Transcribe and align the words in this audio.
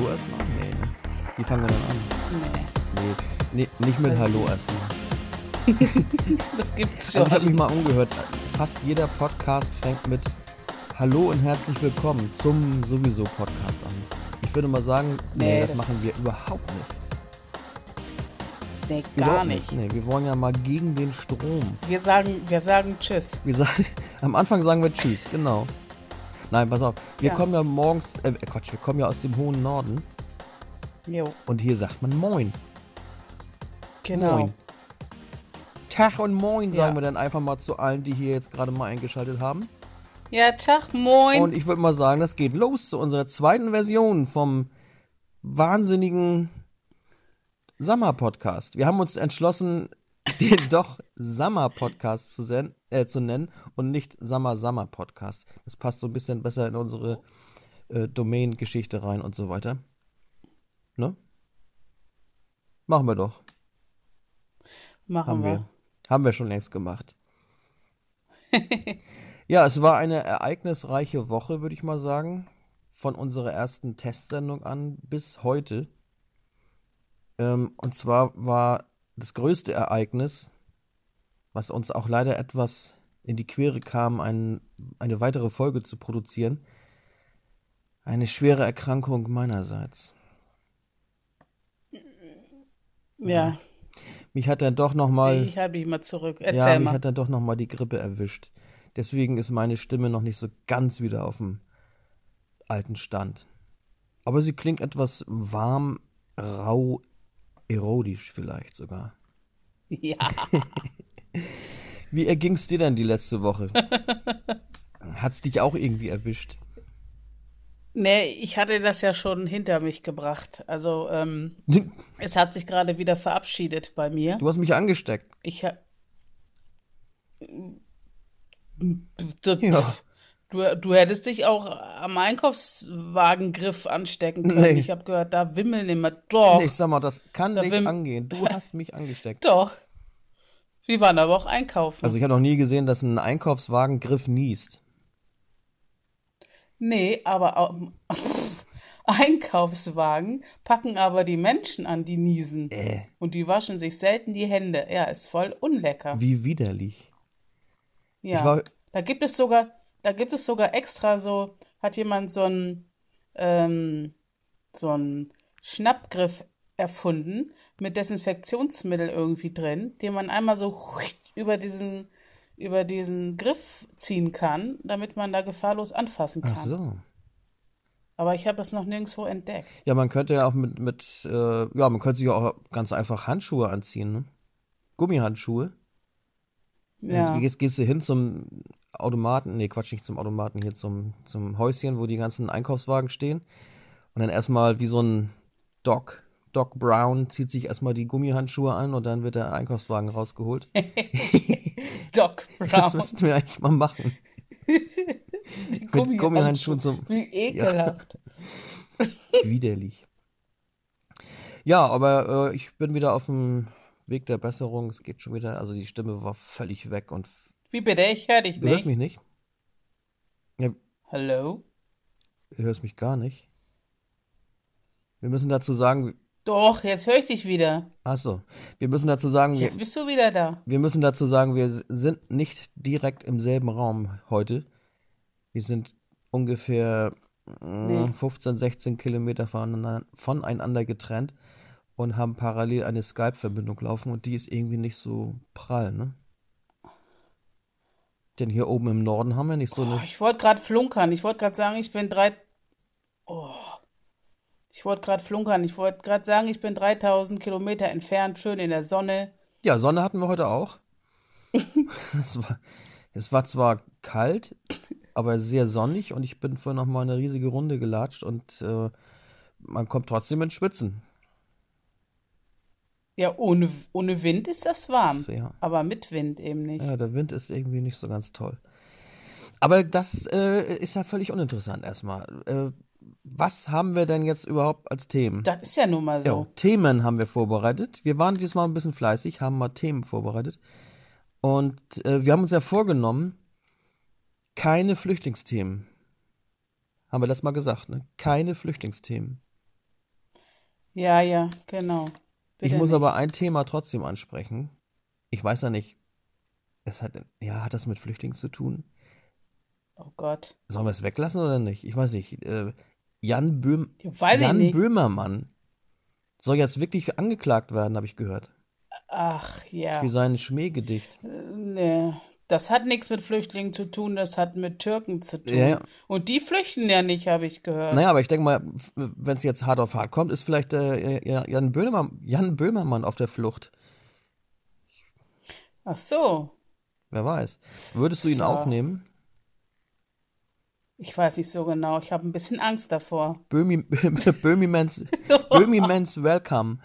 Hallo 0.00 0.12
erstmal? 0.12 0.46
Nee, 0.58 0.70
ne? 0.70 0.88
Wie 1.36 1.44
fangen 1.44 1.62
wir 1.62 1.68
dann 1.68 1.76
an? 1.90 1.96
Nee, 2.94 3.14
Nee, 3.52 3.66
nee 3.80 3.86
nicht 3.86 4.00
mit 4.00 4.12
Also- 4.12 4.22
Hallo 4.22 4.46
erstmal. 4.48 4.80
das 6.58 6.74
gibt's 6.74 7.12
schon. 7.12 7.20
Also 7.22 7.28
ich 7.28 7.34
habe 7.40 7.44
mich 7.50 7.54
mal 7.58 7.70
umgehört. 7.70 8.08
Fast 8.56 8.78
jeder 8.82 9.06
Podcast 9.06 9.70
fängt 9.82 10.06
mit 10.08 10.20
Hallo 10.98 11.30
und 11.30 11.38
herzlich 11.40 11.82
willkommen 11.82 12.30
zum 12.32 12.82
sowieso 12.84 13.24
Podcast 13.24 13.84
an. 13.84 13.94
Ich 14.42 14.54
würde 14.54 14.68
mal 14.68 14.80
sagen, 14.80 15.18
nee, 15.34 15.44
Nee, 15.44 15.60
das, 15.60 15.70
das- 15.72 15.78
machen 15.78 16.02
wir 16.02 16.14
überhaupt 16.16 16.70
nicht. 16.74 16.94
nee, 18.88 19.02
gar 19.18 19.26
Überhaupt 19.28 19.48
nicht. 19.48 19.72
Nee, 19.72 19.88
wir 19.92 20.06
wollen 20.06 20.24
ja 20.24 20.34
mal 20.34 20.52
gegen 20.52 20.94
den 20.94 21.12
Strom. 21.12 21.60
Wir 21.88 21.98
sagen, 22.00 22.40
wir 22.48 22.60
sagen 22.62 22.96
Tschüss. 23.00 23.42
Wir 23.44 23.54
sagen, 23.54 23.84
am 24.22 24.34
Anfang 24.34 24.62
sagen 24.62 24.82
wir 24.82 24.92
Tschüss, 24.94 25.26
genau. 25.30 25.66
Nein, 26.50 26.68
pass 26.68 26.82
auf. 26.82 26.94
Wir 27.18 27.30
Ja. 27.30 27.34
kommen 27.36 27.52
ja 27.54 27.62
morgens, 27.62 28.14
äh, 28.22 28.32
Quatsch, 28.32 28.72
wir 28.72 28.78
kommen 28.78 28.98
ja 29.00 29.06
aus 29.06 29.20
dem 29.20 29.36
hohen 29.36 29.62
Norden 29.62 30.02
Jo, 31.06 31.32
und 31.46 31.60
hier 31.60 31.76
sagt 31.76 32.02
man 32.02 32.16
Moin. 32.16 32.52
genau. 34.02 34.38
Moin. 34.38 34.54
Tag 35.88 36.18
und 36.18 36.34
Moin 36.34 36.72
sagen 36.72 36.94
Ja. 36.94 36.94
wir 36.94 37.02
dann 37.02 37.16
einfach 37.16 37.40
mal 37.40 37.58
zu 37.58 37.76
allen, 37.78 38.02
die 38.02 38.14
hier 38.14 38.32
jetzt 38.32 38.50
gerade 38.52 38.72
mal 38.72 38.86
eingeschaltet 38.86 39.40
haben. 39.40 39.68
Ja, 40.30 40.52
Tag, 40.52 40.94
moin. 40.94 41.42
Und 41.42 41.52
ich 41.54 41.66
würde 41.66 41.80
mal 41.80 41.92
sagen, 41.92 42.20
das 42.20 42.36
geht 42.36 42.54
los 42.54 42.88
zu 42.90 42.98
unserer 42.98 43.26
zweiten 43.26 43.70
Version 43.70 44.26
vom 44.28 44.70
wahnsinnigen 45.42 46.48
Summer-Podcast. 47.78 48.76
Wir 48.76 48.86
haben 48.86 49.00
uns 49.00 49.16
entschlossen, 49.16 49.88
den 50.40 50.68
doch 50.68 51.00
Summer-Podcast 51.16 52.34
zu, 52.34 52.42
sen- 52.42 52.74
äh, 52.90 53.06
zu 53.06 53.20
nennen 53.20 53.50
und 53.74 53.90
nicht 53.90 54.16
Summer-Summer-Podcast. 54.20 55.46
Das 55.64 55.76
passt 55.76 56.00
so 56.00 56.06
ein 56.06 56.12
bisschen 56.12 56.42
besser 56.42 56.66
in 56.68 56.76
unsere 56.76 57.22
äh, 57.88 58.08
Domain-Geschichte 58.08 59.02
rein 59.02 59.20
und 59.20 59.34
so 59.34 59.48
weiter. 59.48 59.78
Ne? 60.96 61.16
Machen 62.86 63.06
wir 63.06 63.14
doch. 63.14 63.42
Machen 65.06 65.28
Haben 65.28 65.42
wir. 65.44 65.50
wir. 65.50 65.68
Haben 66.08 66.24
wir 66.24 66.32
schon 66.32 66.48
längst 66.48 66.70
gemacht. 66.70 67.14
ja, 69.48 69.64
es 69.64 69.80
war 69.80 69.96
eine 69.96 70.24
ereignisreiche 70.24 71.28
Woche, 71.28 71.62
würde 71.62 71.74
ich 71.74 71.82
mal 71.82 71.98
sagen. 71.98 72.46
Von 72.88 73.14
unserer 73.14 73.52
ersten 73.52 73.96
Testsendung 73.96 74.62
an 74.64 74.98
bis 75.02 75.42
heute. 75.42 75.88
Ähm, 77.38 77.72
und 77.76 77.94
zwar 77.94 78.32
war 78.34 78.89
das 79.20 79.34
größte 79.34 79.72
Ereignis, 79.72 80.50
was 81.52 81.70
uns 81.70 81.90
auch 81.90 82.08
leider 82.08 82.38
etwas 82.38 82.96
in 83.22 83.36
die 83.36 83.46
Quere 83.46 83.80
kam, 83.80 84.20
ein, 84.20 84.60
eine 84.98 85.20
weitere 85.20 85.50
Folge 85.50 85.82
zu 85.82 85.96
produzieren, 85.96 86.60
eine 88.04 88.26
schwere 88.26 88.64
Erkrankung 88.64 89.30
meinerseits. 89.30 90.14
Ja, 93.18 93.58
Mich 94.32 94.48
hat 94.48 94.62
dann 94.62 94.76
doch 94.76 94.94
noch 94.94 95.10
mal 95.10 95.44
ich 95.44 95.58
halte 95.58 95.74
dich 95.74 95.86
mal 95.86 96.00
zurück. 96.00 96.40
Ja, 96.40 96.46
Erzähl 96.46 96.78
mich 96.78 96.86
mal. 96.86 96.94
hat 96.94 97.04
dann 97.04 97.14
doch 97.14 97.28
noch 97.28 97.40
mal 97.40 97.56
die 97.56 97.68
Grippe 97.68 97.98
erwischt. 97.98 98.50
Deswegen 98.96 99.36
ist 99.36 99.50
meine 99.50 99.76
Stimme 99.76 100.08
noch 100.08 100.22
nicht 100.22 100.38
so 100.38 100.48
ganz 100.66 101.00
wieder 101.00 101.26
auf 101.26 101.36
dem 101.36 101.60
alten 102.66 102.96
Stand. 102.96 103.46
Aber 104.24 104.40
sie 104.40 104.54
klingt 104.54 104.80
etwas 104.80 105.24
warm, 105.26 106.00
rau, 106.38 107.02
erodisch 107.70 108.32
vielleicht 108.32 108.76
sogar. 108.76 109.14
Ja, 109.88 110.16
Wie 112.10 112.26
erging's 112.26 112.66
dir 112.66 112.78
denn 112.78 112.96
die 112.96 113.04
letzte 113.04 113.42
Woche? 113.42 113.68
Hat's 115.14 115.40
dich 115.40 115.60
auch 115.60 115.74
irgendwie 115.74 116.08
erwischt? 116.08 116.58
nee, 117.92 118.26
ich 118.40 118.56
hatte 118.56 118.78
das 118.78 119.00
ja 119.00 119.14
schon 119.14 119.46
hinter 119.46 119.80
mich 119.80 120.02
gebracht. 120.02 120.64
Also, 120.66 121.08
ähm, 121.10 121.56
es 122.18 122.36
hat 122.36 122.54
sich 122.54 122.66
gerade 122.66 122.98
wieder 122.98 123.16
verabschiedet 123.16 123.94
bei 123.94 124.10
mir. 124.10 124.36
Du 124.36 124.48
hast 124.48 124.58
mich 124.58 124.74
angesteckt. 124.74 125.30
Ich 125.42 125.64
ha 125.64 125.78
Ja. 129.60 129.94
Du, 130.50 130.76
du 130.76 130.94
hättest 130.94 131.26
dich 131.26 131.46
auch 131.46 131.66
am 131.66 132.18
Einkaufswagengriff 132.18 133.86
anstecken 133.86 134.42
können. 134.48 134.60
Nee. 134.60 134.80
Ich 134.80 134.90
habe 134.90 135.04
gehört, 135.04 135.32
da 135.32 135.54
wimmeln 135.54 135.88
immer. 135.88 136.10
Doch, 136.10 136.58
Nee, 136.58 136.64
ich 136.66 136.72
sag 136.72 136.88
mal, 136.88 136.98
das 137.00 137.22
kann 137.32 137.54
Da 137.54 137.62
nicht 137.62 137.86
angehen. 137.86 138.28
Du 138.28 138.46
hast 138.48 138.74
mich 138.74 138.92
angesteckt. 138.94 139.44
doch. 139.44 139.70
Wir 140.86 141.00
waren 141.00 141.18
aber 141.20 141.36
auch 141.36 141.46
einkaufen. 141.46 142.04
Also 142.04 142.16
ich 142.16 142.22
habe 142.24 142.32
noch 142.34 142.40
nie 142.40 142.56
gesehen, 142.56 142.84
dass 142.84 143.02
ein 143.02 143.18
Einkaufswagengriff 143.18 144.26
niest. 144.26 144.80
nee, 146.78 147.20
aber 147.24 147.56
auch, 147.56 147.74
Einkaufswagen 149.04 150.42
packen 150.64 150.98
aber 150.98 151.22
die 151.24 151.36
Menschen 151.36 151.86
an, 151.86 152.04
die 152.04 152.16
niesen. 152.16 152.70
Äh, 152.72 153.02
Und 153.20 153.34
die 153.34 153.46
waschen 153.46 153.78
sich 153.78 153.98
selten 153.98 154.34
die 154.34 154.46
Hände. 154.46 154.86
Ja, 154.90 155.04
ist 155.04 155.28
voll 155.28 155.54
unlecker. 155.60 156.20
wie 156.20 156.42
widerlich. 156.44 157.12
Ja. 158.22 158.44
War, 158.44 158.62
Da 158.92 159.00
gibt 159.00 159.22
es 159.22 159.36
sogar, 159.36 159.68
da 160.02 160.12
gibt 160.12 160.32
es 160.32 160.46
sogar 160.46 160.74
extra 160.74 161.18
so, 161.18 161.56
hat 161.80 161.96
jemand 161.96 162.30
so 162.30 162.44
einen, 162.44 162.90
ähm, 163.34 164.14
so 164.72 164.90
einen 164.90 165.32
Schnappgriff 165.62 166.44
erfunden 166.76 167.52
mit 167.80 167.96
Desinfektionsmittel 167.96 169.08
irgendwie 169.08 169.52
drin, 169.52 169.96
den 170.02 170.14
man 170.14 170.30
einmal 170.30 170.56
so 170.56 170.82
über 171.34 171.56
diesen, 171.56 172.08
über 172.56 172.84
diesen 172.84 173.36
Griff 173.36 173.86
ziehen 173.96 174.32
kann, 174.32 174.78
damit 174.82 175.16
man 175.16 175.32
da 175.32 175.42
gefahrlos 175.42 175.92
anfassen 175.92 176.42
kann. 176.42 176.52
ach 176.52 176.56
so. 176.56 176.96
Aber 178.16 178.34
ich 178.34 178.46
habe 178.46 178.58
das 178.58 178.72
noch 178.72 178.84
nirgendwo 178.84 179.24
entdeckt. 179.24 179.82
Ja, 179.86 179.94
man 179.94 180.10
könnte 180.10 180.34
ja 180.34 180.46
auch 180.46 180.52
mit, 180.52 180.78
mit 180.78 181.24
äh, 181.24 181.78
ja, 181.78 181.88
man 181.88 182.00
könnte 182.00 182.18
sich 182.18 182.28
auch 182.28 182.54
ganz 182.70 182.92
einfach 182.92 183.26
Handschuhe 183.26 183.70
anziehen, 183.70 184.12
ne? 184.12 184.24
Gummihandschuhe. 184.98 185.72
Ja. 187.00 187.24
Dann 187.24 187.40
gehst, 187.40 187.58
gehst 187.58 187.78
du 187.78 187.82
hin 187.82 188.02
zum 188.02 188.46
Automaten, 188.92 189.56
nee, 189.56 189.68
Quatsch, 189.68 189.92
nicht 189.92 190.04
zum 190.04 190.18
Automaten, 190.18 190.60
hier 190.62 190.74
zum, 190.74 191.14
zum 191.24 191.58
Häuschen, 191.58 191.98
wo 191.98 192.06
die 192.06 192.16
ganzen 192.16 192.50
Einkaufswagen 192.50 193.08
stehen. 193.08 193.40
Und 194.14 194.20
dann 194.22 194.30
erstmal 194.30 194.80
wie 194.80 194.86
so 194.86 195.00
ein 195.00 195.30
Doc, 195.82 196.22
Doc 196.52 196.74
Brown, 196.78 197.30
zieht 197.30 197.50
sich 197.50 197.66
erstmal 197.66 197.94
die 197.94 198.06
Gummihandschuhe 198.06 198.72
an 198.74 198.92
und 198.94 199.06
dann 199.06 199.22
wird 199.22 199.36
der 199.36 199.52
Einkaufswagen 199.52 200.08
rausgeholt. 200.08 200.68
Doc 202.12 202.46
Das 202.58 202.70
Brown. 202.70 202.96
müssten 202.96 203.26
wir 203.26 203.36
eigentlich 203.36 203.60
mal 203.60 203.70
machen. 203.72 204.16
die 204.66 205.88
Mit 205.92 206.18
Gummihandschuhen 206.18 206.80
zum 206.80 207.00
Wie 207.08 207.22
ekelhaft. 207.32 208.18
widerlich. 209.44 210.06
Ja, 211.64 211.86
aber 211.86 212.50
äh, 212.50 212.56
ich 212.56 212.74
bin 212.76 212.94
wieder 212.94 213.14
auf 213.14 213.26
dem 213.26 213.68
Weg 214.06 214.26
der 214.26 214.38
Besserung. 214.38 214.90
Es 214.90 215.02
geht 215.02 215.20
schon 215.20 215.34
wieder. 215.34 215.58
Also 215.58 215.74
die 215.74 215.86
Stimme 215.86 216.22
war 216.22 216.34
völlig 216.34 216.90
weg 216.90 217.12
und 217.12 217.28
Wie 217.70 217.80
bitte? 217.80 218.02
Ich 218.02 218.28
höre 218.28 218.42
dich 218.42 218.60
du 218.60 218.68
hörst 218.68 218.86
nicht. 218.86 218.98
mich 218.98 218.98
nicht. 218.98 219.20
Ja, 220.58 220.70
Hallo? 221.10 221.64
du 222.50 222.62
hörst 222.62 222.82
mich 222.82 222.96
gar 222.96 223.16
nicht. 223.16 223.48
Wir 225.20 225.28
müssen 225.28 225.48
dazu 225.48 225.72
sagen, 225.74 226.14
Doch, 226.44 226.82
jetzt 226.82 227.06
höre 227.06 227.18
ich 227.18 227.26
dich 227.26 227.46
wieder. 227.46 227.90
achso, 228.04 228.42
wir 228.78 228.88
müssen 228.88 229.06
dazu 229.06 229.28
sagen, 229.28 229.54
wir, 229.54 229.60
Jetzt 229.60 229.78
bist 229.78 229.94
du 229.96 230.06
wieder 230.06 230.30
da. 230.30 230.62
wir 230.66 230.78
müssen 230.78 231.00
dazu 231.00 231.26
sagen, 231.26 231.54
wir 231.54 231.68
sind 231.70 232.30
nicht 232.30 232.70
direkt 232.74 233.22
im 233.24 233.38
selben 233.38 233.68
Raum 233.68 234.18
heute. 234.30 234.64
Wir 235.52 235.62
sind 235.62 235.94
ungefähr 236.30 237.12
mm, 237.60 237.86
Nee. 237.86 238.12
15, 238.12 238.56
16 238.56 238.96
Kilometer 238.96 239.46
voneinander, 239.46 240.06
voneinander 240.14 240.84
getrennt 240.84 241.34
und 241.96 242.16
haben 242.16 242.34
parallel 242.36 242.84
eine 242.84 243.02
Skype-Verbindung 243.02 243.78
laufen 243.80 244.10
und 244.10 244.24
die 244.24 244.34
ist 244.34 244.48
irgendwie 244.50 244.78
nicht 244.78 244.96
so 244.96 245.38
prall, 245.54 245.92
ne? 245.92 246.14
Denn 248.38 248.48
hier 248.50 248.68
oben 248.68 248.88
im 248.88 249.02
Norden 249.02 249.36
haben 249.36 249.48
wir 249.50 249.56
nicht 249.56 249.74
so 249.74 249.82
Oh, 249.82 249.84
eine. 249.84 250.04
ich 250.04 250.20
wollte 250.20 250.38
gerade 250.38 250.60
flunkern. 250.60 251.12
Ich 251.12 251.22
wollte 251.24 251.38
gerade 251.40 251.56
sagen, 251.56 251.76
ich 251.76 251.92
bin 251.92 252.08
drei. 252.08 252.34
Oh. 253.26 253.54
Ich 254.72 254.84
wollte 254.84 255.02
gerade 255.02 255.22
flunkern. 255.22 255.64
Ich 255.64 255.76
wollte 255.76 255.98
gerade 256.02 256.24
sagen, 256.24 256.48
ich 256.48 256.60
bin 256.60 256.74
3000 256.74 257.40
Kilometer 257.40 257.86
entfernt, 257.86 258.38
schön 258.38 258.58
in 258.58 258.70
der 258.70 258.82
Sonne. 258.82 259.32
Ja, 259.62 259.78
Sonne 259.78 260.02
hatten 260.02 260.20
wir 260.20 260.28
heute 260.28 260.46
auch. 260.46 260.78
es, 262.18 262.38
war, 262.42 262.60
es 263.12 263.32
war 263.32 263.44
zwar 263.44 263.82
kalt, 264.02 264.54
aber 265.12 265.38
sehr 265.40 265.66
sonnig 265.66 266.14
und 266.14 266.22
ich 266.22 266.38
bin 266.40 266.56
vorhin 266.56 266.76
noch 266.76 266.86
mal 266.86 267.02
eine 267.02 267.16
riesige 267.16 267.48
Runde 267.48 267.78
gelatscht 267.78 268.22
und 268.22 268.62
äh, 268.62 268.88
man 269.58 269.88
kommt 269.88 270.08
trotzdem 270.08 270.40
ins 270.42 270.52
Schwitzen. 270.54 271.02
Ja, 273.16 273.36
ohne, 273.36 273.70
ohne 273.92 274.22
Wind 274.22 274.48
ist 274.48 274.64
das 274.64 274.88
warm. 274.88 275.20
Sehr. 275.20 275.52
Aber 275.60 275.82
mit 275.82 276.10
Wind 276.10 276.40
eben 276.40 276.62
nicht. 276.62 276.84
Ja, 276.84 276.96
der 276.96 277.12
Wind 277.12 277.32
ist 277.32 277.50
irgendwie 277.50 277.80
nicht 277.80 277.96
so 277.96 278.08
ganz 278.08 278.32
toll. 278.32 278.58
Aber 279.60 279.84
das 279.84 280.26
äh, 280.32 280.76
ist 280.76 280.94
ja 280.94 281.04
völlig 281.04 281.30
uninteressant 281.30 281.84
erstmal. 281.84 282.24
Äh, 282.46 282.70
was 283.24 283.68
haben 283.68 283.94
wir 283.94 284.06
denn 284.06 284.24
jetzt 284.24 284.46
überhaupt 284.46 284.90
als 284.90 285.06
Themen? 285.06 285.42
Das 285.42 285.62
ist 285.62 285.76
ja 285.76 285.86
nun 285.86 286.04
mal 286.04 286.18
Ja, 286.18 286.32
so. 286.32 286.46
Themen 286.56 287.02
haben 287.02 287.18
wir 287.18 287.26
vorbereitet. 287.26 288.00
Wir 288.04 288.18
waren 288.18 288.36
diesmal 288.36 288.66
ein 288.66 288.74
bisschen 288.74 288.92
fleißig, 288.92 289.40
haben 289.40 289.58
mal 289.58 289.68
Themen 289.68 290.04
vorbereitet. 290.04 290.58
Und 291.40 291.80
äh, 292.04 292.24
wir 292.24 292.32
haben 292.32 292.42
uns 292.42 292.52
ja 292.52 292.60
vorgenommen, 292.60 293.38
keine 294.54 294.96
Flüchtlingsthemen. 294.96 295.86
Haben 297.08 297.22
wir 297.22 297.26
letztes 297.28 297.42
Mal 297.42 297.52
gesagt, 297.52 297.88
ne? 297.88 298.06
Keine 298.16 298.54
Flüchtlingsthemen. 298.54 299.40
Ja, 300.94 301.20
ja, 301.20 301.50
genau. 301.66 302.06
Ich 302.60 302.72
muss 302.72 302.90
nicht. 302.90 302.96
aber 302.96 303.14
ein 303.14 303.32
Thema 303.32 303.64
trotzdem 303.64 304.04
ansprechen. 304.04 304.70
Ich 305.30 305.42
weiß 305.42 305.62
ja 305.62 305.70
nicht, 305.70 305.96
es 306.84 307.02
hat, 307.02 307.12
ja, 307.40 307.64
hat 307.64 307.74
das 307.74 307.86
mit 307.86 307.98
Flüchtlingen 307.98 308.34
zu 308.34 308.48
tun? 308.48 308.84
Oh 309.96 310.10
Gott. 310.16 310.56
Sollen 310.68 310.86
wir 310.86 310.90
es 310.90 311.02
weglassen 311.02 311.40
oder 311.40 311.58
nicht? 311.58 311.84
Ich 311.84 311.94
weiß 311.94 312.12
nicht. 312.12 312.42
Äh, 312.44 312.72
Jan 313.20 313.60
Böhm, 313.60 313.94
Jan 314.02 314.58
nicht. 314.58 314.72
Böhmermann 314.72 315.50
soll 316.40 316.56
jetzt 316.56 316.80
wirklich 316.80 317.18
angeklagt 317.18 317.72
werden, 317.72 317.96
habe 317.96 318.06
ich 318.06 318.16
gehört. 318.16 318.50
Ach 319.08 319.64
ja. 319.66 320.00
Für 320.00 320.08
sein 320.08 320.38
Schmähgedicht. 320.38 321.22
Nee. 321.22 322.14
Das 322.50 322.68
hat 322.68 322.84
nichts 322.84 323.10
mit 323.10 323.22
Flüchtlingen 323.22 323.72
zu 323.72 323.88
tun, 323.88 324.16
das 324.16 324.36
hat 324.36 324.56
mit 324.56 324.80
Türken 324.80 325.22
zu 325.22 325.38
tun. 325.38 325.56
Ja, 325.56 325.68
ja. 325.68 325.80
Und 326.08 326.28
die 326.28 326.40
flüchten 326.40 326.90
ja 326.90 327.00
nicht, 327.00 327.28
habe 327.28 327.46
ich 327.46 327.62
gehört. 327.62 327.94
Naja, 327.94 328.10
aber 328.10 328.20
ich 328.20 328.26
denke 328.26 328.42
mal, 328.42 328.60
wenn 328.96 329.36
es 329.36 329.44
jetzt 329.44 329.66
hart 329.66 329.78
auf 329.78 329.94
hart 329.94 330.10
kommt, 330.10 330.32
ist 330.32 330.42
vielleicht 330.42 330.72
äh, 330.72 331.20
Jan, 331.28 331.70
Böhmermann, 331.70 332.20
Jan 332.24 332.56
Böhmermann 332.56 333.04
auf 333.04 333.14
der 333.14 333.28
Flucht. 333.28 333.70
Ach 335.84 335.96
so. 335.96 336.50
Wer 337.10 337.24
weiß. 337.24 337.60
Würdest 337.94 338.24
du 338.24 338.28
ihn 338.28 338.38
Tja. 338.38 338.46
aufnehmen? 338.46 339.06
Ich 340.98 341.16
weiß 341.16 341.36
nicht 341.36 341.50
so 341.50 341.64
genau. 341.64 342.00
Ich 342.00 342.10
habe 342.10 342.26
ein 342.26 342.32
bisschen 342.32 342.58
Angst 342.58 342.90
davor. 342.90 343.38
Böhmi, 343.48 343.76
Böhmimans, 344.42 345.04
Böhmimans 345.50 346.20
Welcome. 346.20 346.78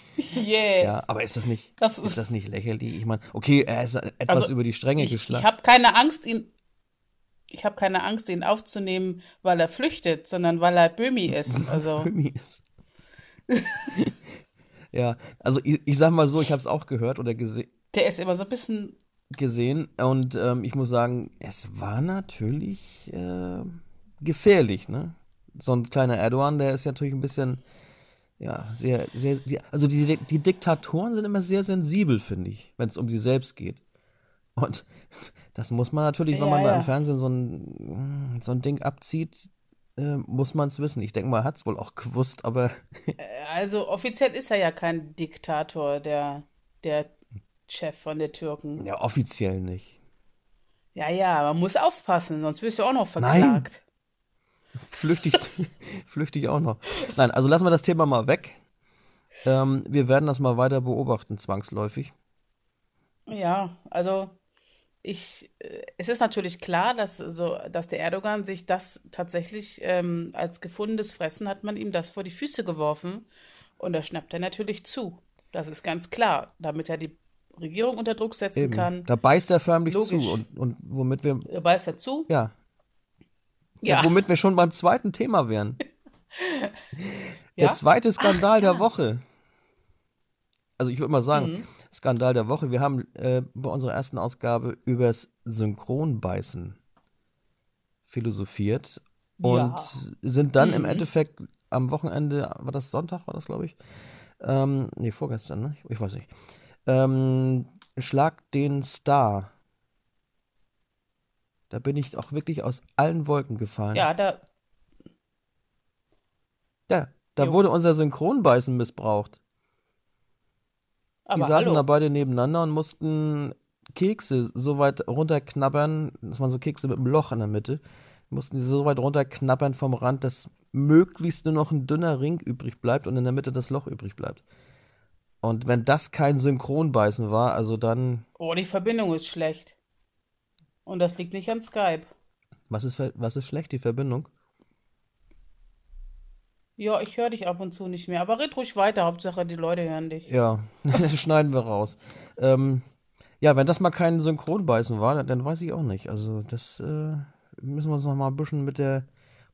Yeah. 0.36 0.84
Ja, 0.84 1.04
aber 1.06 1.22
ist 1.22 1.36
das 1.36 1.46
nicht, 1.46 1.72
Das 1.80 1.98
ist 1.98 2.04
ist- 2.04 2.18
das 2.18 2.30
nicht 2.30 2.48
lächerlich? 2.48 2.94
Ich 2.94 3.04
meine, 3.06 3.20
okay, 3.32 3.62
er 3.62 3.82
ist 3.84 3.94
etwas 3.96 4.28
Also, 4.42 4.52
über 4.52 4.64
die 4.64 4.72
Stränge 4.72 5.02
Ich, 5.04 5.12
ich 5.12 5.20
geschlagen. 5.20 5.44
habe 5.44 5.62
keine 5.62 5.94
Angst, 5.96 6.26
ihn. 6.26 6.50
Ich 7.50 7.64
habe 7.66 7.76
keine 7.76 8.02
Angst, 8.02 8.28
ihn 8.30 8.42
aufzunehmen, 8.44 9.22
weil 9.42 9.60
er 9.60 9.68
flüchtet, 9.68 10.26
sondern 10.26 10.60
weil 10.60 10.76
er 10.76 10.88
Böhmi 10.88 11.26
ist. 11.40 11.68
Also, 11.68 12.00
Böhmi 12.00 12.32
ist. 12.34 12.62
ja, 14.92 15.16
also 15.38 15.60
ich, 15.64 15.80
ich 15.84 15.98
sag 15.98 16.10
mal 16.12 16.28
so, 16.28 16.40
ich 16.40 16.52
habe 16.52 16.60
es 16.60 16.66
auch 16.66 16.86
gehört 16.86 17.18
oder 17.18 17.34
gese 17.34 17.66
der 17.94 18.06
ist 18.06 18.18
immer 18.20 18.34
so 18.34 18.44
ein 18.44 18.48
bisschen. 18.48 18.96
gesehen 19.36 19.88
und 19.98 20.34
ähm, 20.34 20.64
ich 20.64 20.74
muss 20.74 20.88
sagen, 20.88 21.30
es 21.40 21.68
war 21.80 22.00
natürlich 22.00 23.12
äh, 23.12 23.62
gefährlich, 24.20 24.88
ne? 24.88 25.14
So 25.58 25.74
ein 25.74 25.90
kleiner 25.90 26.16
Erdogan, 26.16 26.58
der 26.58 26.72
ist 26.72 26.86
natürlich 26.86 27.12
ein 27.12 27.20
bisschen, 27.20 27.62
ja, 28.42 28.68
sehr, 28.74 29.06
sehr, 29.14 29.36
die, 29.36 29.60
also 29.70 29.86
die, 29.86 30.16
die 30.16 30.38
Diktatoren 30.40 31.14
sind 31.14 31.24
immer 31.24 31.40
sehr 31.40 31.62
sensibel, 31.62 32.18
finde 32.18 32.50
ich, 32.50 32.74
wenn 32.76 32.88
es 32.88 32.96
um 32.96 33.08
sie 33.08 33.18
selbst 33.18 33.54
geht. 33.56 33.80
Und 34.54 34.84
das 35.54 35.70
muss 35.70 35.92
man 35.92 36.04
natürlich, 36.04 36.34
wenn 36.40 36.48
Ja, 36.48 36.50
man 36.50 36.64
da 36.64 36.70
ja. 36.70 36.76
im 36.76 36.82
Fernsehen 36.82 37.16
so 37.16 37.28
ein, 37.28 38.40
so 38.42 38.52
ein 38.52 38.60
Ding 38.60 38.82
abzieht, 38.82 39.48
äh, 39.96 40.16
muss 40.16 40.54
man 40.54 40.68
es 40.68 40.78
wissen. 40.80 41.02
Ich 41.02 41.12
denke 41.12 41.30
mal, 41.30 41.44
hat 41.44 41.56
es 41.56 41.66
wohl 41.66 41.78
auch 41.78 41.94
gewusst, 41.94 42.44
aber 42.44 42.70
Also, 43.54 43.88
offiziell 43.88 44.34
ist 44.34 44.50
er 44.50 44.56
ja 44.56 44.72
kein 44.72 45.14
Diktator, 45.14 46.00
der, 46.00 46.42
der 46.82 47.06
Chef 47.68 47.96
von 47.96 48.18
der 48.18 48.32
Türken. 48.32 48.84
ja, 48.86 49.00
offiziell 49.00 49.60
nicht. 49.60 50.00
Ja, 50.94 51.08
ja, 51.10 51.42
man 51.42 51.58
muss 51.58 51.76
aufpassen, 51.76 52.40
sonst 52.42 52.60
wirst 52.62 52.78
du 52.78 52.84
auch 52.84 52.92
noch 52.92 53.14
Nein. 53.16 53.62
Flüchtig, 54.88 55.34
flüchtig 56.06 56.48
auch 56.48 56.60
noch. 56.60 56.78
Nein, 57.16 57.30
also 57.30 57.48
lassen 57.48 57.64
wir 57.66 57.70
das 57.70 57.82
Thema 57.82 58.06
mal 58.06 58.26
weg. 58.26 58.50
Ähm, 59.44 59.84
wir 59.88 60.08
werden 60.08 60.26
das 60.26 60.38
mal 60.40 60.56
weiter 60.56 60.80
beobachten, 60.80 61.38
zwangsläufig. 61.38 62.12
Ja, 63.26 63.76
also 63.90 64.30
ich, 65.02 65.50
äh, 65.58 65.82
es 65.98 66.08
ist 66.08 66.20
natürlich 66.20 66.60
klar, 66.60 66.94
dass 66.94 67.16
so, 67.18 67.58
dass 67.70 67.88
der 67.88 68.00
Erdogan 68.00 68.44
sich 68.44 68.66
das 68.66 69.00
tatsächlich 69.10 69.80
ähm, 69.82 70.30
als 70.34 70.60
gefundenes 70.60 71.12
Fressen 71.12 71.48
hat 71.48 71.64
man 71.64 71.76
ihm 71.76 71.92
das 71.92 72.10
vor 72.10 72.22
die 72.22 72.30
Füße 72.30 72.64
geworfen 72.64 73.26
und 73.78 73.92
da 73.92 74.02
schnappt 74.02 74.32
er 74.32 74.40
natürlich 74.40 74.84
zu. 74.84 75.18
Das 75.50 75.68
ist 75.68 75.82
ganz 75.82 76.10
klar, 76.10 76.54
damit 76.58 76.88
er 76.88 76.96
die 76.96 77.16
Regierung 77.60 77.98
unter 77.98 78.14
Druck 78.14 78.34
setzen 78.34 78.64
Eben. 78.64 78.72
kann. 78.72 79.04
Da 79.04 79.16
beißt 79.16 79.50
er 79.50 79.60
förmlich 79.60 79.94
Logisch. 79.94 80.24
zu 80.24 80.32
und, 80.32 80.58
und 80.58 80.76
womit 80.82 81.24
wir, 81.24 81.40
Er 81.50 81.60
beißt 81.60 81.88
er 81.88 81.98
zu? 81.98 82.24
ja, 82.28 82.52
ja. 83.82 84.04
Womit 84.04 84.28
wir 84.28 84.36
schon 84.36 84.56
beim 84.56 84.70
zweiten 84.72 85.12
Thema 85.12 85.48
wären. 85.48 85.76
Der 87.58 87.66
Ja? 87.66 87.72
zweite 87.72 88.10
Skandal 88.10 88.60
der 88.62 88.72
ja. 88.74 88.78
Woche. 88.78 89.18
Also 90.78 90.90
ich 90.90 90.98
würde 90.98 91.12
mal 91.12 91.22
sagen, 91.22 91.52
Mhm. 91.52 91.64
Skandal 91.92 92.32
der 92.32 92.48
Woche. 92.48 92.70
Wir 92.70 92.80
haben 92.80 93.06
äh, 93.14 93.42
bei 93.54 93.68
unserer 93.70 93.92
ersten 93.92 94.16
Ausgabe 94.18 94.78
übers 94.86 95.28
Synchronbeißen 95.44 96.78
philosophiert 98.06 99.00
und 99.40 99.56
Ja. 99.56 99.76
sind 100.22 100.56
dann 100.56 100.72
im 100.72 100.82
Mhm. 100.82 100.88
Endeffekt 100.88 101.42
am 101.70 101.90
Wochenende, 101.90 102.50
war 102.58 102.72
das 102.72 102.90
Sonntag, 102.90 103.26
war 103.26 103.34
das 103.34 103.46
glaube 103.46 103.66
ich? 103.66 103.76
Ähm, 104.40 104.88
nee, 104.96 105.12
vorgestern, 105.12 105.60
ne? 105.60 105.76
Ich 105.88 106.00
weiß 106.00 106.14
nicht. 106.14 106.28
Ähm, 106.86 107.66
Schlag 107.98 108.50
den 108.52 108.82
Star. 108.82 109.51
Da 111.72 111.78
bin 111.78 111.96
ich 111.96 112.18
auch 112.18 112.32
wirklich 112.32 112.62
aus 112.62 112.82
allen 112.96 113.26
Wolken 113.26 113.56
gefallen. 113.56 113.96
Ja, 113.96 114.12
da, 114.12 114.40
Da, 116.88 117.08
da 117.34 117.44
Jo. 117.44 117.52
wurde 117.52 117.70
unser 117.70 117.94
Synchronbeißen 117.94 118.76
missbraucht. 118.76 119.40
Die 121.26 121.30
aber 121.30 121.46
saßen 121.46 121.66
hallo. 121.70 121.74
da 121.74 121.82
beide 121.82 122.10
nebeneinander 122.10 122.62
und 122.64 122.70
mussten 122.70 123.54
Kekse 123.94 124.50
so 124.54 124.78
weit 124.78 125.06
runterknabbern, 125.08 126.12
das 126.20 126.40
waren 126.40 126.50
so 126.50 126.58
Kekse 126.58 126.88
mit 126.88 126.98
einem 126.98 127.06
Loch 127.06 127.32
in 127.32 127.38
der 127.38 127.48
Mitte, 127.48 127.80
mussten 128.28 128.58
sie 128.58 128.66
so 128.66 128.84
weit 128.84 128.98
runterknabbern 128.98 129.72
vom 129.72 129.94
Rand, 129.94 130.24
dass 130.24 130.50
möglichst 130.72 131.46
nur 131.46 131.54
noch 131.54 131.70
ein 131.70 131.86
dünner 131.86 132.20
Ring 132.20 132.38
übrig 132.40 132.80
bleibt 132.82 133.06
und 133.06 133.16
in 133.16 133.24
der 133.24 133.32
Mitte 133.32 133.50
das 133.52 133.70
Loch 133.70 133.86
übrig 133.86 134.14
bleibt. 134.14 134.44
Und 135.40 135.66
wenn 135.66 135.86
das 135.86 136.10
kein 136.10 136.38
Synchronbeißen 136.38 137.30
war, 137.30 137.54
also 137.54 137.78
dann, 137.78 138.26
Oh, 138.38 138.54
die 138.54 138.64
Verbindung 138.66 139.14
ist 139.14 139.26
schlecht. 139.26 139.78
Und 140.84 140.98
das 140.98 141.16
liegt 141.18 141.32
nicht 141.32 141.50
an 141.50 141.62
Skype. 141.62 142.02
was 142.68 142.84
ist, 142.84 142.98
was 143.14 143.36
ist 143.36 143.46
schlecht, 143.46 143.72
die 143.72 143.78
Verbindung? 143.78 144.28
Ja, 146.76 147.00
ich 147.00 147.16
höre 147.16 147.30
dich 147.30 147.46
ab 147.46 147.60
und 147.60 147.72
zu 147.72 147.86
nicht 147.86 148.08
mehr, 148.08 148.20
aber 148.22 148.38
red 148.38 148.56
ruhig 148.56 148.74
weiter, 148.76 149.04
Hauptsache 149.04 149.44
die 149.46 149.54
Leute 149.54 149.88
hören 149.88 150.10
dich. 150.10 150.28
Ja, 150.28 150.58
das 150.84 151.16
schneiden 151.18 151.52
wir 151.52 151.60
raus. 151.60 151.96
Ähm, 152.38 152.82
ja, 153.40 153.56
wenn 153.56 153.66
das 153.66 153.80
mal 153.80 153.90
kein 153.90 154.20
Synchronbeißen 154.20 155.00
war, 155.00 155.22
dann, 155.22 155.44
weiß 155.44 155.60
ich 155.62 155.72
auch 155.72 155.82
nicht. 155.82 156.08
Also 156.08 156.42
das 156.42 156.80
äh, 156.80 157.16
müssen 157.60 157.90
wir 157.90 157.94
uns 157.94 158.04
noch 158.04 158.14
mal 158.14 158.28
ein 158.28 158.36
bisschen 158.36 158.64
mit 158.64 158.78
der 158.78 159.06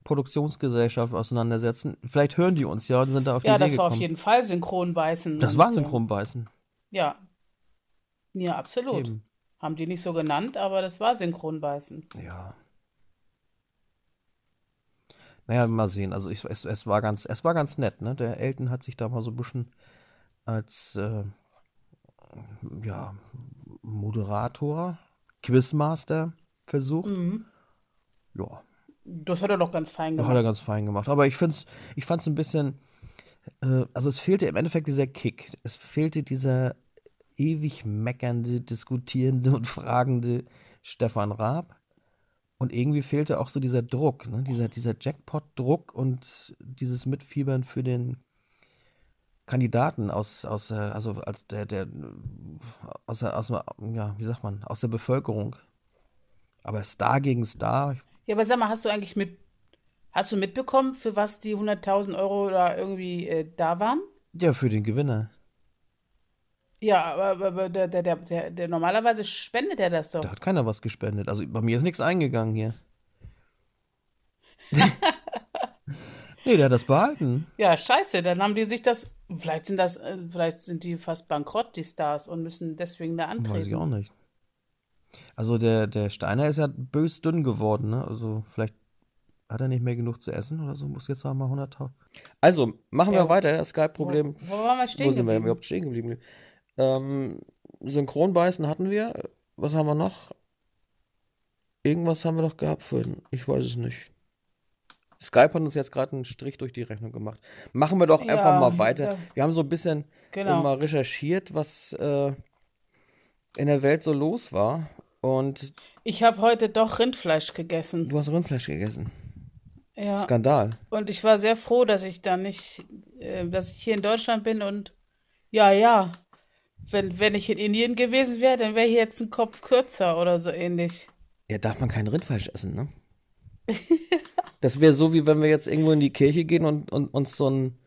Produktionsgesellschaft 0.05 1.13
auseinandersetzen. 1.13 1.97
Vielleicht 2.05 2.37
hören 2.37 2.55
die 2.55 2.65
uns 2.65 2.89
ja 2.89 3.03
und 3.03 3.13
sind 3.13 3.27
da 3.27 3.37
auf 3.37 3.43
die 3.43 3.49
Ja, 3.49 3.57
Idee 3.57 3.65
das 3.65 3.77
war 3.79 3.87
auf 3.87 3.97
jeden 3.97 4.17
Fall 4.17 4.45
Synchronbeißen. 4.45 5.41
Das 5.41 5.59
war 5.59 5.69
äh, 5.69 5.73
Synchronbeißen. 5.73 6.49
Ja. 6.91 7.17
Ja, 8.33 8.57
absolut. 8.57 9.09
Eben. 9.09 9.23
Haben 9.59 9.77
die 9.77 9.87
nicht 9.87 10.03
so 10.03 10.13
genannt, 10.13 10.57
aber 10.57 10.83
das 10.83 11.01
war 11.01 11.15
Synchronbeißen. 11.15 12.07
Ja. 12.23 12.55
Naja, 15.47 15.67
mal 15.67 15.89
sehen. 15.89 16.13
Also 16.13 16.31
ich, 16.31 16.45
es, 16.45 16.65
es 16.65 16.87
war 16.87 17.01
ganz, 17.01 17.25
es 17.25 17.43
war 17.43 17.55
ganz 17.55 17.79
nett, 17.79 18.01
ne? 18.03 18.15
Der 18.15 18.39
Elton 18.39 18.71
hat 18.71 18.83
sich 18.83 18.97
da 18.97 19.09
mal 19.09 19.23
so 19.23 19.31
ein 19.31 19.37
bisschen 19.37 19.73
als 20.45 20.95
äh, 20.97 21.25
ja, 22.85 23.15
Moderator, 23.83 24.99
Quizmaster 25.43 26.35
versucht. 26.67 27.11
Mhm. 27.11 27.47
Ja. 28.35 28.63
Das 29.05 29.43
hat 29.43 29.51
er 29.51 29.57
doch 29.57 29.71
ganz 29.71 29.89
fein 29.89 30.17
Ja, 30.17 30.23
hat 30.23 30.29
gemacht. 30.29 30.37
er 30.37 30.43
ganz 30.43 30.61
fein 30.61 30.85
gemacht. 30.87 31.09
Aber 31.09 31.27
ich 31.27 31.37
find's, 31.37 31.65
ich 31.97 32.05
fand's 32.05 32.27
ein 32.27 32.35
bisschen, 32.35 32.79
äh, 33.63 33.87
also 33.95 34.11
es 34.11 34.19
fehlte 34.19 34.47
im 34.47 34.57
Endeffekt 34.57 34.87
dieser 34.87 35.07
Kick. 35.07 35.51
Es 35.63 35.77
fehlte 35.77 36.23
dieser 36.23 36.77
ewig 37.39 37.85
meckernde, 37.85 38.61
diskutierende 38.61 39.55
und 39.55 39.67
fragende 39.67 40.45
Stefan 40.83 41.33
Raab. 41.33 41.77
Und 42.59 42.73
irgendwie 42.73 43.03
fehlte 43.03 43.39
auch 43.39 43.49
so 43.49 43.61
dieser 43.61 43.83
Druck, 43.83 44.27
ne? 44.27 44.43
dieser, 44.43 44.69
dieser 44.69 44.95
Jackpot-Druck 45.01 45.95
und 45.95 46.57
dieses 46.59 47.07
Mitfiebern 47.07 47.63
für 47.63 47.85
den 47.85 48.17
Kandidaten 49.47 50.11
aus, 50.11 50.45
aus 50.45 50.73
äh, 50.73 50.75
also 50.75 51.13
als 51.21 51.47
der, 51.47 51.67
der, 51.67 51.87
aus, 53.07 53.23
aus, 53.23 53.49
ja, 53.51 54.15
wie 54.19 54.25
sagt 54.25 54.43
man, 54.43 54.65
aus 54.65 54.81
der 54.81 54.89
Bevölkerung. 54.89 55.55
Aber 56.65 56.83
Star 56.83 57.21
gegen 57.21 57.45
Star, 57.45 57.97
Ja, 58.27 58.35
aber 58.35 58.45
sag 58.45 58.59
mal, 58.59 58.69
hast 58.69 58.85
du 58.85 58.89
eigentlich 58.89 59.15
mit, 59.15 59.39
hast 60.11 60.33
du 60.33 60.37
mitbekommen, 60.37 60.95
für 60.95 61.15
was 61.15 61.39
die 61.39 61.55
100.000 61.55 62.19
Euro 62.19 62.51
da 62.51 62.77
irgendwie 62.77 63.29
äh, 63.29 63.49
da 63.57 63.79
waren? 63.79 64.01
ja, 64.33 64.53
für 64.53 64.69
den 64.69 64.83
Gewinner. 64.83 65.31
Ja, 66.81 67.05
aber, 67.15 67.47
aber, 67.47 67.69
der, 67.69 67.89
der, 67.89 68.03
der, 68.03 68.17
der, 68.17 68.51
der 68.51 68.69
normalerweise 68.69 69.25
spendet 69.25 69.81
er 69.81 69.91
das 69.91 70.11
doch. 70.11 70.21
Da 70.21 70.31
hat 70.31 70.41
keiner 70.41 70.65
was 70.65 70.81
gespendet. 70.81 71.29
Also 71.29 71.45
bei 71.47 71.61
mir 71.61 71.77
ist 71.77 71.83
nichts 71.83 72.01
eingegangen 72.01 72.55
hier. 72.55 72.75
nee, 76.45 76.57
der 76.57 76.67
hat 76.67 76.73
das 76.73 76.85
behalten. 76.85 77.47
Ja, 77.57 77.77
scheiße, 77.77 78.23
dann 78.23 78.41
haben 78.43 78.55
die 78.55 78.65
sich 78.65 78.83
das, 78.83 79.15
vielleicht 79.39 79.67
sind 79.67 79.77
das, 79.77 79.97
äh, 79.97 80.19
vielleicht 80.31 80.63
sind 80.63 80.85
die 80.85 80.97
fast 80.97 81.29
bankrott, 81.29 81.75
die 81.77 81.85
Stars, 81.85 82.29
und 82.29 82.43
müssen 82.43 82.77
deswegen 82.77 83.17
da 83.17 83.25
Weiß 83.29 83.35
ich 83.67 83.75
antreten. 83.75 83.75
auch 83.75 83.87
nicht. 83.87 84.13
Also 85.37 85.59
der, 85.59 85.87
der 85.87 86.11
Steiner 86.11 86.49
ist 86.49 86.59
ja 86.59 86.69
bös 86.69 87.21
dünn 87.21 87.43
geworden, 87.45 87.91
ne? 87.91 88.07
Also 88.07 88.45
vielleicht 88.51 88.75
Hat 89.51 89.63
er 89.63 89.69
nicht 89.69 89.83
mehr 89.83 89.97
genug 89.97 90.21
zu 90.21 90.31
essen 90.31 90.61
oder 90.61 90.77
so? 90.77 90.87
Muss 90.87 91.09
jetzt 91.09 91.25
noch 91.25 91.33
mal 91.33 91.47
100.000. 91.49 91.89
Also, 92.43 92.75
machen 92.91 93.13
wir 93.15 93.21
Ja. 93.21 93.29
weiter. 93.31 93.57
Das 93.57 93.71
Skype-Problem. 93.71 94.35
Wo, 94.41 94.49
wo 94.59 94.65
waren 94.65 94.77
wir 94.79 94.87
stehen 94.87 95.07
Wo 95.07 95.11
sind 95.11 95.25
wir 95.27 95.33
geblieben? 95.33 95.45
überhaupt 95.47 95.65
stehen 95.65 95.85
geblieben? 95.85 96.19
Ähm, 96.79 97.41
Synchronbeißen 97.81 98.67
hatten 98.67 98.91
wir. 98.91 99.13
Was 99.57 99.75
haben 99.75 99.87
wir 99.87 99.95
noch? 99.95 100.33
Irgendwas 101.83 102.25
haben 102.25 102.37
wir 102.37 102.43
doch 102.43 102.57
gehabt 102.57 102.83
vorhin. 102.83 103.23
Ich 103.31 103.47
weiß 103.49 103.65
es 103.65 103.77
nicht. 103.77 104.11
Skype 105.21 105.53
hat 105.55 105.63
uns 105.63 105.75
jetzt 105.75 105.91
gerade 105.91 106.13
einen 106.13 106.25
Strich 106.25 106.59
durch 106.59 106.73
die 106.73 106.83
Rechnung 106.83 107.11
gemacht. 107.13 107.41
Machen 107.73 107.99
wir 107.99 108.07
doch 108.07 108.23
Ja, 108.23 108.35
einfach 108.37 108.61
mal 108.61 108.79
weiter. 108.79 109.17
Wir 109.35 109.43
haben 109.43 109.53
so 109.53 109.63
ein 109.63 109.69
bisschen 109.69 110.05
Genau. 110.31 110.63
mal 110.63 110.75
recherchiert, 110.77 111.55
was 111.55 111.93
äh, 111.95 112.33
in 113.57 113.67
der 113.67 113.83
Welt 113.83 114.03
so 114.05 114.13
los 114.13 114.53
war. 114.53 114.89
Und 115.21 115.73
Ich 116.05 116.23
habe 116.23 116.41
heute 116.41 116.69
doch 116.69 117.01
Rindfleisch 117.01 117.53
gegessen. 117.55 118.09
du 118.09 118.19
hast 118.19 118.29
Rindfleisch 118.31 118.67
gegessen. 118.67 119.11
Ja. 119.97 120.15
Skandal. 120.21 120.79
Und 120.91 121.11
ich 121.11 121.25
war 121.25 121.39
sehr 121.39 121.57
froh, 121.57 121.85
dass 121.85 122.05
ich 122.05 122.23
da 122.23 122.37
nicht, 122.37 122.85
äh, 123.19 123.45
dass 123.49 123.73
ich 123.73 123.83
hier 123.83 123.95
in 123.95 124.03
Deutschland 124.03 124.45
bin 124.45 124.63
und 124.63 124.95
ja, 125.51 125.73
ja. 125.73 126.13
Wenn, 126.91 127.19
wenn 127.21 127.35
ich 127.35 127.51
in 127.51 127.59
Indien 127.59 127.97
gewesen 127.97 128.41
wäre, 128.41 128.57
dann 128.57 128.75
wäre 128.75 128.87
hier 128.89 128.99
jetzt 128.99 129.21
ein 129.21 129.31
Kopf 129.31 129.61
kürzer 129.63 130.21
oder 130.21 130.39
so 130.39 130.51
ähnlich. 130.51 131.09
Ja, 131.51 131.59
darf 131.59 131.81
man 131.81 131.89
kein 131.91 132.07
Rindfleisch 132.07 132.49
essen, 132.49 132.75
ne? 132.75 132.89
Das 134.61 134.81
wäre 134.81 134.93
so, 134.93 135.13
wie 135.13 135.27
wenn 135.27 135.41
wir 135.41 135.49
jetzt 135.49 135.69
irgendwo 135.69 135.93
in 135.93 136.01
die 136.01 136.13
Kirche 136.13 136.45
gehen 136.45 136.65
und, 136.65 136.91
und 136.93 137.09
uns 137.15 137.37
so 137.37 137.49
ein, 137.51 137.79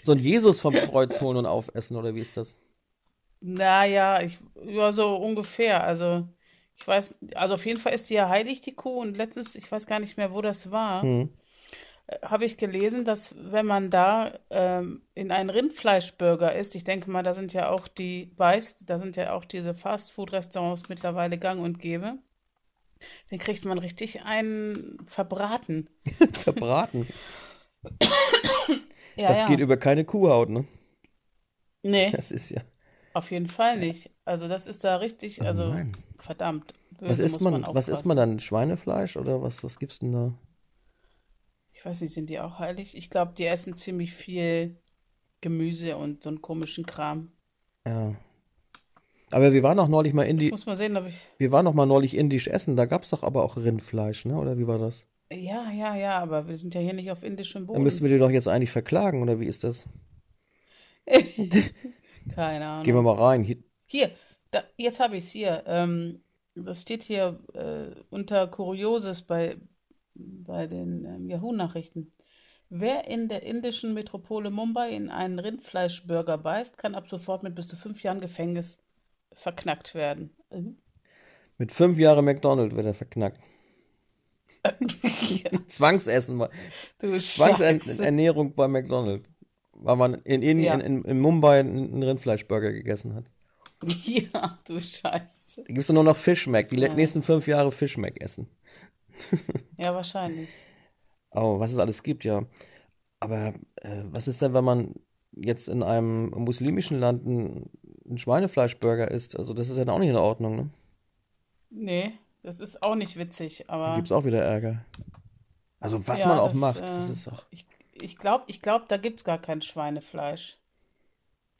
so 0.00 0.12
ein 0.12 0.18
Jesus 0.18 0.60
vom 0.60 0.80
Kreuz 0.80 1.20
holen 1.20 1.38
und 1.38 1.46
aufessen, 1.46 1.96
oder 1.96 2.14
wie 2.14 2.20
ist 2.20 2.36
das? 2.36 2.66
Naja, 3.40 4.22
ich, 4.22 4.38
ja, 4.66 4.90
so 4.92 5.16
ungefähr. 5.16 5.84
Also, 5.84 6.26
ich 6.76 6.86
weiß, 6.86 7.16
also 7.34 7.54
auf 7.54 7.66
jeden 7.66 7.78
Fall 7.80 7.92
ist 7.94 8.08
die 8.10 8.14
ja 8.14 8.28
heilig, 8.28 8.60
die 8.62 8.74
Kuh. 8.74 9.00
Und 9.00 9.16
letztens, 9.16 9.54
ich 9.54 9.70
weiß 9.70 9.86
gar 9.86 10.00
nicht 10.00 10.16
mehr, 10.16 10.32
wo 10.32 10.40
das 10.40 10.70
war, 10.70 11.02
Hm. 11.02 11.28
Habe 12.22 12.44
ich 12.44 12.58
gelesen, 12.58 13.04
dass 13.04 13.34
wenn 13.38 13.66
man 13.66 13.90
da 13.90 14.38
ähm, 14.50 15.02
in 15.14 15.30
einen 15.30 15.50
Rindfleischburger 15.50 16.54
isst, 16.54 16.74
ich 16.74 16.84
denke 16.84 17.10
mal, 17.10 17.22
da 17.22 17.32
sind 17.32 17.52
ja 17.52 17.70
auch 17.70 17.88
die, 17.88 18.32
weißt, 18.36 18.88
da 18.88 18.98
sind 18.98 19.16
ja 19.16 19.32
auch 19.32 19.44
diese 19.44 19.74
Fastfood-Restaurants 19.74 20.88
mittlerweile 20.88 21.38
gang 21.38 21.62
und 21.62 21.78
gäbe, 21.78 22.18
dann 23.30 23.38
kriegt 23.38 23.64
man 23.64 23.78
richtig 23.78 24.22
einen 24.22 24.98
verbraten. 25.06 25.86
Verbraten. 26.32 27.06
Ja, 29.16 29.28
Das 29.28 29.40
ja. 29.42 29.46
geht 29.46 29.60
über 29.60 29.76
keine 29.76 30.04
Kuhhaut, 30.04 30.48
ne? 30.48 30.66
Nee, 31.84 32.10
Das 32.10 32.32
ist 32.32 32.50
ja. 32.50 32.62
auf 33.12 33.30
jeden 33.30 33.46
Fall 33.46 33.78
nicht. 33.78 34.10
Also 34.24 34.48
das 34.48 34.66
ist 34.66 34.82
da 34.82 34.96
richtig, 34.96 35.40
Oh 35.40 35.44
also 35.44 35.68
nein. 35.68 35.96
verdammt. 36.18 36.72
Was 37.06 37.18
Böse 37.18 37.22
isst 37.22 37.32
muss 37.34 37.42
man, 37.42 37.60
man 37.60 37.74
was 37.74 37.88
isst 37.88 38.06
man 38.06 38.16
dann? 38.16 38.40
Schweinefleisch 38.40 39.16
oder 39.16 39.40
was, 39.40 39.62
was 39.62 39.78
gibt's 39.78 40.00
denn 40.00 40.12
da? 40.12 40.34
Ich 41.84 41.90
weiß 41.90 42.00
nicht, 42.00 42.14
sind 42.14 42.30
die 42.30 42.40
auch 42.40 42.58
heilig? 42.60 42.96
Ich 42.96 43.10
glaube, 43.10 43.34
die 43.36 43.44
essen 43.44 43.76
ziemlich 43.76 44.14
viel 44.14 44.78
Gemüse 45.42 45.98
und 45.98 46.22
so 46.22 46.30
einen 46.30 46.40
komischen 46.40 46.86
Kram. 46.86 47.30
Ja. 47.86 48.14
Aber 49.32 49.52
wir 49.52 49.62
waren 49.62 49.78
auch 49.78 49.88
neulich 49.88 50.14
mal 50.14 50.22
Indi 50.22 50.48
Muss 50.50 50.64
mal 50.64 50.76
sehen, 50.76 50.96
ob 50.96 51.06
ich. 51.06 51.32
wir 51.36 51.52
waren 51.52 51.66
noch 51.66 51.74
mal 51.74 51.84
neulich 51.84 52.16
indisch 52.16 52.48
essen, 52.48 52.74
da 52.76 52.86
gab's 52.86 53.10
doch 53.10 53.22
aber 53.22 53.44
auch 53.44 53.58
Rindfleisch, 53.58 54.24
ne? 54.24 54.38
Oder 54.38 54.56
wie 54.56 54.66
war 54.66 54.78
das? 54.78 55.06
Ja, 55.30 55.70
ja, 55.72 55.94
ja, 55.94 56.18
aber 56.20 56.48
wir 56.48 56.56
sind 56.56 56.72
ja 56.74 56.80
hier 56.80 56.94
nicht 56.94 57.10
auf 57.10 57.22
indischem 57.22 57.60
Dann 57.60 57.66
Boden. 57.66 57.82
müssten 57.82 58.02
wir 58.02 58.10
die 58.10 58.16
doch 58.16 58.30
jetzt 58.30 58.48
eigentlich 58.48 58.70
verklagen, 58.70 59.20
oder 59.20 59.38
wie 59.38 59.44
ist 59.44 59.62
das? 59.62 59.86
Keine 62.34 62.64
Ahnung. 62.66 62.84
Gehen 62.84 62.94
wir 62.94 63.02
mal 63.02 63.16
rein. 63.16 63.44
Hier, 63.44 63.58
Hier, 63.84 64.10
da, 64.52 64.64
jetzt 64.78 65.00
habe 65.00 65.18
ich 65.18 65.24
es 65.24 65.30
hier. 65.30 65.64
Ähm, 65.66 66.22
das 66.54 66.80
steht 66.80 67.02
hier 67.02 67.38
äh, 67.52 67.94
unter 68.08 68.46
Kurioses 68.46 69.20
bei, 69.20 69.58
bei 70.14 70.66
den 70.66 71.04
ähm, 71.04 71.28
Yahoo-Nachrichten. 71.28 72.10
Wer 72.70 73.08
in 73.08 73.28
der 73.28 73.42
indischen 73.42 73.94
Metropole 73.94 74.50
Mumbai 74.50 74.90
in 74.90 75.10
einen 75.10 75.38
Rindfleischburger 75.38 76.38
beißt, 76.38 76.78
kann 76.78 76.94
ab 76.94 77.08
sofort 77.08 77.42
mit 77.42 77.54
bis 77.54 77.68
zu 77.68 77.76
fünf 77.76 78.02
Jahren 78.02 78.20
Gefängnis 78.20 78.78
verknackt 79.32 79.94
werden. 79.94 80.30
Mhm. 80.50 80.76
mit 81.58 81.72
fünf 81.72 81.98
Jahren 81.98 82.24
McDonald's 82.24 82.74
wird 82.74 82.86
er 82.86 82.94
verknackt. 82.94 83.40
ja, 84.64 85.50
Zwangsessen, 85.66 86.38
du 87.00 87.20
Scheiße. 87.20 87.54
Zwangsernährung 87.56 88.54
bei 88.54 88.66
McDonald's. 88.68 89.28
Weil 89.72 89.96
man 89.96 90.14
in, 90.24 90.42
in, 90.42 90.60
Ja. 90.60 90.74
in, 90.74 91.02
in, 91.04 91.20
Mumbai 91.20 91.60
einen 91.60 92.02
Rindfleischburger 92.02 92.72
gegessen 92.72 93.14
hat. 93.14 93.26
Ja, 94.04 94.58
du 94.66 94.80
Scheiße. 94.80 95.62
Da 95.62 95.66
gibt 95.66 95.78
es 95.80 95.88
nur 95.90 96.04
noch 96.04 96.16
Fischmeck. 96.16 96.70
Die 96.70 96.76
Ja. 96.76 96.94
nächsten 96.94 97.22
fünf 97.22 97.46
Jahre 97.46 97.70
Fischmeck 97.72 98.22
essen. 98.22 98.48
Ja, 99.76 99.94
wahrscheinlich. 99.94 100.66
Oh, 101.32 101.58
was 101.58 101.72
es 101.72 101.78
alles 101.78 102.02
gibt, 102.02 102.24
ja. 102.24 102.44
Aber 103.20 103.54
äh, 103.76 104.04
was 104.06 104.28
ist 104.28 104.42
denn, 104.42 104.54
wenn 104.54 104.64
man 104.64 104.94
jetzt 105.32 105.68
in 105.68 105.82
einem 105.82 106.30
muslimischen 106.30 107.00
Land 107.00 107.26
einen, 107.26 107.70
einen 108.06 108.18
Schweinefleischburger 108.18 109.10
isst? 109.10 109.38
Also 109.38 109.54
das 109.54 109.70
ist 109.70 109.78
ja 109.78 109.88
auch 109.88 109.98
nicht 109.98 110.10
in 110.10 110.16
Ordnung, 110.16 110.56
ne? 110.56 110.70
Nee, 111.70 112.18
das 112.42 112.60
ist 112.60 112.82
auch 112.82 112.94
nicht 112.94 113.16
witzig, 113.16 113.68
aber 113.70 113.94
Gibt 113.94 114.06
es 114.08 114.12
auch 114.12 114.24
wieder 114.24 114.42
Ärger. 114.42 114.84
Also 115.80 116.06
was 116.08 116.20
Ja, 116.20 116.28
man 116.28 116.38
auch 116.40 116.52
das, 116.52 116.54
macht, 116.54 116.82
äh, 116.82 116.86
das 116.96 117.10
ist 117.10 117.28
auch. 117.28 117.44
ich, 117.50 117.66
ich 117.92 118.16
glaube, 118.16 118.44
ich 118.48 118.60
glaub, 118.60 118.88
da 118.88 118.96
gibt 118.96 119.20
es 119.20 119.24
gar 119.24 119.38
kein 119.40 119.62
Schweinefleisch. 119.62 120.58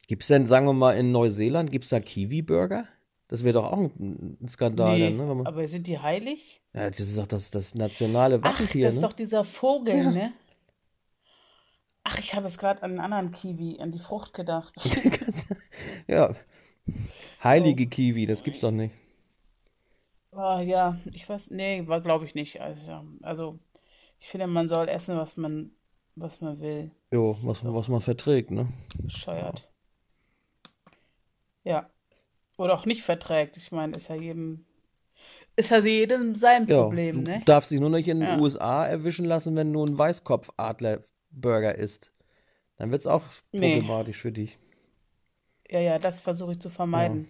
Gibt 0.07 0.23
es 0.23 0.29
denn, 0.29 0.47
sagen 0.47 0.65
wir 0.65 0.73
mal, 0.73 0.97
in 0.97 1.11
Neuseeland, 1.11 1.71
gibt 1.71 1.83
es 1.83 1.89
da 1.91 1.99
Kiwi-Burger? 1.99 2.87
Das 3.27 3.43
wäre 3.43 3.53
doch 3.53 3.71
auch 3.71 3.77
ein, 3.77 4.37
Skandal, 4.47 4.97
Nee, 4.99 5.05
dann, 5.05 5.17
ne? 5.17 5.29
Wenn 5.29 5.37
man, 5.37 5.47
aber 5.47 5.67
sind 5.67 5.87
die 5.87 5.97
heilig? 5.99 6.61
ja, 6.73 6.89
das 6.89 6.99
ist 6.99 7.17
doch 7.17 7.25
das, 7.27 7.49
das 7.51 7.73
nationale 7.75 8.39
Ach, 8.41 8.51
Wappentier, 8.51 8.85
das 8.87 8.95
ist 8.95 9.01
ne? 9.01 9.07
doch 9.07 9.13
dieser 9.13 9.43
Vogel, 9.43 10.11
ne? 10.11 10.33
Ach, 12.03 12.19
ich 12.19 12.35
habe 12.35 12.45
jetzt 12.45 12.59
gerade 12.59 12.83
an 12.83 12.91
einen 12.91 12.99
anderen 12.99 13.31
Kiwi, 13.31 13.79
an 13.81 13.91
die 13.91 13.99
Frucht 13.99 14.33
gedacht. 14.33 14.75
ja. 16.07 16.29
Oh. 16.29 16.35
Heilige 17.43 17.87
Kiwi, 17.87 18.27
das 18.27 18.43
gibt's 18.43 18.61
doch 18.61 18.71
nicht. 18.71 18.93
Ah, 20.31 20.61
ja, 20.61 20.99
ich 21.13 21.27
weiß, 21.27 21.51
nee, 21.51 21.87
war 21.87 22.01
glaube 22.01 22.25
ich 22.25 22.35
nicht. 22.35 22.61
Also, 22.61 23.05
also, 23.21 23.57
ich 24.19 24.27
finde, 24.27 24.47
man 24.47 24.67
soll 24.67 24.87
essen, 24.89 25.17
was 25.17 25.37
man, 25.37 25.71
was 26.15 26.41
man 26.41 26.59
will. 26.59 26.91
Jo, 27.11 27.29
Das 27.29 27.39
ist 27.39 27.47
was, 27.47 27.61
doch- 27.61 27.73
was 27.73 27.87
man 27.87 28.01
verträgt, 28.01 28.51
ne? 28.51 28.67
Bescheuert. 28.99 29.67
Ja. 31.63 31.89
Oder 32.57 32.73
auch 32.73 32.85
nicht 32.85 33.03
verträgt. 33.03 33.57
Ich 33.57 33.71
meine, 33.71 33.95
ist 33.97 34.07
ja 34.09 34.15
jedem, 34.15 34.65
ist 35.55 35.71
ja 35.71 35.77
jedem 35.79 36.35
sein 36.35 36.67
Ja, 36.67 36.83
Problem, 36.83 37.23
du 37.25 37.31
ne? 37.31 37.41
darfst 37.45 37.71
dich 37.71 37.79
nur 37.79 37.89
nicht 37.89 38.07
in 38.07 38.19
den 38.19 38.29
Ja. 38.29 38.39
USA 38.39 38.85
erwischen 38.85 39.25
lassen, 39.25 39.55
wenn 39.55 39.71
du 39.73 39.83
einen 39.85 39.97
Weißkopfadler-Burger 39.97 41.75
isst. 41.75 42.11
Dann 42.77 42.91
wird's 42.91 43.07
auch 43.07 43.23
Nee. 43.51 43.75
problematisch 43.77 44.17
für 44.17 44.31
dich. 44.31 44.57
Ja, 45.69 45.79
ja, 45.79 45.99
das 45.99 46.21
versuche 46.21 46.53
ich 46.53 46.59
zu 46.59 46.69
vermeiden. 46.69 47.29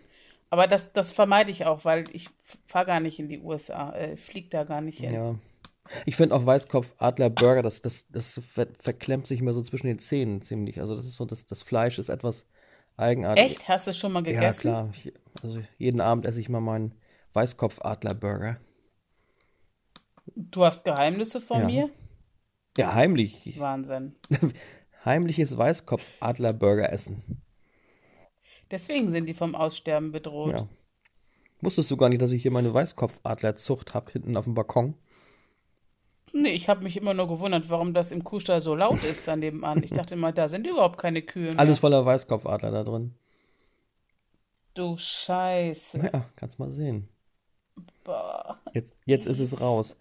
Aber 0.50 0.68
das, 0.68 0.94
das 0.94 1.12
vermeide 1.12 1.52
ich 1.52 1.66
auch, 1.66 1.86
weil 1.86 2.06
ich 2.14 2.30
fahre 2.68 2.86
gar 2.86 3.00
nicht 3.00 3.20
in 3.20 3.30
die 3.30 3.40
USA, 3.40 3.94
äh, 3.94 4.18
fliege 4.18 4.50
da 4.50 4.64
gar 4.64 4.82
nicht 4.82 5.00
hin. 5.00 5.12
Ja. 5.12 5.36
Ich 6.06 6.16
finde 6.16 6.36
auch 6.36 6.46
Weißkopfadler-Burger, 6.46 7.62
das, 7.62 7.82
das, 7.82 8.06
das 8.10 8.40
ver 8.44 8.68
verklemmt 8.80 9.28
sich 9.28 9.40
immer 9.40 9.54
so 9.54 9.62
zwischen 9.62 9.88
den 9.88 10.00
Zähnen 10.00 10.42
ziemlich. 10.42 10.80
Also 10.80 10.96
das 10.96 11.06
ist 11.06 11.16
so, 11.16 11.26
das, 11.26 11.46
das 11.46 11.62
Fleisch 11.62 12.00
ist 12.00 12.10
etwas 12.10 12.46
eigenartig. 12.98 13.44
Echt? 13.46 13.68
Hast 13.68 13.88
du 13.88 13.92
es 13.92 13.98
schon 13.98 14.12
mal 14.12 14.26
Ja, 14.26 14.34
gegessen? 14.34 14.62
klar. 14.62 14.90
Ich, 14.94 15.14
also 15.42 15.62
jeden 15.78 16.02
Abend 16.02 16.26
esse 16.26 16.40
ich 16.40 16.50
mal 16.50 16.62
meinen 16.62 16.94
Weißkopfadler-Burger. 17.34 18.58
Du 20.36 20.64
hast 20.66 20.84
Geheimnisse 20.86 21.40
von 21.42 21.62
Ja. 21.62 21.68
mir? 21.68 21.90
Ja, 22.78 22.94
heimlich. 22.94 23.58
Wahnsinn. 23.60 24.16
Heimliches 25.06 25.58
Weißkopfadler-Burger 25.58 26.92
essen. 26.92 27.42
Deswegen 28.72 29.12
sind 29.12 29.28
die 29.28 29.34
vom 29.34 29.54
Aussterben 29.56 30.12
bedroht. 30.12 30.54
Ja. 30.56 30.68
Wusstest 31.62 31.90
du 31.92 31.98
gar 31.98 32.10
nicht, 32.10 32.22
dass 32.22 32.32
ich 32.32 32.42
hier 32.42 32.52
meine 32.52 32.74
Weißkopfadlerzucht 32.74 33.94
habe, 33.94 34.12
hinten 34.12 34.36
auf 34.36 34.46
dem 34.46 34.56
Balkon? 34.56 34.96
Nee, 36.34 36.50
ich 36.52 36.68
habe 36.68 36.84
mich 36.84 36.98
immer 36.98 37.14
nur 37.14 37.28
gewundert, 37.28 37.70
warum 37.70 37.94
das 37.94 38.12
im 38.12 38.24
Kuhstall 38.24 38.60
so 38.60 38.76
laut 38.76 39.04
ist 39.04 39.28
da 39.28 39.36
nebenan. 39.36 39.82
Ich 39.84 39.92
dachte 39.92 40.16
immer, 40.16 40.32
da 40.34 40.48
sind 40.48 40.68
überhaupt 40.68 40.98
keine 40.98 41.22
Kühe 41.22 41.50
mehr. 41.52 41.60
Alles 41.60 41.80
voller 41.80 42.06
Weißkopfadler 42.06 42.72
da 42.72 42.84
drin. 42.84 43.16
Du 44.74 44.98
Scheiße. 44.98 46.10
Ja, 46.12 46.26
kannst 46.36 46.60
mal 46.60 46.70
sehen. 46.72 47.08
Boah. 48.04 48.60
Jetzt, 48.74 48.98
jetzt 49.06 49.28
ist 49.28 49.40
es 49.40 49.62
raus. 49.62 49.96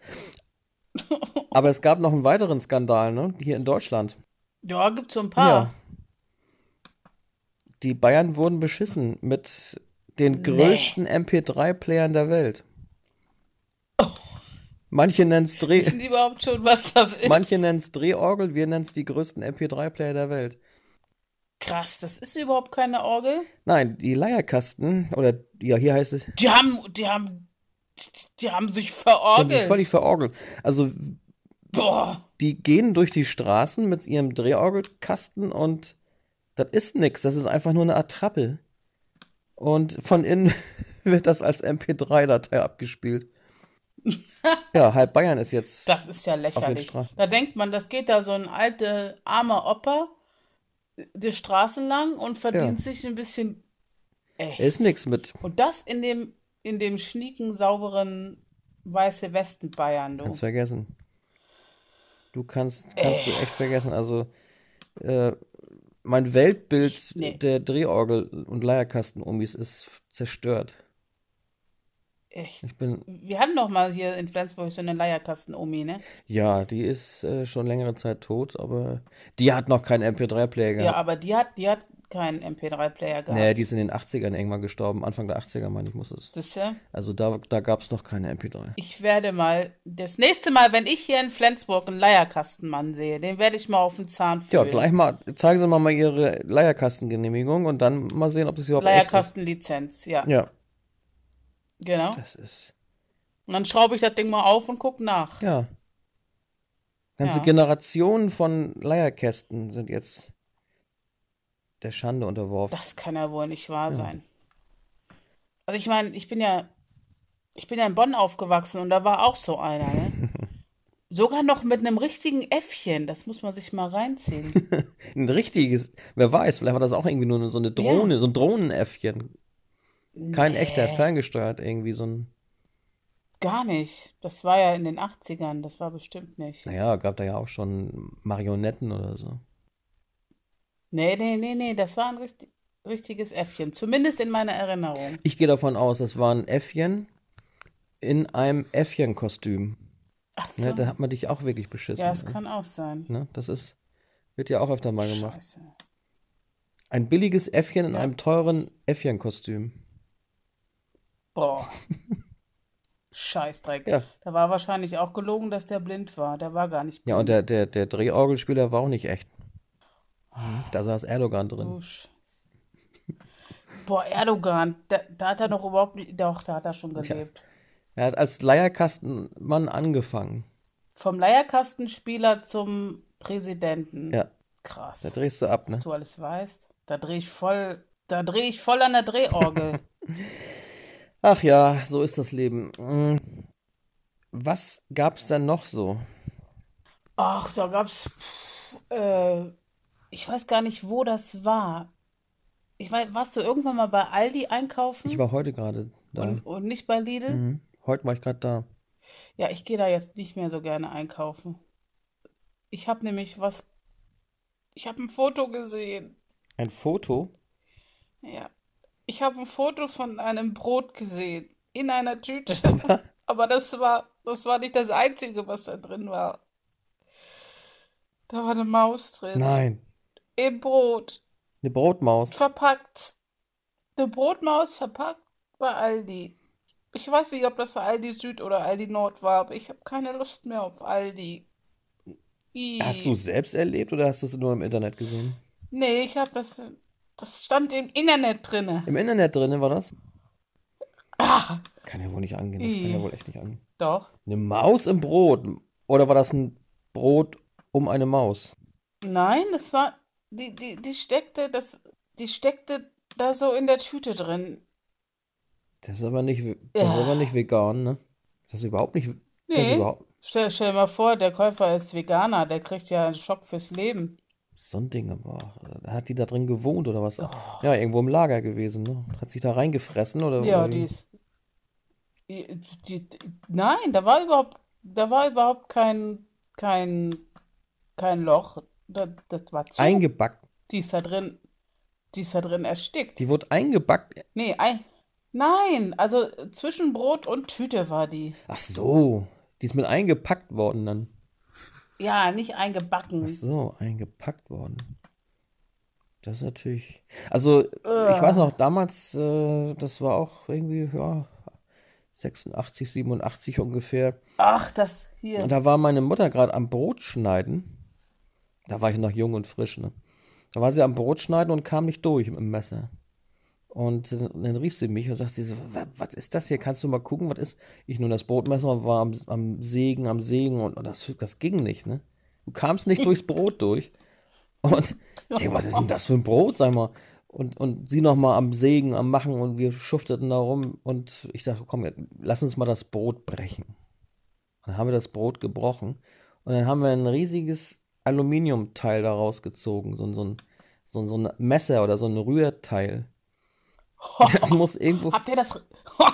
Aber 1.50 1.70
es 1.70 1.80
gab 1.82 2.00
noch 2.00 2.12
einen 2.12 2.24
weiteren 2.24 2.60
Skandal, 2.60 3.12
ne? 3.12 3.32
Hier 3.40 3.56
in 3.56 3.64
Deutschland. 3.64 4.16
Ja, 4.62 4.90
gibt 4.90 5.12
so 5.12 5.20
ein 5.20 5.30
paar. 5.30 5.48
Ja. 5.48 5.74
Die 7.82 7.94
Bayern 7.94 8.36
wurden 8.36 8.60
beschissen 8.60 9.18
mit 9.20 9.80
den 10.18 10.32
Nee. 10.34 10.42
größten 10.42 11.06
MP3-Playern 11.06 12.12
der 12.12 12.28
Welt. 12.30 12.64
Manche 14.94 15.24
nennen 15.24 15.44
es 15.44 15.58
Dreh, 15.58 15.78
Wissen 15.80 15.98
die 15.98 16.06
überhaupt 16.06 16.44
schon, 16.44 16.64
was 16.64 16.92
das 16.94 17.16
ist? 17.16 17.28
manche 17.28 17.58
nennen's 17.58 17.90
Drehorgel, 17.90 18.54
wir 18.54 18.68
nennen 18.68 18.84
es 18.84 18.92
die 18.92 19.04
größten 19.04 19.42
MP3-Player 19.42 20.14
der 20.14 20.30
Welt. 20.30 20.56
Krass, 21.58 21.98
das 21.98 22.18
ist 22.18 22.36
überhaupt 22.36 22.70
keine 22.70 23.02
Orgel. 23.02 23.40
Nein, 23.64 23.98
die 23.98 24.14
Leierkasten, 24.14 25.10
oder 25.16 25.34
ja, 25.60 25.76
hier 25.76 25.94
heißt 25.94 26.12
es, 26.12 26.26
Die 26.38 26.48
haben, 26.48 26.78
die 26.92 27.08
haben, 27.08 27.48
die 27.96 27.98
haben 27.98 28.12
sich 28.12 28.36
die 28.40 28.50
haben 28.52 28.68
sich 28.72 28.92
verorgelt. 28.92 29.62
völlig 29.64 29.88
verorgelt. 29.88 30.32
Also, 30.62 30.92
Boah. 31.72 32.28
Die 32.40 32.62
gehen 32.62 32.94
durch 32.94 33.10
die 33.10 33.24
Straßen 33.24 33.88
mit 33.88 34.06
ihrem 34.06 34.32
Drehorgelkasten 34.32 35.50
und 35.50 35.96
das 36.54 36.68
ist 36.70 36.94
nix. 36.94 37.22
Das 37.22 37.34
ist 37.34 37.46
einfach 37.46 37.72
nur 37.72 37.82
eine 37.82 37.96
Attrappe. 37.96 38.60
Und 39.56 39.98
von 40.00 40.24
innen 40.24 40.54
wird 41.04 41.26
das 41.26 41.42
als 41.42 41.64
MP3-Datei 41.64 42.60
abgespielt. 42.60 43.28
Ja, 44.74 44.92
halb 44.94 45.12
Bayern 45.12 45.38
ist 45.38 45.50
jetzt. 45.52 45.88
Das 45.88 46.06
ist 46.06 46.26
ja 46.26 46.34
lächerlich. 46.34 46.90
Da 47.16 47.26
denkt 47.26 47.56
man, 47.56 47.72
das 47.72 47.88
geht 47.88 48.08
da 48.08 48.20
so 48.22 48.32
ein 48.32 48.48
alter, 48.48 49.16
armer 49.24 49.66
Opa 49.66 50.08
die 51.14 51.32
Straßen 51.32 51.88
lang 51.88 52.16
und 52.18 52.38
verdient 52.38 52.78
Ja. 52.78 52.84
sich 52.92 53.04
ein 53.06 53.14
bisschen. 53.14 53.62
Echt. 54.36 54.60
Ist 54.60 54.80
nix 54.80 55.06
mit. 55.06 55.32
Und 55.42 55.58
das 55.60 55.80
in 55.82 56.02
dem, 56.02 56.34
in 56.62 56.78
dem 56.78 56.98
schnieken, 56.98 57.54
sauberen 57.54 58.36
weiße 58.84 59.32
Westen 59.32 59.70
Bayern, 59.70 60.18
du. 60.18 60.24
Kannst 60.24 60.40
vergessen. 60.40 60.96
Du 62.32 62.42
kannst, 62.44 62.96
kannst 62.96 63.26
du 63.26 63.30
echt 63.30 63.50
vergessen. 63.50 63.92
Also, 63.92 64.26
äh, 65.00 65.32
mein 66.02 66.34
Weltbild 66.34 67.12
Nee. 67.14 67.36
der 67.38 67.60
Drehorgel- 67.60 68.44
und 68.44 68.62
Leierkasten-Omis 68.64 69.54
ist 69.54 69.88
zerstört. 70.10 70.74
Echt. 72.36 72.64
Ich 72.64 72.76
bin, 72.76 73.00
Wir 73.06 73.38
hatten 73.38 73.54
doch 73.54 73.68
mal 73.68 73.92
hier 73.92 74.16
in 74.16 74.26
Flensburg 74.28 74.72
so 74.72 74.80
eine 74.80 74.92
Leierkasten-Omi, 74.92 75.84
ne? 75.84 75.98
ja, 76.26 76.64
die 76.64 76.80
ist 76.82 77.22
äh, 77.22 77.46
schon 77.46 77.66
längere 77.66 77.94
Zeit 77.94 78.22
tot, 78.22 78.58
aber 78.58 79.00
die 79.38 79.52
hat 79.52 79.68
noch 79.68 79.82
keinen 79.84 80.02
MP3-Player 80.16 80.70
Ja, 80.72 80.76
gehabt. 80.82 80.96
aber 80.98 81.14
die 81.16 81.34
hat, 81.36 81.46
die 81.56 81.68
hat 81.68 81.78
keinen 82.10 82.42
MP3-Player 82.42 83.22
gehabt. 83.22 83.38
Nee, 83.38 83.54
die 83.54 83.62
ist 83.62 83.70
in 83.72 83.78
den 83.78 83.90
80ern 83.92 84.34
irgendwann 84.36 84.62
gestorben. 84.62 85.04
Anfang 85.04 85.28
der 85.28 85.38
80er, 85.38 85.68
meine 85.68 85.88
ich, 85.88 85.94
muss 85.94 86.10
es. 86.10 86.32
Das 86.32 86.54
ja. 86.56 86.74
Also 86.92 87.12
da, 87.12 87.38
da 87.48 87.60
gab 87.60 87.80
es 87.82 87.90
noch 87.92 88.02
keine 88.02 88.32
MP3. 88.34 88.72
Ich 88.76 89.00
werde 89.02 89.30
mal, 89.32 89.72
das 89.84 90.18
nächste 90.18 90.50
Mal, 90.50 90.72
wenn 90.72 90.86
ich 90.86 91.00
hier 91.00 91.20
in 91.20 91.30
Flensburg 91.30 91.86
einen 91.88 91.98
Leierkastenmann 92.00 92.94
sehe, 92.94 93.20
den 93.20 93.38
werde 93.38 93.54
ich 93.56 93.68
mal 93.68 93.78
auf 93.78 93.94
den 93.96 94.08
Zahn 94.08 94.44
Ja, 94.50 94.60
fühlen. 94.60 94.70
gleich 94.72 94.92
mal, 94.92 95.18
zeigen 95.36 95.60
Sie 95.60 95.66
mal, 95.68 95.78
mal 95.78 95.90
Ihre 95.90 96.40
Leierkastengenehmigung 96.44 97.66
und 97.66 97.80
dann 97.80 98.08
mal 98.08 98.30
sehen, 98.30 98.48
ob 98.48 98.56
das 98.56 98.68
überhaupt 98.68 98.86
echt 98.86 99.06
ist. 99.06 99.12
Leierkastenlizenz, 99.12 100.04
ja. 100.04 100.24
Ja, 100.28 100.48
Genau. 101.84 102.14
das 102.14 102.34
ist. 102.34 102.74
Und 103.46 103.54
dann 103.54 103.64
schraube 103.64 103.94
ich 103.94 104.00
das 104.00 104.14
Ding 104.14 104.30
mal 104.30 104.42
auf 104.42 104.68
und 104.68 104.78
gucke 104.78 105.04
nach. 105.04 105.42
Ja. 105.42 105.66
Ganze 107.16 107.38
Ja. 107.38 107.42
Generationen 107.44 108.30
von 108.30 108.72
Leierkästen 108.80 109.70
sind 109.70 109.90
jetzt 109.90 110.32
der 111.82 111.92
Schande 111.92 112.26
unterworfen. 112.26 112.76
Das 112.76 112.96
kann 112.96 113.14
ja 113.14 113.30
wohl 113.30 113.46
nicht 113.46 113.68
wahr 113.68 113.92
sein. 113.92 114.24
Also 115.66 115.78
ich 115.78 115.86
meine, 115.86 116.10
ich 116.10 116.28
bin 116.28 116.40
ja, 116.40 116.68
ich 117.54 117.68
bin 117.68 117.78
ja 117.78 117.86
in 117.86 117.94
Bonn 117.94 118.14
aufgewachsen 118.14 118.80
und 118.80 118.90
da 118.90 119.04
war 119.04 119.24
auch 119.26 119.36
so 119.36 119.58
einer, 119.58 119.86
ne? 119.86 120.12
Sogar 121.10 121.44
noch 121.44 121.62
mit 121.62 121.78
einem 121.80 121.98
richtigen 121.98 122.50
Äffchen. 122.50 123.06
Das 123.06 123.26
muss 123.26 123.42
man 123.42 123.52
sich 123.52 123.72
mal 123.72 123.88
reinziehen. 123.88 124.52
Ein 125.14 125.28
richtiges, 125.28 125.92
wer 126.16 126.32
weiß, 126.32 126.58
vielleicht 126.58 126.72
war 126.72 126.80
das 126.80 126.92
auch 126.92 127.06
irgendwie 127.06 127.26
nur 127.26 127.50
so 127.50 127.58
eine 127.58 127.70
Drohne, 127.70 128.18
so 128.18 128.26
ein 128.26 128.32
Drohnenäffchen. 128.32 129.32
Kein 130.32 130.52
Nee. 130.52 130.58
echter, 130.58 130.88
ferngesteuert 130.88 131.60
irgendwie, 131.60 131.92
so 131.92 132.06
ein, 132.06 132.34
Gar 133.40 133.64
nicht. 133.64 134.14
Das 134.22 134.42
war 134.42 134.58
ja 134.58 134.74
in 134.74 134.84
den 134.84 134.98
80ern. 134.98 135.60
Das 135.60 135.78
war 135.78 135.90
bestimmt 135.90 136.38
nicht. 136.38 136.64
naja, 136.64 136.96
gab 136.96 137.16
da 137.16 137.24
ja 137.24 137.36
auch 137.36 137.48
schon 137.48 138.16
Marionetten 138.22 138.90
oder 138.90 139.18
so. 139.18 139.38
Nee, 140.90 141.16
nee, 141.16 141.36
nee, 141.36 141.54
nee. 141.54 141.74
Das 141.74 141.96
war 141.98 142.08
ein 142.08 142.16
richtig, 142.16 142.48
richtiges 142.86 143.32
Äffchen. 143.32 143.72
Zumindest 143.72 144.20
in 144.20 144.30
meiner 144.30 144.52
Erinnerung. 144.52 145.18
Ich 145.24 145.36
gehe 145.36 145.46
davon 145.46 145.76
aus, 145.76 145.98
das 145.98 146.16
war 146.16 146.34
ein 146.34 146.48
Äffchen 146.48 147.06
in 148.00 148.26
einem 148.34 148.64
Äffchenkostüm. 148.72 149.76
Ach 150.36 150.48
so. 150.48 150.62
Ne, 150.70 150.74
da 150.74 150.86
hat 150.86 150.98
man 150.98 151.10
dich 151.10 151.28
auch 151.28 151.42
wirklich 151.42 151.68
beschissen. 151.68 152.04
ja, 152.04 152.12
es 152.12 152.24
ne? 152.24 152.32
kann 152.32 152.46
auch 152.46 152.64
sein. 152.64 153.04
Ne, 153.08 153.28
das 153.34 153.48
ist, 153.48 153.76
wird 154.36 154.48
ja 154.48 154.60
auch 154.60 154.70
öfter 154.70 154.90
mal 154.90 155.12
gemacht. 155.12 155.34
Scheiße. 155.36 155.60
Ein 156.88 157.08
billiges 157.08 157.48
Äffchen 157.48 157.84
in 157.84 157.96
einem 157.96 158.16
teuren 158.16 158.70
Äffchenkostüm. 158.86 159.83
Boah. 161.34 161.68
Scheißdreck. 163.12 163.86
Ja. 163.86 164.02
Da 164.22 164.32
war 164.32 164.50
wahrscheinlich 164.50 164.98
auch 164.98 165.12
gelogen, 165.12 165.50
dass 165.50 165.66
der 165.66 165.78
blind 165.78 166.16
war. 166.16 166.36
Der 166.38 166.54
war 166.54 166.68
gar 166.68 166.82
nicht 166.82 167.04
blind. 167.04 167.14
Ja, 167.14 167.20
und 167.20 167.28
der, 167.28 167.42
der, 167.42 167.66
der 167.66 167.86
Drehorgelspieler 167.86 168.72
war 168.72 168.80
auch 168.80 168.88
nicht 168.88 169.04
echt. 169.04 169.28
Da 170.72 170.82
saß 170.82 171.04
Erdogan 171.04 171.48
drin. 171.48 171.68
Oh, 171.68 171.80
Scheiße. 171.80 172.08
Boah, 173.86 174.04
Erdogan, 174.04 174.76
da, 174.88 175.00
da 175.16 175.28
hat 175.28 175.40
er 175.40 175.48
noch 175.48 175.64
überhaupt 175.64 175.94
nicht. 175.94 176.18
Doch, 176.18 176.42
da 176.42 176.54
hat 176.54 176.64
er 176.64 176.72
schon 176.72 176.94
gelebt. 176.94 177.42
Er 177.94 178.06
hat 178.06 178.18
als 178.18 178.42
Leierkastenmann 178.42 179.68
angefangen. 179.68 180.44
Vom 180.94 181.18
Leierkastenspieler 181.18 182.42
zum 182.42 183.02
Präsidenten. 183.18 184.12
Ja, 184.12 184.30
Krass. 184.62 185.02
da 185.02 185.10
drehst 185.10 185.42
du 185.42 185.46
ab, 185.46 185.68
ne? 185.68 185.76
Was 185.76 185.84
du 185.84 185.92
alles 185.92 186.18
weißt. 186.18 186.74
Da 186.86 186.98
drehe 186.98 187.18
ich 187.18 187.28
voll. 187.28 187.84
Da 188.08 188.22
drehe 188.22 188.48
ich 188.48 188.60
voll 188.60 188.82
an 188.82 188.92
der 188.92 189.02
Drehorgel. 189.02 189.80
Ach 191.26 191.42
ja, 191.42 191.82
so 191.86 192.02
ist 192.02 192.18
das 192.18 192.32
Leben. 192.32 192.70
Mm. 192.76 193.16
Was 194.30 194.82
gab's 194.92 195.26
denn 195.28 195.46
noch 195.46 195.64
so? 195.64 195.98
Ach, 197.16 197.50
da 197.54 197.66
gab's. 197.68 198.10
Äh, 198.90 199.46
ich 200.10 200.28
weiß 200.28 200.46
gar 200.46 200.60
nicht, 200.60 200.86
wo 200.86 201.02
das 201.02 201.42
war. 201.42 201.94
Ich 202.76 202.92
weiß, 202.92 203.14
warst 203.14 203.34
du 203.36 203.40
irgendwann 203.40 203.76
mal 203.76 203.86
bei 203.86 204.02
Aldi 204.02 204.48
einkaufen? 204.48 205.08
Ich 205.08 205.16
war 205.16 205.32
heute 205.32 205.54
gerade 205.54 205.90
da. 206.12 206.24
und, 206.24 206.44
und 206.44 206.64
nicht 206.64 206.86
bei 206.86 207.00
Lidl? 207.00 207.30
Mhm. 207.30 207.60
Heute 207.86 208.04
war 208.04 208.12
ich 208.12 208.20
gerade 208.20 208.40
da. 208.40 208.64
Ja, 209.38 209.48
ich 209.48 209.64
gehe 209.64 209.78
da 209.78 209.88
jetzt 209.88 210.18
nicht 210.18 210.36
mehr 210.36 210.50
so 210.50 210.60
gerne 210.60 210.92
einkaufen. 210.92 211.58
Ich 212.68 212.86
habe 212.86 213.02
nämlich 213.02 213.38
was. 213.38 213.64
Ich 214.74 214.86
habe 214.86 215.02
ein 215.02 215.08
Foto 215.08 215.48
gesehen. 215.48 216.16
Ein 216.58 216.68
Foto? 216.68 217.32
Ja. 218.20 218.50
Ich 219.06 219.22
habe 219.22 219.40
ein 219.40 219.46
Foto 219.46 219.86
von 219.86 220.18
einem 220.18 220.54
Brot 220.54 220.94
gesehen. 220.94 221.48
In 221.72 221.90
einer 221.90 222.20
Tüte. 222.20 222.54
Aber 223.26 223.46
das 223.46 223.78
war, 223.78 224.08
das 224.24 224.44
war 224.44 224.58
nicht 224.58 224.76
das 224.76 224.90
Einzige, 224.90 225.46
was 225.46 225.64
da 225.64 225.76
drin 225.76 226.08
war. 226.08 226.40
Da 228.28 228.38
war 228.38 228.52
eine 228.52 228.64
Maus 228.64 229.12
drin. 229.12 229.38
Nein, 229.38 229.80
Im 230.36 230.60
Brot. 230.60 231.22
eine 231.62 231.70
Brotmaus. 231.70 232.34
Verpackt. 232.34 233.14
Eine 233.96 234.08
Brotmaus 234.08 234.74
verpackt 234.74 235.22
bei 235.58 235.72
Aldi. 235.72 236.36
Ich 236.94 237.10
weiß 237.10 237.32
nicht, 237.32 237.44
ob 237.44 237.56
das 237.56 237.76
Aldi 237.76 238.12
Süd 238.12 238.40
oder 238.40 238.60
Aldi 238.60 238.86
Nord 238.86 239.22
war, 239.22 239.40
aber 239.40 239.54
ich 239.54 239.68
habe 239.68 239.80
keine 239.84 240.12
Lust 240.12 240.46
mehr 240.46 240.62
auf 240.62 240.82
Aldi. 240.82 241.46
I. 242.54 242.78
Hast 242.82 243.04
du 243.04 243.12
es 243.12 243.24
selbst 243.24 243.54
erlebt 243.54 243.92
oder 243.92 244.06
hast 244.06 244.22
du 244.22 244.26
es 244.26 244.36
nur 244.36 244.52
im 244.52 244.62
Internet 244.62 244.96
gesehen? 244.96 245.34
Nee, 245.70 246.02
ich 246.02 246.16
habe 246.16 246.30
das. 246.32 246.62
Das 247.16 247.44
stand 247.44 247.72
im 247.72 247.88
Internet 247.90 248.40
drinne. 248.42 248.82
Im 248.86 248.96
Internet 248.96 249.34
drin 249.36 249.60
war 249.60 249.68
das? 249.68 249.94
Ah, 251.18 251.60
Kann 251.84 252.00
ja 252.00 252.12
wohl 252.12 252.20
nicht 252.20 252.36
angehen, 252.36 252.60
das 252.62 252.72
kann 252.72 252.90
ja 252.90 253.00
wohl 253.00 253.14
echt 253.14 253.26
nicht 253.28 253.38
angehen. 253.38 253.60
doch. 253.78 254.10
Eine 254.26 254.36
Maus 254.36 254.86
im 254.86 255.00
Brot? 255.00 255.44
Oder 255.86 256.08
war 256.08 256.14
das 256.14 256.32
ein 256.32 256.56
Brot 256.92 257.36
um 257.70 257.88
eine 257.88 258.06
Maus? 258.06 258.56
Nein, 259.04 259.44
das 259.52 259.72
war. 259.72 259.94
Die, 260.30 260.54
die, 260.54 260.76
die 260.76 260.94
steckte, 260.94 261.48
das. 261.50 261.80
Die 262.18 262.26
steckte 262.28 262.90
da 263.16 263.32
so 263.32 263.52
in 263.54 263.66
der 263.66 263.78
Tüte 263.78 264.14
drin. 264.14 264.66
Das 265.82 265.98
ist 265.98 266.04
aber 266.04 266.22
nicht, 266.22 266.40
das 266.72 266.88
ist 266.88 266.94
Ja. 266.96 267.02
aber 267.02 267.14
nicht 267.14 267.34
vegan, 267.34 267.84
ne? 267.84 267.98
Das 268.48 268.60
ist 268.60 268.64
überhaupt 268.64 268.94
nicht, 268.94 269.08
das 269.08 269.58
ist 269.58 269.68
Nee. 269.68 269.76
überhaupt 269.76 270.04
Stell, 270.26 270.50
stell 270.50 270.68
dir 270.68 270.72
mal 270.72 270.86
vor, 270.86 271.16
der 271.16 271.32
Käufer 271.32 271.74
ist 271.74 271.92
Veganer, 271.92 272.46
der 272.46 272.60
kriegt 272.60 272.88
ja 272.88 273.04
einen 273.06 273.14
Schock 273.14 273.44
fürs 273.44 273.70
Leben. 273.70 274.16
So 274.54 274.78
ein 274.78 274.90
Ding. 274.90 275.10
Aber 275.10 275.54
hat 275.86 276.08
die 276.08 276.14
da 276.14 276.26
drin 276.26 276.46
gewohnt 276.46 276.88
oder 276.88 277.02
was? 277.02 277.20
Oh. 277.20 277.28
Ja, 277.62 277.74
irgendwo 277.74 278.00
im 278.00 278.08
Lager 278.08 278.42
gewesen, 278.42 278.82
ne? 278.82 279.04
Hat 279.20 279.30
sich 279.30 279.40
da 279.40 279.52
reingefressen 279.52 280.22
oder? 280.22 280.42
Ja, 280.44 280.64
oder 280.64 280.72
die 280.72 280.82
ist. 280.82 281.08
Die, 282.28 282.60
die, 282.88 283.06
nein, 283.48 283.92
da 283.92 284.04
war 284.04 284.24
überhaupt, 284.24 284.58
da 284.82 285.10
war 285.10 285.30
überhaupt 285.30 285.68
kein, 285.68 286.26
kein, 286.56 287.16
kein 287.96 288.22
Loch. 288.22 288.62
Da, 288.88 289.08
das 289.28 289.42
war 289.50 289.66
zu. 289.66 289.80
Eingebackt. 289.80 290.46
Die 290.70 290.78
ist 290.78 290.92
da 290.92 291.00
drin, 291.00 291.38
die 292.14 292.22
ist 292.22 292.34
da 292.34 292.40
drin 292.40 292.64
erstickt. 292.64 293.18
Die 293.18 293.28
wurde 293.28 293.50
eingebackt. 293.50 294.24
Nee, 294.34 294.54
ein, 294.56 294.84
nein, 295.32 295.92
also 295.98 296.28
zwischen 296.50 296.94
Brot 296.94 297.26
und 297.26 297.48
Tüte 297.48 297.90
war 297.90 298.06
die. 298.06 298.34
Ach 298.48 298.56
so. 298.56 299.26
Die 299.60 299.66
ist 299.66 299.74
mit 299.74 299.86
eingepackt 299.86 300.54
worden 300.54 300.86
dann. 300.86 301.08
Ja, 301.98 302.32
nicht 302.32 302.56
eingebacken. 302.56 303.24
Ach 303.24 303.28
so, 303.28 303.74
eingepackt 303.78 304.50
worden. 304.50 304.76
Das 306.22 306.38
ist 306.38 306.42
natürlich. 306.42 307.02
Also, 307.30 307.62
ich 307.64 307.80
weiß 307.84 308.36
noch, 308.36 308.52
damals, 308.52 309.14
äh, 309.14 309.74
das 309.74 310.00
war 310.00 310.14
auch 310.14 310.48
irgendwie, 310.48 310.88
ja, 310.96 311.26
86, 312.12 312.90
87 312.90 313.60
ungefähr. 313.60 314.18
Ach, 314.38 314.70
das 314.72 315.06
hier. 315.20 315.42
Und 315.42 315.52
da 315.52 315.64
war 315.64 315.76
meine 315.78 316.00
Mutter 316.00 316.30
gerade 316.30 316.54
am 316.54 316.70
Brot 316.70 317.00
schneiden. 317.02 317.78
Da 318.68 318.80
war 318.80 318.90
ich 318.90 318.98
noch 318.98 319.10
jung 319.10 319.34
und 319.34 319.46
frisch, 319.46 319.78
ne? 319.78 319.92
Da 320.52 320.60
war 320.60 320.72
sie 320.72 320.82
am 320.82 320.94
Brot 320.94 321.20
schneiden 321.20 321.50
und 321.50 321.64
kam 321.64 321.84
nicht 321.84 322.04
durch 322.04 322.28
mit 322.28 322.38
dem 322.38 322.50
Messer. 322.50 322.88
Und 323.74 324.12
dann 324.12 324.56
rief 324.56 324.76
sie 324.76 324.86
mich 324.86 325.10
und 325.10 325.16
sagte 325.16 325.34
sie 325.34 325.42
so, 325.42 325.56
was 325.96 326.14
ist 326.14 326.32
das 326.36 326.46
hier? 326.46 326.58
Kannst 326.58 326.84
du 326.84 326.88
mal 326.88 327.00
gucken, 327.00 327.28
was 327.28 327.38
ist? 327.38 327.58
Ich 327.88 327.98
nun 327.98 328.08
das 328.08 328.22
Brotmesser 328.22 328.84
war 328.84 329.00
am, 329.00 329.12
am 329.26 329.60
Sägen, 329.62 330.06
am 330.06 330.20
Sägen 330.20 330.60
und, 330.60 330.76
und 330.76 330.86
das, 330.86 331.12
das 331.18 331.40
ging 331.40 331.64
nicht, 331.64 331.84
ne? 331.84 332.00
Du 332.46 332.52
kamst 332.52 332.86
nicht 332.86 333.04
durchs 333.04 333.26
Brot 333.26 333.60
durch. 333.60 333.90
Und 334.60 334.94
denk, 335.40 335.52
was 335.52 335.64
ist 335.64 335.76
denn 335.76 335.88
das 335.88 336.06
für 336.06 336.14
ein 336.14 336.22
Brot, 336.22 336.56
sag 336.58 336.72
mal? 336.72 336.90
Und, 337.26 337.58
und 337.58 337.90
sie 337.90 338.00
nochmal 338.00 338.38
am 338.38 338.52
Sägen, 338.52 338.94
am 338.94 339.10
Machen 339.10 339.34
und 339.34 339.58
wir 339.58 339.72
schufteten 339.72 340.30
da 340.30 340.38
rum 340.38 340.78
und 340.84 341.28
ich 341.32 341.42
dachte, 341.42 341.64
komm, 341.66 341.84
lass 342.20 342.44
uns 342.44 342.56
mal 342.56 342.66
das 342.66 342.84
Brot 342.84 343.26
brechen. 343.26 343.64
Und 343.64 344.68
dann 344.68 344.76
haben 344.76 344.86
wir 344.86 344.92
das 344.92 345.08
Brot 345.08 345.40
gebrochen 345.40 345.98
und 346.44 346.52
dann 346.52 346.66
haben 346.66 346.80
wir 346.80 346.90
ein 346.90 347.08
riesiges 347.08 347.82
Aluminiumteil 348.04 349.02
daraus 349.02 349.42
gezogen, 349.42 349.96
so, 349.96 350.12
so, 350.12 350.22
ein, 350.22 350.36
so, 350.86 351.04
so 351.06 351.18
ein 351.18 351.28
Messer 351.38 351.82
oder 351.82 351.98
so 351.98 352.06
ein 352.06 352.16
Rührteil. 352.16 353.08
Das 354.40 354.50
muss 354.50 354.76
irgendwo. 354.76 355.12
Habt 355.12 355.28
ihr 355.28 355.36
das? 355.36 355.62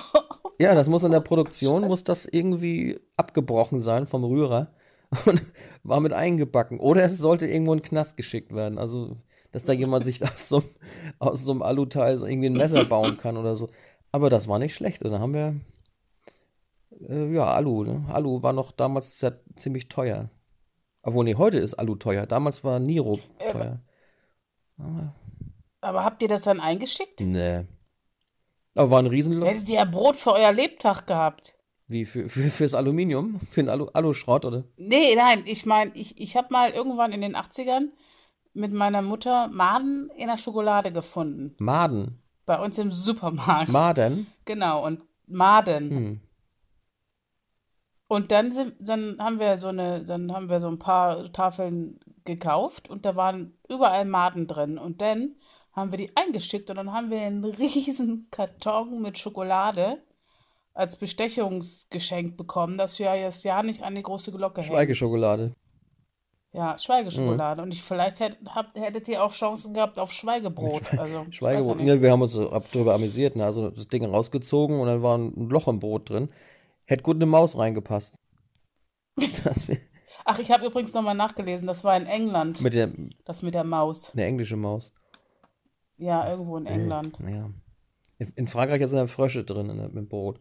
ja, 0.59 0.75
das 0.75 0.89
muss 0.89 1.05
in 1.05 1.13
der 1.13 1.21
Produktion, 1.21 1.87
muss 1.87 2.05
das 2.05 2.27
irgendwie 2.27 3.01
abgebrochen 3.17 3.81
sein 3.81 4.07
vom 4.07 4.25
Rührer 4.25 4.73
und 5.27 5.43
war 5.83 6.01
mit 6.01 6.13
eingebacken. 6.13 6.79
Oder 6.81 7.05
es 7.05 7.19
sollte 7.19 7.47
irgendwo 7.47 7.73
in 7.73 7.81
den 7.81 7.87
Knast 7.87 8.17
geschickt 8.17 8.55
werden. 8.55 8.79
Also, 8.79 9.17
dass 9.53 9.65
da 9.65 9.73
jemand 9.73 10.05
sich 10.05 10.23
aus 10.23 10.49
so, 10.49 10.63
aus 11.19 11.45
so 11.45 11.53
einem 11.53 11.63
Aluteil 11.63 12.17
so 12.19 12.27
irgendwie 12.27 12.49
ein 12.49 12.57
Messer 12.57 12.85
bauen 12.85 13.19
kann 13.19 13.37
oder 13.37 13.57
so. 13.57 13.69
Aber 14.13 14.31
das 14.31 14.49
war 14.49 14.59
nicht 14.59 14.75
schlecht. 14.75 15.03
Und 15.03 15.11
dann 15.11 15.21
haben 15.21 15.35
wir, 15.35 15.55
äh, 17.09 17.33
ja, 17.33 17.47
Alu. 17.47 17.85
Ne? 17.85 18.05
Alu 18.09 18.43
war 18.43 18.53
noch 18.53 18.73
damals 18.73 19.21
ja 19.21 19.33
ziemlich 19.57 19.89
teuer. 19.89 20.31
Obwohl, 21.03 21.25
nee, 21.25 21.35
heute 21.35 21.59
ist 21.59 21.75
Alu 21.75 21.97
teuer. 21.97 22.27
Damals 22.27 22.63
war 22.63 22.79
Niro 22.79 23.19
teuer. 23.51 23.81
Aber, 24.79 25.15
aber 25.81 26.05
habt 26.05 26.23
ihr 26.23 26.29
das 26.29 26.43
dann 26.43 26.61
eingeschickt? 26.61 27.21
Nee. 27.21 27.65
Aber 28.75 28.91
war 28.91 28.99
ein 29.01 29.07
Riesenloch. 29.07 29.47
Hättet 29.47 29.69
ihr 29.69 29.77
ja 29.77 29.85
Brot 29.85 30.17
für 30.17 30.33
euer 30.33 30.53
Lebtag 30.53 31.07
gehabt. 31.07 31.55
Wie, 31.89 32.05
für, 32.05 32.29
für, 32.29 32.51
fürs 32.51 32.75
Aluminium? 32.75 33.41
Für 33.51 33.63
den 33.63 33.69
Alu, 33.69 33.87
Aluschrott, 33.93 34.45
oder? 34.45 34.65
Nee, 34.77 35.17
nein, 35.17 35.43
ich 35.47 35.67
meine, 35.67 35.91
ich, 35.95 36.21
ich 36.21 36.37
habe 36.37 36.49
mal 36.51 36.71
irgendwann 36.71 37.13
in 37.13 37.21
den 37.21 37.35
80ern 37.35 37.89
mit 38.53 38.73
meiner 38.73 39.03
Mutter 39.03 39.49
Maden 39.49 40.09
in 40.17 40.29
der 40.29 40.37
Schokolade 40.37 40.93
gefunden. 40.93 41.57
Maden? 41.59 42.23
Bei 42.47 42.63
uns 42.63 42.79
im 42.79 42.93
Supermarkt. 42.93 43.71
Maden? 43.73 44.27
Genau, 44.45 44.85
und 44.87 45.05
Maden. 45.27 45.91
Hm. 45.91 46.21
Und 48.07 48.33
dann 48.33 48.51
sind, 48.51 48.75
dann 48.81 49.17
haben 49.21 49.39
wir 49.39 49.57
so 49.57 49.69
eine, 49.69 50.05
dann 50.05 50.33
haben 50.33 50.49
wir 50.49 50.61
so 50.61 50.69
ein 50.69 50.81
paar 50.81 51.33
Tafeln 51.33 52.01
gekauft 52.25 52.91
und 52.91 53.05
da 53.05 53.15
waren 53.15 53.57
überall 53.69 54.05
Maden 54.05 54.47
drin. 54.47 54.79
Und 54.79 55.01
dann 55.01 55.37
haben 55.73 55.91
wir 55.91 55.99
die 55.99 56.17
eingeschickt 56.17 56.71
und 56.71 56.77
dann 56.77 56.93
haben 56.93 57.11
wir 57.11 57.21
einen 57.21 57.45
riesen 57.45 58.29
Karton 58.31 59.01
mit 59.03 59.19
Schokolade 59.19 60.03
als 60.75 60.97
Bestechungsgeschenk 60.97 62.37
bekommen, 62.37 62.79
dass 62.79 62.99
wir 62.99 63.15
das 63.15 63.45
Jahr 63.45 63.63
nicht 63.63 63.83
an 63.83 63.95
die 63.95 64.03
große 64.03 64.33
Glocke 64.33 64.61
hängen. 64.61 64.73
Schweigeschokolade. 64.73 65.55
Ja, 66.53 66.77
Schweigeschokolade. 66.77 67.61
Mhm. 67.61 67.67
Und 67.67 67.75
ich, 67.75 67.83
vielleicht 67.83 68.19
hätt, 68.19 68.39
hab, 68.47 68.75
hättet 68.75 69.07
ihr 69.09 69.23
auch 69.23 69.33
Chancen 69.33 69.73
gehabt 69.73 69.99
auf 69.99 70.13
Schweigebrot. 70.13 70.85
Schwe 70.85 71.01
also, 71.01 71.27
Schweigebrot. 71.31 71.81
Ja, 71.81 72.03
wir 72.03 72.11
haben 72.11 72.23
uns 72.23 72.35
darüber 72.35 72.95
amüsiert. 72.95 73.37
Ne? 73.37 73.45
Also 73.45 73.71
das 73.71 73.87
Ding 73.87 74.05
rausgezogen 74.05 74.81
und 74.81 74.87
dann 74.87 75.03
war 75.03 75.17
ein 75.17 75.49
Loch 75.49 75.69
im 75.69 75.79
Brot 75.79 76.11
drin. 76.11 76.29
Hätte 76.87 77.05
gut 77.05 77.17
eine 77.17 77.27
Maus 77.27 77.57
reingepasst. 77.57 78.17
Ach, 80.25 80.39
ich 80.39 80.51
habe 80.51 80.67
übrigens 80.67 80.93
nochmal 80.93 81.15
nachgelesen. 81.15 81.67
Das 81.67 81.85
war 81.85 81.97
in 81.97 82.07
England. 82.07 82.61
Mit 82.63 82.75
der, 82.75 82.91
das 83.25 83.43
mit 83.43 83.55
der 83.55 83.65
Maus. 83.65 84.11
Eine 84.13 84.25
englische 84.25 84.57
Maus. 84.57 84.93
Ja, 86.01 86.31
irgendwo 86.31 86.57
in 86.57 86.67
England. 86.67 87.19
Ja. 87.21 87.51
In 88.35 88.47
Frankreich 88.47 88.87
sind 88.87 88.99
da 88.99 89.07
Frösche 89.07 89.45
drin 89.45 89.71
in, 89.71 89.79
im 89.79 90.09
Brot. 90.09 90.41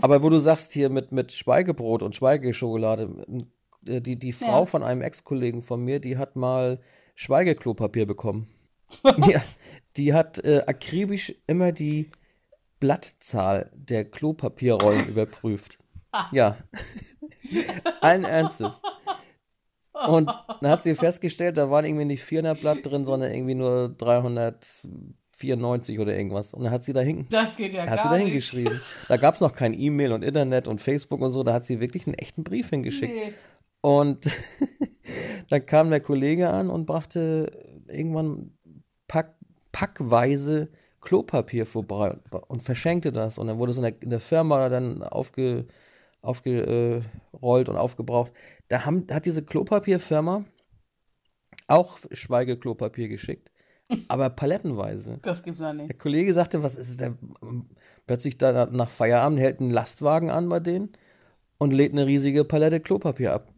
Aber 0.00 0.22
wo 0.22 0.28
du 0.28 0.38
sagst 0.38 0.72
hier 0.72 0.88
mit, 0.88 1.12
mit 1.12 1.32
Schweigebrot 1.32 2.02
und 2.02 2.14
Schweigeschokolade, 2.14 3.44
äh, 3.86 4.00
die, 4.00 4.18
die 4.18 4.32
Frau 4.32 4.60
ja. 4.60 4.66
von 4.66 4.82
einem 4.82 5.02
Ex-Kollegen 5.02 5.62
von 5.62 5.84
mir, 5.84 6.00
die 6.00 6.16
hat 6.16 6.36
mal 6.36 6.80
Schweigeklopapier 7.16 8.06
bekommen. 8.06 8.46
ja, 9.26 9.42
die 9.96 10.14
hat 10.14 10.38
äh, 10.44 10.62
akribisch 10.66 11.34
immer 11.46 11.72
die 11.72 12.10
Blattzahl 12.78 13.70
der 13.74 14.04
Klopapierrollen 14.04 15.08
überprüft. 15.08 15.78
Ah. 16.12 16.28
Ja. 16.30 16.56
Allen 18.00 18.24
Ernstes. 18.24 18.80
Und 20.08 20.30
dann 20.60 20.70
hat 20.70 20.82
sie 20.82 20.94
festgestellt, 20.94 21.56
da 21.56 21.70
waren 21.70 21.86
irgendwie 21.86 22.04
nicht 22.04 22.22
400 22.22 22.60
Blatt 22.60 22.84
drin, 22.84 23.06
sondern 23.06 23.32
irgendwie 23.32 23.54
nur 23.54 23.88
394 23.88 25.98
oder 25.98 26.14
irgendwas. 26.14 26.52
Und 26.52 26.64
dann 26.64 26.72
hat 26.72 26.84
sie 26.84 26.92
da 26.92 27.00
hin. 27.00 27.26
Das 27.30 27.56
geht 27.56 27.72
ja 27.72 27.86
hat 27.86 27.96
gar 27.96 28.02
sie 28.02 28.10
da 28.10 28.16
hingeschrieben. 28.16 28.82
Da 29.08 29.16
gab 29.16 29.34
es 29.34 29.40
noch 29.40 29.54
kein 29.54 29.72
E-Mail 29.72 30.12
und 30.12 30.22
Internet 30.22 30.68
und 30.68 30.82
Facebook 30.82 31.20
und 31.20 31.32
so. 31.32 31.42
Da 31.42 31.54
hat 31.54 31.64
sie 31.64 31.80
wirklich 31.80 32.06
einen 32.06 32.14
echten 32.14 32.44
Brief 32.44 32.70
hingeschickt. 32.70 33.14
Nee. 33.14 33.32
Und 33.80 34.26
dann 35.48 35.64
kam 35.64 35.90
der 35.90 36.00
Kollege 36.00 36.50
an 36.50 36.70
und 36.70 36.86
brachte 36.86 37.50
irgendwann 37.88 38.52
pack, 39.08 39.34
packweise 39.72 40.68
Klopapier 41.00 41.66
vorbei 41.66 42.16
und 42.48 42.62
verschenkte 42.62 43.12
das. 43.12 43.38
Und 43.38 43.46
dann 43.46 43.58
wurde 43.58 43.70
es 43.70 43.78
in 43.78 43.84
der, 43.84 44.02
in 44.02 44.10
der 44.10 44.20
Firma 44.20 44.68
dann 44.68 45.02
aufge, 45.02 45.66
aufgerollt 46.20 47.68
und 47.68 47.76
aufgebraucht. 47.76 48.32
Da 48.68 48.84
haben, 48.84 49.06
hat 49.10 49.26
diese 49.26 49.44
Klopapierfirma 49.44 50.44
auch 51.68 51.98
Schweigeklopapier 52.10 53.08
geschickt, 53.08 53.50
aber 54.08 54.30
palettenweise. 54.30 55.18
Das 55.22 55.42
gibt's 55.42 55.60
ja 55.60 55.72
nicht. 55.72 55.88
Der 55.88 55.98
Kollege 55.98 56.32
sagte, 56.32 56.62
was 56.62 56.76
ist 56.76 57.00
der? 57.00 57.16
Plötzlich 58.06 58.38
da 58.38 58.66
nach 58.66 58.88
Feierabend 58.88 59.40
hält 59.40 59.60
einen 59.60 59.70
Lastwagen 59.70 60.30
an 60.30 60.48
bei 60.48 60.60
denen 60.60 60.92
und 61.58 61.72
lädt 61.72 61.92
eine 61.92 62.06
riesige 62.06 62.44
Palette 62.44 62.80
Klopapier 62.80 63.32
ab. 63.32 63.52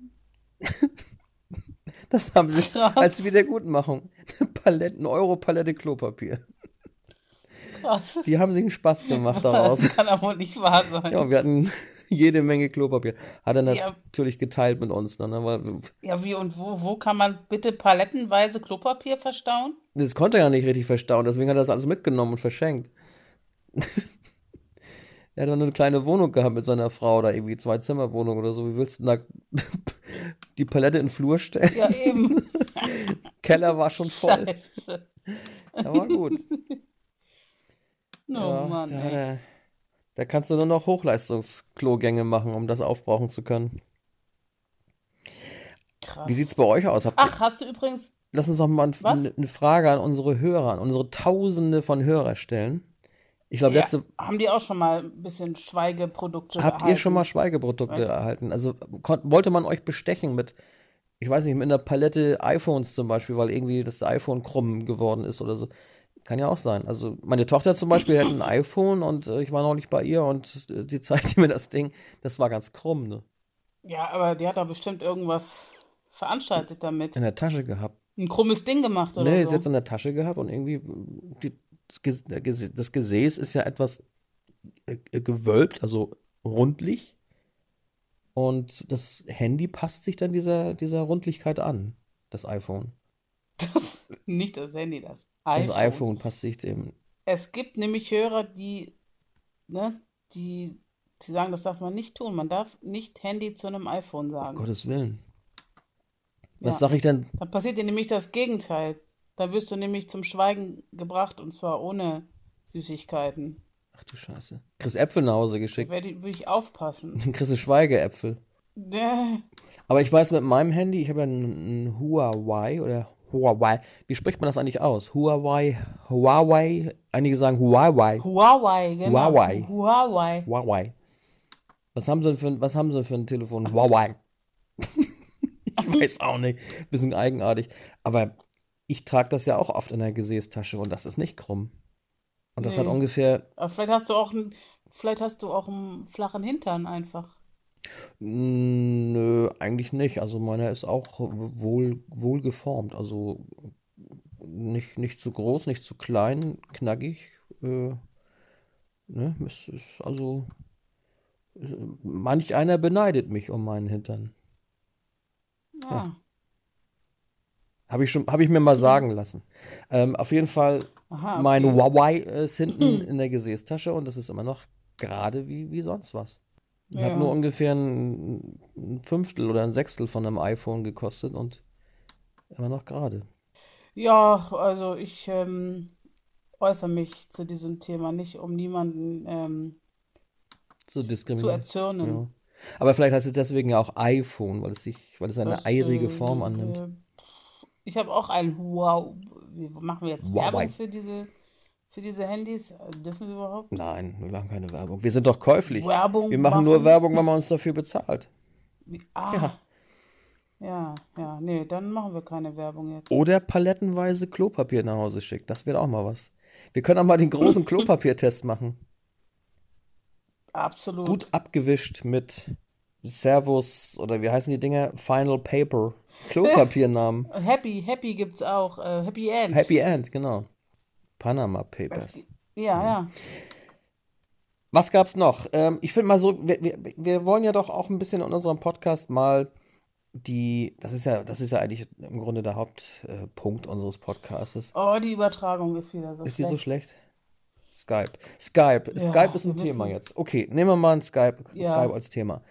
das 2.08 2.34
haben 2.34 2.50
sie 2.50 2.62
Krass. 2.62 2.96
als 2.96 3.24
Wiedergutmachung. 3.24 4.10
Paletten, 4.54 5.06
Euro-Palette 5.06 5.74
Klopapier. 5.74 6.38
Krass. 7.80 8.18
Die 8.24 8.38
haben 8.38 8.52
sich 8.52 8.62
einen 8.62 8.70
Spaß 8.70 9.06
gemacht 9.06 9.44
daraus. 9.44 9.80
Das 9.82 9.96
kann 9.96 10.08
aber 10.08 10.34
nicht 10.34 10.58
wahr 10.60 10.84
sein. 10.90 11.12
Ja, 11.12 11.28
wir 11.28 11.38
hatten 11.38 11.70
jede 12.10 12.42
Menge 12.42 12.68
Klopapier. 12.68 13.14
Hat 13.44 13.56
er 13.56 13.74
ja. 13.74 13.96
natürlich 14.04 14.38
geteilt 14.38 14.80
mit 14.80 14.90
uns. 14.90 15.16
Dann, 15.16 15.32
aber 15.32 15.60
ja, 16.00 16.22
wie 16.24 16.34
und 16.34 16.58
wo, 16.58 16.80
wo 16.80 16.96
kann 16.96 17.16
man 17.16 17.38
bitte 17.48 17.72
palettenweise 17.72 18.60
Klopapier 18.60 19.16
verstauen? 19.16 19.74
Das 19.94 20.14
konnte 20.14 20.38
er 20.38 20.44
ja 20.44 20.50
nicht 20.50 20.66
richtig 20.66 20.86
verstauen, 20.86 21.24
deswegen 21.24 21.48
hat 21.50 21.56
er 21.56 21.60
das 21.60 21.70
alles 21.70 21.86
mitgenommen 21.86 22.32
und 22.32 22.38
verschenkt. 22.38 22.90
er 25.34 25.46
hat 25.46 25.56
nur 25.56 25.62
eine 25.66 25.72
kleine 25.72 26.04
Wohnung 26.04 26.32
gehabt 26.32 26.54
mit 26.54 26.64
seiner 26.64 26.90
Frau 26.90 27.18
oder 27.18 27.34
irgendwie 27.34 27.56
zwei 27.56 27.78
Zimmerwohnung 27.78 28.38
oder 28.38 28.52
so. 28.52 28.68
Wie 28.68 28.76
willst 28.76 29.00
du 29.00 29.04
da 29.04 29.18
die 30.58 30.64
Palette 30.64 30.98
in 30.98 31.06
den 31.06 31.12
Flur 31.12 31.38
stellen? 31.38 31.72
Ja, 31.76 31.90
eben. 31.90 32.42
Keller 33.42 33.76
war 33.76 33.90
schon 33.90 34.10
voll. 34.10 34.44
Scheiße. 34.44 35.06
Aber 35.72 36.06
gut. 36.06 36.38
Oh 38.30 38.34
ja, 38.34 38.66
Mann. 38.68 38.90
Da, 38.90 39.38
da, 40.18 40.24
kannst 40.24 40.50
du 40.50 40.56
nur 40.56 40.66
noch 40.66 40.86
Hochleistungsklogänge 40.86 42.24
machen, 42.24 42.52
um 42.52 42.66
das 42.66 42.80
aufbrauchen 42.80 43.28
zu 43.28 43.42
können. 43.42 43.80
Krass. 46.00 46.28
Wie 46.28 46.34
sieht's 46.34 46.56
bei 46.56 46.64
euch 46.64 46.88
aus? 46.88 47.06
Habt 47.06 47.16
Ach, 47.20 47.38
hast 47.38 47.60
du 47.60 47.66
übrigens. 47.66 48.10
Lass 48.32 48.48
uns 48.48 48.58
noch 48.58 48.66
mal 48.66 48.88
ein, 48.88 49.32
eine 49.36 49.46
Frage 49.46 49.92
an 49.92 50.00
unsere 50.00 50.40
Hörer, 50.40 50.72
an 50.72 50.80
unsere 50.80 51.08
Tausende 51.10 51.82
von 51.82 52.02
Hörer 52.02 52.34
stellen. 52.34 52.82
Ich 53.48 53.60
glaube, 53.60 53.76
ja, 53.76 53.82
letzte. 53.82 54.02
Haben 54.18 54.40
die 54.40 54.50
auch 54.50 54.60
schon 54.60 54.78
mal 54.78 55.04
ein 55.04 55.22
bisschen 55.22 55.54
Schweigeprodukte 55.54 56.64
Habt 56.64 56.78
erhalten? 56.78 56.88
ihr 56.88 56.96
schon 56.96 57.12
mal 57.12 57.24
Schweigeprodukte 57.24 58.02
ja. 58.02 58.08
erhalten? 58.08 58.50
Also 58.50 58.74
wollte 59.22 59.50
man 59.50 59.64
euch 59.64 59.84
bestechen 59.84 60.34
mit, 60.34 60.56
ich 61.20 61.28
weiß 61.28 61.44
nicht, 61.44 61.54
mit 61.54 61.62
einer 61.62 61.78
Palette 61.78 62.38
iPhones 62.40 62.92
zum 62.96 63.06
Beispiel, 63.06 63.36
weil 63.36 63.50
irgendwie 63.50 63.84
das 63.84 64.02
iPhone 64.02 64.42
krumm 64.42 64.84
geworden 64.84 65.22
ist 65.22 65.40
oder 65.40 65.54
so. 65.54 65.68
Kann 66.28 66.38
ja 66.38 66.48
auch 66.48 66.58
sein. 66.58 66.86
Also 66.86 67.16
meine 67.24 67.46
Tochter 67.46 67.74
zum 67.74 67.88
Beispiel 67.88 68.18
hat 68.18 68.26
ein 68.26 68.42
iPhone 68.42 69.02
und 69.02 69.28
äh, 69.28 69.40
ich 69.40 69.50
war 69.50 69.62
noch 69.62 69.74
nicht 69.74 69.88
bei 69.88 70.02
ihr 70.02 70.22
und 70.24 70.66
äh, 70.68 70.84
die 70.84 71.00
zeigte 71.00 71.40
mir 71.40 71.48
das 71.48 71.70
Ding. 71.70 71.90
Das 72.20 72.38
war 72.38 72.50
ganz 72.50 72.74
krumm, 72.74 73.04
ne? 73.04 73.22
Ja, 73.82 74.10
aber 74.10 74.34
die 74.34 74.46
hat 74.46 74.58
da 74.58 74.64
bestimmt 74.64 75.00
irgendwas 75.00 75.70
veranstaltet 76.10 76.82
damit. 76.82 77.16
In 77.16 77.22
der 77.22 77.34
Tasche 77.34 77.64
gehabt. 77.64 77.96
Ein 78.18 78.28
krummes 78.28 78.62
Ding 78.66 78.82
gemacht 78.82 79.16
oder 79.16 79.30
nee, 79.30 79.42
so? 79.42 79.48
sie 79.48 79.54
hat 79.54 79.60
es 79.60 79.66
in 79.68 79.72
der 79.72 79.84
Tasche 79.84 80.12
gehabt 80.12 80.38
und 80.38 80.50
irgendwie 80.50 80.82
die, 81.42 81.58
das 82.74 82.92
Gesäß 82.92 83.38
ist 83.38 83.54
ja 83.54 83.62
etwas 83.62 84.02
äh, 84.84 84.98
gewölbt, 85.22 85.82
also 85.82 86.10
rundlich. 86.44 87.16
Und 88.34 88.84
das 88.92 89.24
Handy 89.28 89.66
passt 89.66 90.04
sich 90.04 90.16
dann 90.16 90.34
dieser, 90.34 90.74
dieser 90.74 91.00
Rundlichkeit 91.00 91.58
an, 91.58 91.96
das 92.28 92.44
iPhone. 92.44 92.92
Das, 93.58 94.06
nicht 94.26 94.56
das 94.56 94.74
Handy, 94.74 95.00
das 95.00 95.26
iPhone. 95.44 95.66
Das 95.66 95.76
iPhone 95.76 96.18
passt 96.18 96.40
sich 96.40 96.56
dem. 96.58 96.92
Es 97.24 97.52
gibt 97.52 97.76
nämlich 97.76 98.10
Hörer, 98.10 98.44
die, 98.44 98.94
ne, 99.66 100.00
die, 100.32 100.80
die 101.22 101.32
sagen, 101.32 101.50
das 101.50 101.64
darf 101.64 101.80
man 101.80 101.94
nicht 101.94 102.16
tun. 102.16 102.34
Man 102.34 102.48
darf 102.48 102.78
nicht 102.80 103.22
Handy 103.22 103.54
zu 103.54 103.66
einem 103.66 103.86
iPhone 103.86 104.30
sagen. 104.30 104.56
Um 104.56 104.62
Gottes 104.64 104.86
Willen. 104.86 105.18
Was 106.60 106.80
ja. 106.80 106.88
sag 106.88 106.96
ich 106.96 107.02
denn? 107.02 107.26
Dann 107.38 107.50
passiert 107.50 107.78
dir 107.78 107.84
nämlich 107.84 108.08
das 108.08 108.32
Gegenteil. 108.32 109.00
Da 109.36 109.52
wirst 109.52 109.70
du 109.70 109.76
nämlich 109.76 110.08
zum 110.08 110.24
Schweigen 110.24 110.82
gebracht 110.92 111.38
und 111.38 111.52
zwar 111.52 111.80
ohne 111.82 112.26
Süßigkeiten. 112.66 113.62
Ach 113.96 114.04
du 114.04 114.16
Scheiße. 114.16 114.60
Chris 114.78 114.94
Äpfel 114.94 115.22
nach 115.22 115.34
Hause 115.34 115.60
geschickt. 115.60 115.90
Werde 115.90 116.16
würde 116.16 116.30
ich 116.30 116.48
aufpassen. 116.48 117.18
Chris 117.32 117.56
Schweigeäpfel. 117.58 118.38
Aber 119.88 120.00
ich 120.00 120.12
weiß 120.12 120.32
mit 120.32 120.42
meinem 120.42 120.70
Handy, 120.70 121.02
ich 121.02 121.08
habe 121.08 121.20
ja 121.20 121.26
ein, 121.26 121.86
ein 121.86 121.98
Huawei 121.98 122.82
oder 122.82 123.08
Huawei. 123.32 123.80
Wie 124.06 124.14
spricht 124.14 124.40
man 124.40 124.48
das 124.48 124.58
eigentlich 124.58 124.80
aus? 124.80 125.14
Huawei, 125.14 125.78
Huawei. 126.08 126.94
Einige 127.12 127.36
sagen 127.36 127.58
Huawei. 127.58 128.18
Huawei, 128.18 128.94
genau. 128.94 129.10
Huawei. 129.10 129.64
Huawei. 129.68 130.42
Huawei. 130.46 130.94
Was 131.94 132.08
haben 132.08 132.22
sie 132.22 132.36
für, 132.36 132.46
ein- 132.48 132.60
was 132.60 132.74
haben 132.76 132.92
sie 132.92 133.04
für 133.04 133.14
ein 133.14 133.26
Telefon? 133.26 133.72
Huawei. 133.72 134.16
ich 134.78 136.00
weiß 136.00 136.20
auch 136.20 136.38
nicht. 136.38 136.58
Bisschen 136.90 137.14
eigenartig. 137.14 137.68
Aber 138.02 138.36
ich 138.86 139.04
trage 139.04 139.28
das 139.28 139.46
ja 139.46 139.56
auch 139.56 139.68
oft 139.70 139.92
in 139.92 139.98
der 139.98 140.12
Gesäßtasche 140.12 140.78
und 140.78 140.90
das 140.92 141.06
ist 141.06 141.18
nicht 141.18 141.36
krumm. 141.36 141.70
Und 142.56 142.66
das 142.66 142.76
hat 142.78 142.86
Nee. 142.86 142.92
ungefähr, 142.92 143.46
Aber 143.56 143.68
vielleicht 143.68 143.92
hast 143.92 144.08
du 144.10 144.14
auch 144.14 144.32
einen, 144.32 144.52
vielleicht 144.90 145.20
hast 145.20 145.42
du 145.42 145.52
auch 145.52 145.68
einen 145.68 146.08
flachen 146.08 146.42
Hintern 146.42 146.86
einfach. 146.86 147.37
Nö, 148.18 149.50
eigentlich 149.58 149.92
nicht. 149.92 150.20
Also 150.20 150.38
meiner 150.38 150.70
ist 150.70 150.84
auch 150.84 151.18
wohl, 151.18 152.02
wohl 152.08 152.40
geformt. 152.40 152.94
Also 152.94 153.46
nicht, 154.40 154.98
nicht 154.98 155.20
zu 155.20 155.32
groß, 155.32 155.66
nicht 155.66 155.84
zu 155.84 155.94
klein, 155.94 156.58
knackig. 156.72 157.40
Äh, 157.62 157.94
ne? 159.06 159.36
Es 159.46 159.68
ist 159.68 160.00
also, 160.00 160.46
äh, 161.54 161.76
manch 162.02 162.54
einer 162.54 162.78
beneidet 162.78 163.30
mich 163.30 163.50
um 163.50 163.64
meinen 163.64 163.88
Hintern. 163.88 164.34
Ah. 165.84 166.12
Habe 167.88 168.04
ich 168.04 168.10
schon, 168.10 168.26
habe 168.26 168.42
ich 168.42 168.48
mir 168.48 168.60
mal 168.60 168.76
sagen 168.76 169.10
lassen. 169.10 169.42
Ähm, 169.90 170.14
auf 170.16 170.32
jeden 170.32 170.46
Fall, 170.46 170.84
Aha, 171.08 171.40
mein 171.40 171.64
okay. 171.64 171.74
Huawei 171.74 172.16
ist 172.18 172.58
hinten 172.58 173.00
in 173.00 173.16
der 173.16 173.30
Gesäßtasche 173.30 173.92
und 173.92 174.06
das 174.06 174.16
ist 174.16 174.28
immer 174.28 174.42
noch 174.42 174.66
gerade 174.98 175.48
wie, 175.48 175.70
wie 175.70 175.80
sonst 175.80 176.12
was. 176.12 176.38
Hat 176.96 177.00
Ja. 177.00 177.16
nur 177.16 177.30
ungefähr 177.30 177.72
ein, 177.74 178.60
ein 178.76 179.02
Fünftel 179.04 179.50
oder 179.50 179.62
ein 179.62 179.72
Sechstel 179.72 180.06
von 180.06 180.26
einem 180.26 180.38
iPhone 180.38 180.84
gekostet 180.84 181.34
und 181.34 181.62
immer 182.50 182.68
noch 182.68 182.84
gerade. 182.84 183.22
Ja, 183.94 184.48
also 184.52 184.94
ich 184.94 185.28
ähm, 185.28 185.90
äußere 186.60 186.88
mich 186.88 187.30
zu 187.30 187.44
diesem 187.44 187.80
Thema 187.80 188.12
nicht, 188.12 188.38
um 188.38 188.54
niemanden 188.54 189.24
ähm, 189.26 189.80
Zu 190.86 191.02
zu 191.02 191.08
diskriminieren. 191.08 191.60
erzürnen. 191.60 192.08
Ja. 192.08 192.26
Aber 192.80 192.94
vielleicht 192.94 193.14
heißt 193.14 193.26
es 193.26 193.32
deswegen 193.32 193.70
ja 193.70 193.78
auch 193.78 193.94
iPhone, 193.96 194.62
weil 194.62 194.72
es 194.72 194.82
sich, 194.82 195.20
weil 195.20 195.30
es 195.30 195.38
eine 195.38 195.50
Das, 195.52 195.66
eirige 195.66 196.06
äh, 196.06 196.08
Form 196.08 196.42
annimmt. 196.42 196.78
äh, 196.78 196.88
Ich 197.84 197.96
habe 197.96 198.12
auch 198.12 198.28
ein 198.28 198.56
Wow. 198.58 199.14
Machen 199.80 200.06
wir 200.06 200.14
jetzt 200.14 200.32
Huawei. 200.32 200.68
Werbung 200.68 200.70
für 200.70 200.88
diese, 200.88 201.26
für 201.98 202.02
diese 202.02 202.28
Handys? 202.28 202.72
Dürfen 203.04 203.26
wir 203.26 203.34
überhaupt? 203.34 203.72
Nein, 203.72 204.14
wir 204.20 204.30
machen 204.30 204.48
keine 204.48 204.70
Werbung. 204.70 205.02
Wir 205.02 205.10
sind 205.10 205.26
doch 205.26 205.40
käuflich. 205.40 205.84
Werbung 205.84 206.30
Wir 206.30 206.38
machen 206.38 206.62
nur 206.64 206.74
machen? 206.74 206.84
Werbung, 206.84 207.16
wenn 207.16 207.24
man 207.24 207.34
uns 207.36 207.48
dafür 207.48 207.72
bezahlt. 207.72 208.28
Ah. 209.14 209.32
Ja. 209.34 209.60
Ja, 210.60 210.94
ja, 211.16 211.40
nee, 211.40 211.64
dann 211.64 211.90
machen 211.90 212.14
wir 212.14 212.22
keine 212.22 212.56
Werbung 212.56 212.92
jetzt. 212.92 213.10
Oder 213.10 213.40
palettenweise 213.40 214.28
Klopapier 214.28 214.84
nach 214.84 214.94
Hause 214.94 215.20
schickt. 215.20 215.50
Das 215.50 215.66
wäre 215.66 215.80
auch 215.80 215.86
mal 215.88 216.04
was. 216.04 216.32
Wir 216.72 216.82
können 216.82 216.98
auch 217.00 217.04
mal 217.04 217.16
den 217.16 217.30
großen 217.30 217.64
Klopapiertest 217.64 218.44
machen. 218.44 218.76
Absolut. 220.52 221.06
Gut 221.06 221.28
abgewischt 221.32 222.04
mit 222.04 222.56
Servus 223.02 223.96
oder 223.98 224.22
wie 224.22 224.30
heißen 224.30 224.52
die 224.52 224.60
Dinger? 224.60 224.92
Final 224.96 225.38
Paper. 225.38 225.94
Klopapiernamen. 226.30 227.28
Happy, 227.32 227.82
Happy 227.84 228.14
gibt's 228.14 228.42
auch. 228.42 228.78
Äh, 228.78 229.04
Happy 229.04 229.28
End. 229.28 229.54
Happy 229.54 229.78
End, 229.78 230.12
genau. 230.12 230.46
Panama 231.18 231.62
Papers. 231.64 232.26
Ja, 232.54 232.82
ja. 232.82 233.08
Was 234.70 234.90
gab's 234.90 235.16
noch? 235.16 235.46
Ähm, 235.52 235.78
ich 235.80 235.92
finde 235.92 236.08
mal 236.08 236.18
so, 236.18 236.46
wir, 236.46 236.62
wir, 236.62 236.78
wir 236.96 237.24
wollen 237.24 237.44
ja 237.44 237.52
doch 237.52 237.70
auch 237.70 237.88
ein 237.88 237.98
bisschen 237.98 238.20
in 238.20 238.32
unserem 238.32 238.58
Podcast 238.58 239.08
mal 239.08 239.50
die, 240.12 240.76
das 240.80 240.92
ist 240.92 241.06
ja, 241.06 241.22
das 241.24 241.40
ist 241.40 241.52
ja 241.52 241.58
eigentlich 241.58 241.86
im 241.98 242.20
Grunde 242.20 242.42
der 242.42 242.54
Hauptpunkt 242.54 243.66
äh, 243.66 243.70
unseres 243.70 243.98
Podcasts. 243.98 244.72
Oh, 244.74 244.98
die 245.02 245.12
Übertragung 245.12 245.76
ist 245.76 245.94
wieder 245.94 246.14
so 246.14 246.24
Ist 246.24 246.38
die 246.38 246.44
so 246.44 246.56
schlecht. 246.56 246.90
schlecht? 246.90 246.94
Skype. 247.72 248.12
Skype. 248.40 248.92
Ja, 248.94 249.00
Skype 249.00 249.34
ist 249.34 249.44
ein 249.44 249.56
Thema 249.56 249.86
jetzt. 249.86 250.16
Okay, 250.16 250.48
nehmen 250.50 250.70
wir 250.70 250.76
mal 250.76 250.94
ein 250.94 251.02
Skype, 251.02 251.36
Ja. 251.54 251.68
Skype 251.68 251.94
als 251.94 252.08
Thema. 252.08 252.42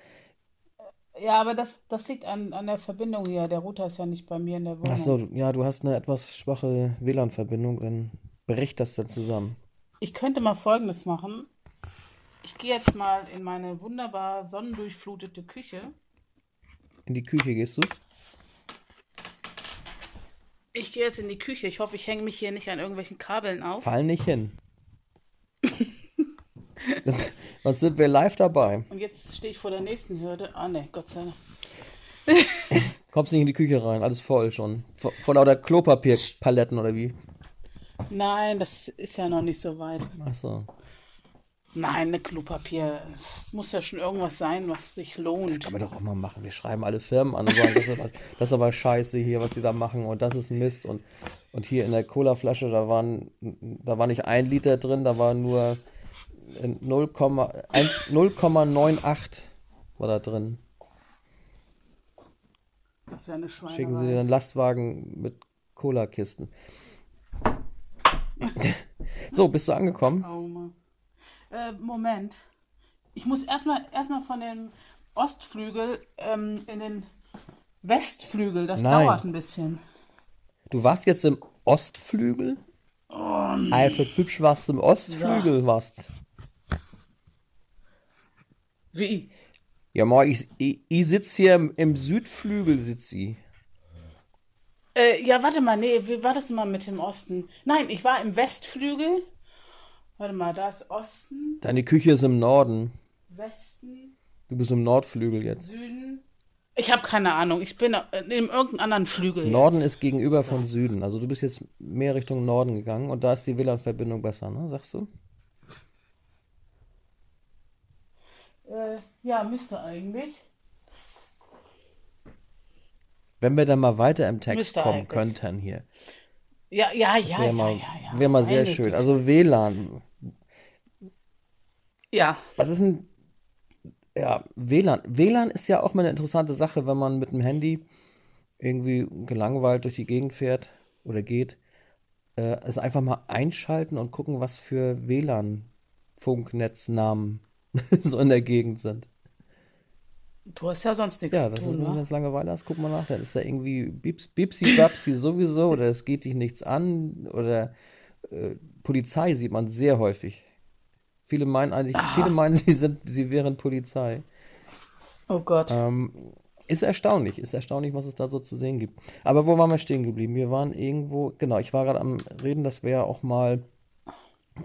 Ja, 1.19 1.41
aber 1.41 1.55
das, 1.55 1.81
das 1.87 2.07
liegt 2.07 2.25
an, 2.25 2.53
an 2.53 2.67
der 2.67 2.77
Verbindung 2.77 3.25
hier. 3.25 3.47
Der 3.47 3.59
Router 3.59 3.87
ist 3.87 3.97
ja 3.97 4.05
nicht 4.05 4.27
bei 4.27 4.37
mir 4.39 4.57
in 4.57 4.65
der 4.65 4.79
Wohnung. 4.79 4.93
Ach 4.93 4.97
so, 4.97 5.17
ja, 5.33 5.51
du 5.51 5.65
hast 5.65 5.83
eine 5.83 5.95
etwas 5.95 6.37
schwache 6.37 6.95
WLAN-Verbindung, 6.99 7.79
dann 7.79 8.11
brich 8.47 8.75
das 8.75 8.95
dann 8.95 9.09
zusammen. 9.09 9.55
Ich 9.99 10.13
könnte 10.13 10.41
mal 10.41 10.55
Folgendes 10.55 11.05
machen. 11.05 11.47
Ich 12.43 12.57
gehe 12.57 12.73
jetzt 12.73 12.95
mal 12.95 13.27
in 13.35 13.43
meine 13.43 13.81
wunderbar 13.81 14.47
sonnendurchflutete 14.47 15.43
Küche. 15.43 15.81
In 17.05 17.13
die 17.13 17.23
Küche 17.23 17.53
gehst 17.53 17.77
du? 17.77 17.81
Ich 20.73 20.91
gehe 20.93 21.03
jetzt 21.03 21.19
in 21.19 21.27
die 21.27 21.39
Küche. 21.39 21.67
Ich 21.67 21.79
hoffe, 21.79 21.95
ich 21.95 22.07
hänge 22.07 22.21
mich 22.21 22.37
hier 22.37 22.51
nicht 22.51 22.69
an 22.69 22.79
irgendwelchen 22.79 23.17
Kabeln 23.17 23.63
auf. 23.63 23.83
Fall 23.83 24.03
nicht 24.03 24.23
hin. 24.23 24.51
das, 27.05 27.31
sonst 27.63 27.79
sind 27.79 27.97
wir 27.97 28.07
live 28.07 28.35
dabei. 28.35 28.85
Und 28.89 28.99
jetzt 28.99 29.35
stehe 29.35 29.51
ich 29.51 29.57
vor 29.57 29.71
der 29.71 29.81
nächsten 29.81 30.21
Hürde. 30.21 30.55
Ah, 30.55 30.67
ne, 30.67 30.87
Gott 30.91 31.09
sei 31.09 31.25
Dank. 31.25 31.33
Kommst 33.11 33.31
nicht 33.31 33.41
in 33.41 33.47
die 33.47 33.53
Küche 33.53 33.83
rein, 33.83 34.03
alles 34.03 34.19
voll 34.19 34.51
schon. 34.51 34.83
Von, 34.93 35.11
von 35.23 35.35
lauter 35.35 35.55
Klopapierpaletten 35.55 36.77
oder 36.77 36.93
wie? 36.93 37.13
Nein, 38.09 38.59
das 38.59 38.87
ist 38.89 39.17
ja 39.17 39.27
noch 39.29 39.41
nicht 39.41 39.59
so 39.59 39.77
weit. 39.79 40.01
Ach 40.25 40.33
so. 40.33 40.65
Nein, 41.73 42.09
ne 42.11 42.19
Klopapier. 42.19 43.01
Es 43.13 43.53
muss 43.53 43.71
ja 43.71 43.81
schon 43.81 43.99
irgendwas 43.99 44.37
sein, 44.37 44.67
was 44.69 44.95
sich 44.95 45.17
lohnt. 45.17 45.61
Kann 45.63 45.73
man 45.73 45.81
doch 45.81 45.93
auch 45.93 45.99
mal 45.99 46.15
machen. 46.15 46.43
Wir 46.43 46.49
schreiben 46.51 46.83
alle 46.83 46.99
Firmen 46.99 47.35
an 47.35 47.45
und 47.47 47.55
sagen, 47.55 47.73
das 47.75 47.83
ist 47.87 47.99
aber, 47.99 48.09
das 48.39 48.49
ist 48.49 48.53
aber 48.53 48.71
scheiße 48.71 49.17
hier, 49.19 49.41
was 49.41 49.51
die 49.51 49.61
da 49.61 49.73
machen 49.73 50.05
und 50.05 50.21
das 50.21 50.33
ist 50.35 50.49
Mist. 50.49 50.85
Und, 50.85 51.03
und 51.51 51.65
hier 51.65 51.85
in 51.85 51.91
der 51.91 52.03
Colaflasche, 52.03 52.69
da 52.71 52.87
waren, 52.87 53.29
da 53.41 53.97
war 53.99 54.07
nicht 54.07 54.25
ein 54.25 54.47
Liter 54.47 54.77
drin, 54.77 55.03
da 55.03 55.19
war 55.19 55.33
nur 55.35 55.77
0, 56.81 57.09
ein- 57.69 57.89
0,98 58.11 59.41
war 59.99 60.07
da 60.07 60.19
drin. 60.19 60.57
Das 63.09 63.21
ist 63.21 63.27
ja 63.27 63.35
eine 63.35 63.49
Schweinerei. 63.49 63.75
Schicken 63.75 63.95
sie 63.95 64.07
einen 64.17 64.29
Lastwagen 64.29 65.21
mit 65.21 65.35
Cola-Kisten. 65.75 66.49
So, 69.31 69.47
bist 69.47 69.67
du 69.67 69.73
angekommen? 69.73 70.23
Oh. 70.25 71.55
Äh, 71.55 71.71
Moment. 71.73 72.37
Ich 73.13 73.25
muss 73.25 73.43
erstmal 73.43 73.85
erstmal 73.91 74.21
von 74.21 74.39
dem 74.39 74.69
Ostflügel 75.15 76.01
ähm, 76.17 76.61
in 76.67 76.79
den 76.79 77.03
Westflügel. 77.81 78.67
Das 78.67 78.83
Nein. 78.83 79.05
dauert 79.05 79.23
ein 79.23 79.31
bisschen. 79.31 79.79
Du 80.69 80.83
warst 80.83 81.05
jetzt 81.05 81.25
im 81.25 81.37
Ostflügel? 81.63 82.57
Alfred 83.09 84.17
Hübsch 84.17 84.41
warst 84.41 84.69
im 84.69 84.79
Ostflügel, 84.79 85.65
warst. 85.65 86.23
Wie? 88.91 89.29
Ja, 89.93 90.05
moi, 90.05 90.27
ich, 90.27 90.47
ich, 90.57 90.81
ich 90.87 91.07
sitze 91.07 91.43
hier 91.43 91.55
im, 91.55 91.73
im 91.75 91.95
Südflügel, 91.95 92.79
sitzt 92.79 93.09
sie. 93.09 93.37
Äh, 94.97 95.23
ja, 95.23 95.43
warte 95.43 95.61
mal, 95.61 95.77
nee, 95.77 96.01
wie 96.07 96.23
war 96.23 96.33
das 96.33 96.49
mal 96.49 96.65
mit 96.65 96.87
dem 96.87 96.99
Osten? 96.99 97.47
Nein, 97.65 97.89
ich 97.89 98.03
war 98.03 98.19
im 98.21 98.35
Westflügel. 98.35 99.21
Warte 100.17 100.33
mal, 100.33 100.53
da 100.53 100.69
ist 100.69 100.89
Osten, 100.89 101.59
Deine 101.61 101.83
Küche 101.83 102.11
ist 102.11 102.23
im 102.23 102.39
Norden. 102.39 102.91
Westen, 103.29 104.17
Du 104.47 104.55
bist 104.57 104.71
im 104.71 104.81
Nordflügel 104.81 105.43
jetzt. 105.43 105.67
Süden. 105.67 106.23
Ich 106.75 106.91
habe 106.91 107.01
keine 107.03 107.33
Ahnung. 107.33 107.61
Ich 107.61 107.75
bin 107.77 107.95
in 108.13 108.31
irgendeinem 108.31 108.79
anderen 108.79 109.05
Flügel. 109.05 109.45
Norden 109.47 109.77
jetzt. 109.77 109.85
ist 109.85 109.99
gegenüber 109.99 110.41
vom 110.43 110.65
Süden. 110.65 111.03
Also 111.03 111.19
du 111.19 111.27
bist 111.27 111.41
jetzt 111.43 111.63
mehr 111.79 112.15
Richtung 112.15 112.45
Norden 112.45 112.75
gegangen 112.75 113.09
und 113.11 113.23
da 113.23 113.33
ist 113.33 113.45
die 113.45 113.57
WLAN-Verbindung 113.57 114.21
besser, 114.21 114.49
ne? 114.49 114.69
Sagst 114.69 114.93
du? 114.93 115.07
Äh, 118.69 118.97
ja, 119.23 119.43
müsste 119.43 119.79
eigentlich. 119.81 120.35
Wenn 123.39 123.55
wir 123.55 123.65
dann 123.65 123.79
mal 123.79 123.97
weiter 123.97 124.27
im 124.27 124.39
Text 124.39 124.57
Müsste 124.57 124.81
kommen 124.81 124.99
eigentlich. 124.99 125.09
könnten 125.09 125.59
hier. 125.59 125.83
Ja, 126.69 126.91
ja, 126.93 127.17
ja, 127.17 127.37
Wäre 127.37 127.47
ja, 127.47 127.53
mal, 127.53 127.71
ja, 127.73 127.85
ja. 128.03 128.19
wär 128.19 128.29
mal 128.29 128.43
sehr 128.43 128.65
schön. 128.65 128.93
Also 128.93 129.25
WLAN. 129.25 130.01
Ja, 132.11 132.37
Was 132.55 132.69
ist 132.69 132.79
ein. 132.79 133.07
Ja, 134.15 134.43
WLAN. 134.55 135.01
WLAN 135.05 135.51
ist 135.51 135.67
ja 135.67 135.83
auch 135.83 135.93
mal 135.93 136.01
eine 136.01 136.09
interessante 136.09 136.53
Sache, 136.53 136.87
wenn 136.87 136.97
man 136.97 137.19
mit 137.19 137.31
dem 137.31 137.41
Handy 137.41 137.85
irgendwie 138.59 139.07
gelangweilt 139.25 139.85
durch 139.85 139.95
die 139.95 140.05
Gegend 140.05 140.33
fährt 140.33 140.71
oder 141.03 141.21
geht. 141.21 141.57
Äh, 142.35 142.57
also 142.61 142.81
einfach 142.81 143.01
mal 143.01 143.23
einschalten 143.27 143.97
und 143.97 144.11
gucken, 144.11 144.39
was 144.39 144.57
für 144.57 145.07
WLAN-Funknetznamen 145.07 147.41
so 148.01 148.19
in 148.19 148.29
der 148.29 148.41
Gegend 148.41 148.81
sind. 148.81 149.07
Du 150.55 150.69
hast 150.69 150.83
ja 150.83 150.95
sonst 150.95 151.21
nichts 151.21 151.35
Ja, 151.35 151.45
zu 151.49 151.55
das 151.55 151.65
ist, 151.65 151.71
tun, 151.75 151.85
wenn 151.85 151.93
du 151.93 151.99
jetzt 151.99 152.09
Langeweile 152.11 152.51
hast, 152.51 152.65
guck 152.65 152.77
mal 152.77 152.89
nach. 152.89 153.05
Dann 153.07 153.21
ist 153.21 153.35
da 153.35 153.41
irgendwie 153.41 153.85
Bips, 153.85 154.27
Bipsi 154.27 154.75
Babsi 154.75 155.13
sowieso 155.13 155.69
oder 155.69 155.85
es 155.85 156.05
geht 156.05 156.25
dich 156.25 156.35
nichts 156.35 156.63
an 156.63 157.27
oder 157.31 157.73
äh, 158.31 158.55
Polizei 158.83 159.35
sieht 159.35 159.51
man 159.51 159.67
sehr 159.67 159.99
häufig. 159.99 160.43
Viele 161.25 161.45
meinen 161.45 161.73
eigentlich, 161.73 161.95
Ah. 161.97 162.13
viele 162.15 162.29
meinen, 162.29 162.55
sie 162.57 162.71
sind, 162.73 162.99
sie 163.05 163.29
wären 163.29 163.57
Polizei. 163.57 164.23
Oh 165.27 165.39
Gott. 165.41 165.71
Ähm, 165.71 166.11
ist 166.67 166.83
erstaunlich, 166.83 167.39
ist 167.39 167.53
erstaunlich, 167.53 167.93
was 167.93 168.05
es 168.07 168.15
da 168.15 168.27
so 168.27 168.39
zu 168.39 168.55
sehen 168.55 168.77
gibt. 168.79 168.99
Aber 169.23 169.45
wo 169.47 169.57
waren 169.57 169.69
wir 169.69 169.77
stehen 169.77 170.03
geblieben? 170.03 170.35
Wir 170.35 170.51
waren 170.51 170.73
irgendwo, 170.73 171.33
genau, 171.37 171.59
ich 171.59 171.71
war 171.73 171.85
gerade 171.85 171.99
am 172.01 172.17
Reden, 172.43 172.63
dass 172.63 172.83
wir 172.83 172.91
ja 172.91 173.03
auch 173.03 173.23
mal 173.23 173.63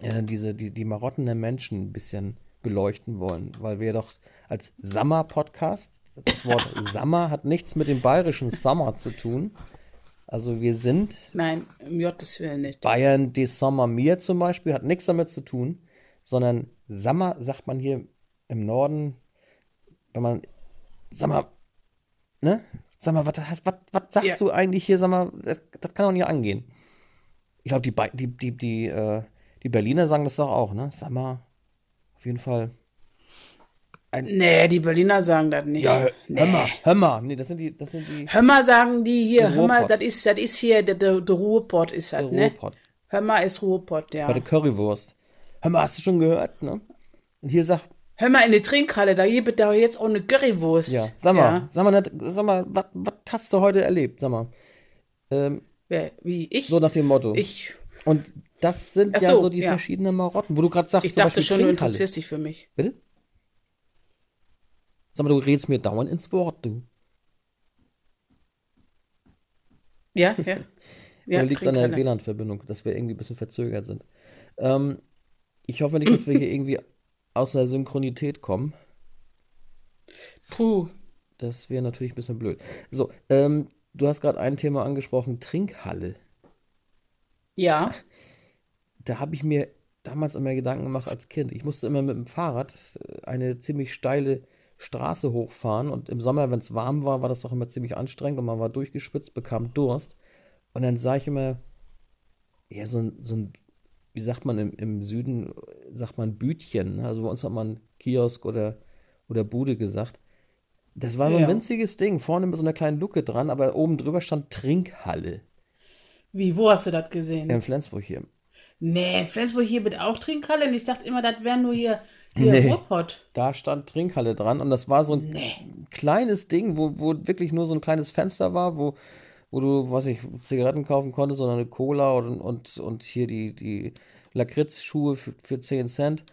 äh, 0.00 0.22
diese, 0.22 0.54
die, 0.54 0.72
die 0.72 0.84
Marotten 0.84 1.26
der 1.26 1.34
Menschen 1.34 1.80
ein 1.82 1.92
bisschen 1.92 2.36
beleuchten 2.62 3.18
wollen, 3.18 3.52
weil 3.60 3.80
wir 3.80 3.92
doch 3.92 4.12
als 4.52 4.74
Summer-Podcast, 4.76 6.02
das 6.26 6.44
Wort 6.44 6.68
Summer 6.92 7.30
hat 7.30 7.46
nichts 7.46 7.74
mit 7.74 7.88
dem 7.88 8.02
bayerischen 8.02 8.50
Summer 8.50 8.94
zu 8.94 9.10
tun. 9.10 9.56
Also 10.26 10.60
wir 10.60 10.74
sind 10.74 11.16
Nein, 11.32 11.66
um 11.88 11.98
Gottes 11.98 12.38
Willen 12.38 12.60
nicht. 12.60 12.82
Bayern 12.82 13.32
des 13.32 13.58
Sommer 13.58 13.86
mir 13.86 14.18
zum 14.18 14.38
Beispiel, 14.38 14.74
hat 14.74 14.82
nichts 14.82 15.06
damit 15.06 15.30
zu 15.30 15.40
tun, 15.40 15.80
sondern 16.22 16.68
Sommer 16.86 17.36
sagt 17.38 17.66
man 17.66 17.80
hier 17.80 18.06
im 18.48 18.66
Norden, 18.66 19.16
wenn 20.12 20.22
man, 20.22 20.42
sag 21.10 21.30
mal, 21.30 21.46
ne? 22.42 22.62
Sag 22.98 23.14
mal, 23.14 23.24
was, 23.24 23.38
was, 23.64 23.74
was 23.90 24.02
sagst 24.08 24.28
Ja. 24.28 24.36
du 24.38 24.50
eigentlich 24.50 24.84
hier, 24.84 24.98
sag 24.98 25.08
mal, 25.08 25.32
das, 25.42 25.60
das 25.80 25.94
kann 25.94 26.06
doch 26.06 26.12
nicht 26.12 26.26
angehen. 26.26 26.70
Ich 27.62 27.70
glaube, 27.70 27.80
die, 27.82 27.94
die, 28.12 28.36
die, 28.36 28.56
die, 28.56 28.86
äh, 28.86 29.22
die 29.62 29.70
Berliner 29.70 30.08
sagen 30.08 30.24
das 30.24 30.36
doch 30.36 30.50
auch, 30.50 30.74
ne? 30.74 30.90
Sommer, 30.90 31.46
auf 32.16 32.26
jeden 32.26 32.38
Fall. 32.38 32.70
Nee, 34.20 34.68
die 34.68 34.80
Berliner 34.80 35.22
sagen 35.22 35.50
das 35.50 35.64
nicht. 35.64 35.84
Ja, 35.84 36.06
nee. 36.28 36.40
hör 36.40 36.46
mal, 36.46 36.66
hör 36.82 36.94
mal. 36.94 37.22
Nee, 37.22 37.36
das 37.36 37.48
sind 37.48 37.58
die, 37.58 37.76
das 37.76 37.92
sind 37.92 38.06
die 38.06 38.26
Hör 38.28 38.42
mal, 38.42 38.62
sagen 38.62 39.04
die 39.04 39.24
hier, 39.24 39.54
hör 39.54 39.66
mal, 39.66 39.86
das 39.86 40.00
ist, 40.02 40.26
das 40.26 40.38
ist 40.38 40.58
hier, 40.58 40.82
der, 40.82 40.96
der, 40.96 41.20
der 41.20 41.34
Ruhrpott 41.34 41.92
ist 41.92 42.12
das, 42.12 42.30
ne? 42.30 42.42
Ruhrpott. 42.50 42.74
Hör 43.08 43.20
mal, 43.22 43.38
ist 43.38 43.62
Ruhrpott, 43.62 44.12
ja. 44.12 44.26
Bei 44.26 44.34
der 44.34 44.42
Currywurst. 44.42 45.14
Hör 45.62 45.70
mal, 45.70 45.82
hast 45.82 45.96
du 45.96 46.02
schon 46.02 46.18
gehört, 46.18 46.62
ne? 46.62 46.80
Und 47.40 47.48
hier 47.48 47.64
sagt 47.64 47.88
Hör 48.16 48.28
mal 48.28 48.44
in 48.44 48.52
die 48.52 48.60
Trinkhalle, 48.60 49.14
da 49.14 49.26
gibt 49.26 49.58
da 49.58 49.72
jetzt 49.72 49.98
auch 49.98 50.04
eine 50.04 50.20
Currywurst. 50.20 50.92
Ja, 50.92 51.06
sag 51.16 51.34
mal, 51.34 51.40
Ja. 51.42 51.68
sag 51.70 51.84
mal, 51.84 52.02
sag 52.20 52.44
mal, 52.44 52.66
was 52.68 53.14
hast 53.30 53.52
du 53.52 53.60
heute 53.60 53.82
erlebt? 53.82 54.20
Sag 54.20 54.30
mal. 54.30 54.48
Ähm, 55.30 55.62
Wer, 55.88 56.12
wie, 56.22 56.46
ich? 56.50 56.68
so 56.68 56.78
nach 56.78 56.90
dem 56.90 57.06
Motto. 57.06 57.34
ich, 57.34 57.72
Und 58.04 58.30
das 58.60 58.92
sind 58.94 59.16
Ach 59.16 59.22
ja 59.22 59.30
so, 59.32 59.40
so 59.40 59.48
die 59.48 59.60
ja. 59.60 59.70
verschiedenen 59.70 60.14
Marotten, 60.14 60.56
wo 60.56 60.62
du 60.62 60.70
gerade 60.70 60.88
sagst, 60.88 61.06
ich 61.06 61.14
dachte 61.14 61.42
schon, 61.42 61.60
du 61.60 61.68
interessierst 61.68 62.14
dich 62.16 62.26
für 62.26 62.38
mich. 62.38 62.68
Bitte? 62.76 62.94
Sag 65.12 65.24
mal, 65.24 65.30
du 65.30 65.38
redest 65.38 65.68
mir 65.68 65.78
dauernd 65.78 66.10
ins 66.10 66.30
Wort, 66.32 66.64
du. 66.64 66.82
Ja, 70.14 70.34
ja. 70.44 70.58
ja 71.26 71.38
Oder 71.38 71.44
liegt 71.44 71.62
es 71.62 71.68
an 71.68 71.74
der 71.74 71.84
Trinkhalle. 71.84 72.04
WLAN-Verbindung, 72.04 72.66
dass 72.66 72.84
wir 72.84 72.94
irgendwie 72.94 73.14
ein 73.14 73.18
bisschen 73.18 73.36
verzögert 73.36 73.84
sind? 73.84 74.04
Ähm, 74.58 75.00
ich 75.66 75.82
hoffe 75.82 75.98
nicht, 75.98 76.12
dass 76.12 76.26
wir 76.26 76.38
hier 76.38 76.50
irgendwie 76.52 76.78
aus 77.34 77.52
der 77.52 77.66
Synchronität 77.66 78.40
kommen. 78.40 78.74
Puh. 80.50 80.88
Das 81.38 81.70
wäre 81.70 81.82
natürlich 81.82 82.12
ein 82.12 82.16
bisschen 82.16 82.38
blöd. 82.38 82.60
So, 82.90 83.10
ähm, 83.28 83.68
du 83.94 84.06
hast 84.06 84.20
gerade 84.20 84.38
ein 84.38 84.56
Thema 84.56 84.84
angesprochen, 84.84 85.40
Trinkhalle. 85.40 86.16
Ja. 87.56 87.92
da 89.04 89.18
habe 89.18 89.34
ich 89.34 89.42
mir 89.42 89.68
damals 90.02 90.34
immer 90.34 90.54
Gedanken 90.54 90.84
gemacht 90.84 91.08
als 91.08 91.28
Kind. 91.28 91.52
Ich 91.52 91.64
musste 91.64 91.86
immer 91.86 92.02
mit 92.02 92.16
dem 92.16 92.26
Fahrrad 92.26 92.74
äh, 93.00 93.26
eine 93.26 93.58
ziemlich 93.58 93.92
steile 93.92 94.42
Straße 94.82 95.32
hochfahren 95.32 95.90
und 95.90 96.08
im 96.08 96.20
Sommer, 96.20 96.50
wenn 96.50 96.58
es 96.58 96.74
warm 96.74 97.04
war, 97.04 97.22
war 97.22 97.28
das 97.28 97.42
doch 97.42 97.52
immer 97.52 97.68
ziemlich 97.68 97.96
anstrengend 97.96 98.38
und 98.40 98.46
man 98.46 98.58
war 98.58 98.68
durchgeschwitzt, 98.68 99.32
bekam 99.34 99.72
Durst. 99.74 100.16
Und 100.74 100.82
dann 100.82 100.96
sah 100.96 101.16
ich 101.16 101.26
immer, 101.28 101.60
ja, 102.70 102.86
so 102.86 102.98
ein, 102.98 103.16
so 103.20 103.36
ein 103.36 103.52
wie 104.14 104.20
sagt 104.20 104.44
man 104.44 104.58
im, 104.58 104.72
im 104.74 105.02
Süden, 105.02 105.54
sagt 105.92 106.18
man 106.18 106.36
Bütchen. 106.36 106.96
ne? 106.96 107.06
Also 107.06 107.22
bei 107.22 107.28
uns 107.28 107.44
hat 107.44 107.52
man 107.52 107.80
Kiosk 107.98 108.44
oder, 108.44 108.76
oder 109.28 109.44
Bude 109.44 109.76
gesagt. 109.76 110.20
Das 110.94 111.16
war 111.16 111.30
so 111.30 111.36
ein 111.36 111.42
Ja. 111.42 111.48
winziges 111.48 111.96
Ding, 111.96 112.18
vorne 112.18 112.46
mit 112.46 112.56
so 112.56 112.62
einer 112.62 112.74
kleinen 112.74 113.00
Luke 113.00 113.22
dran, 113.22 113.50
aber 113.50 113.74
oben 113.76 113.96
drüber 113.96 114.20
stand 114.20 114.50
Trinkhalle. 114.50 115.40
Wie, 116.32 116.56
wo 116.56 116.70
hast 116.70 116.86
du 116.86 116.90
das 116.90 117.08
gesehen? 117.10 117.48
In 117.50 117.62
Flensburg 117.62 118.02
hier. 118.02 118.22
Nee, 118.80 119.26
Flensburg 119.26 119.66
hier 119.66 119.84
wird 119.84 119.98
auch 119.98 120.18
Trinkhalle 120.18 120.66
und 120.66 120.74
ich 120.74 120.84
dachte 120.84 121.06
immer, 121.06 121.22
das 121.22 121.42
wäre 121.44 121.58
nur 121.58 121.72
hier, 121.72 122.00
hier 122.34 122.52
Nee. 122.52 122.68
Ruhrpott. 122.70 123.26
Da 123.32 123.52
stand 123.54 123.88
Trinkhalle 123.88 124.34
dran 124.34 124.60
und 124.60 124.70
das 124.70 124.88
war 124.88 125.04
so 125.04 125.14
ein 125.14 125.30
Nee. 125.30 125.52
kleines 125.90 126.48
Ding, 126.48 126.76
wo, 126.76 126.92
wo 126.96 127.14
wirklich 127.26 127.52
nur 127.52 127.66
so 127.66 127.74
ein 127.74 127.80
kleines 127.80 128.10
Fenster 128.10 128.54
war, 128.54 128.76
wo, 128.76 128.94
wo 129.50 129.60
du, 129.60 129.90
weiß 129.90 130.06
ich, 130.06 130.18
Zigaretten 130.42 130.84
kaufen 130.84 131.12
konntest 131.12 131.40
oder 131.40 131.52
eine 131.52 131.66
Cola 131.66 132.12
und, 132.12 132.40
und, 132.40 132.78
und 132.78 133.02
hier 133.02 133.26
die, 133.26 133.54
die 133.54 133.92
Lakritzschuhe 134.32 135.16
für, 135.16 135.34
für 135.42 135.60
10 135.60 135.88
Cent. 135.88 136.24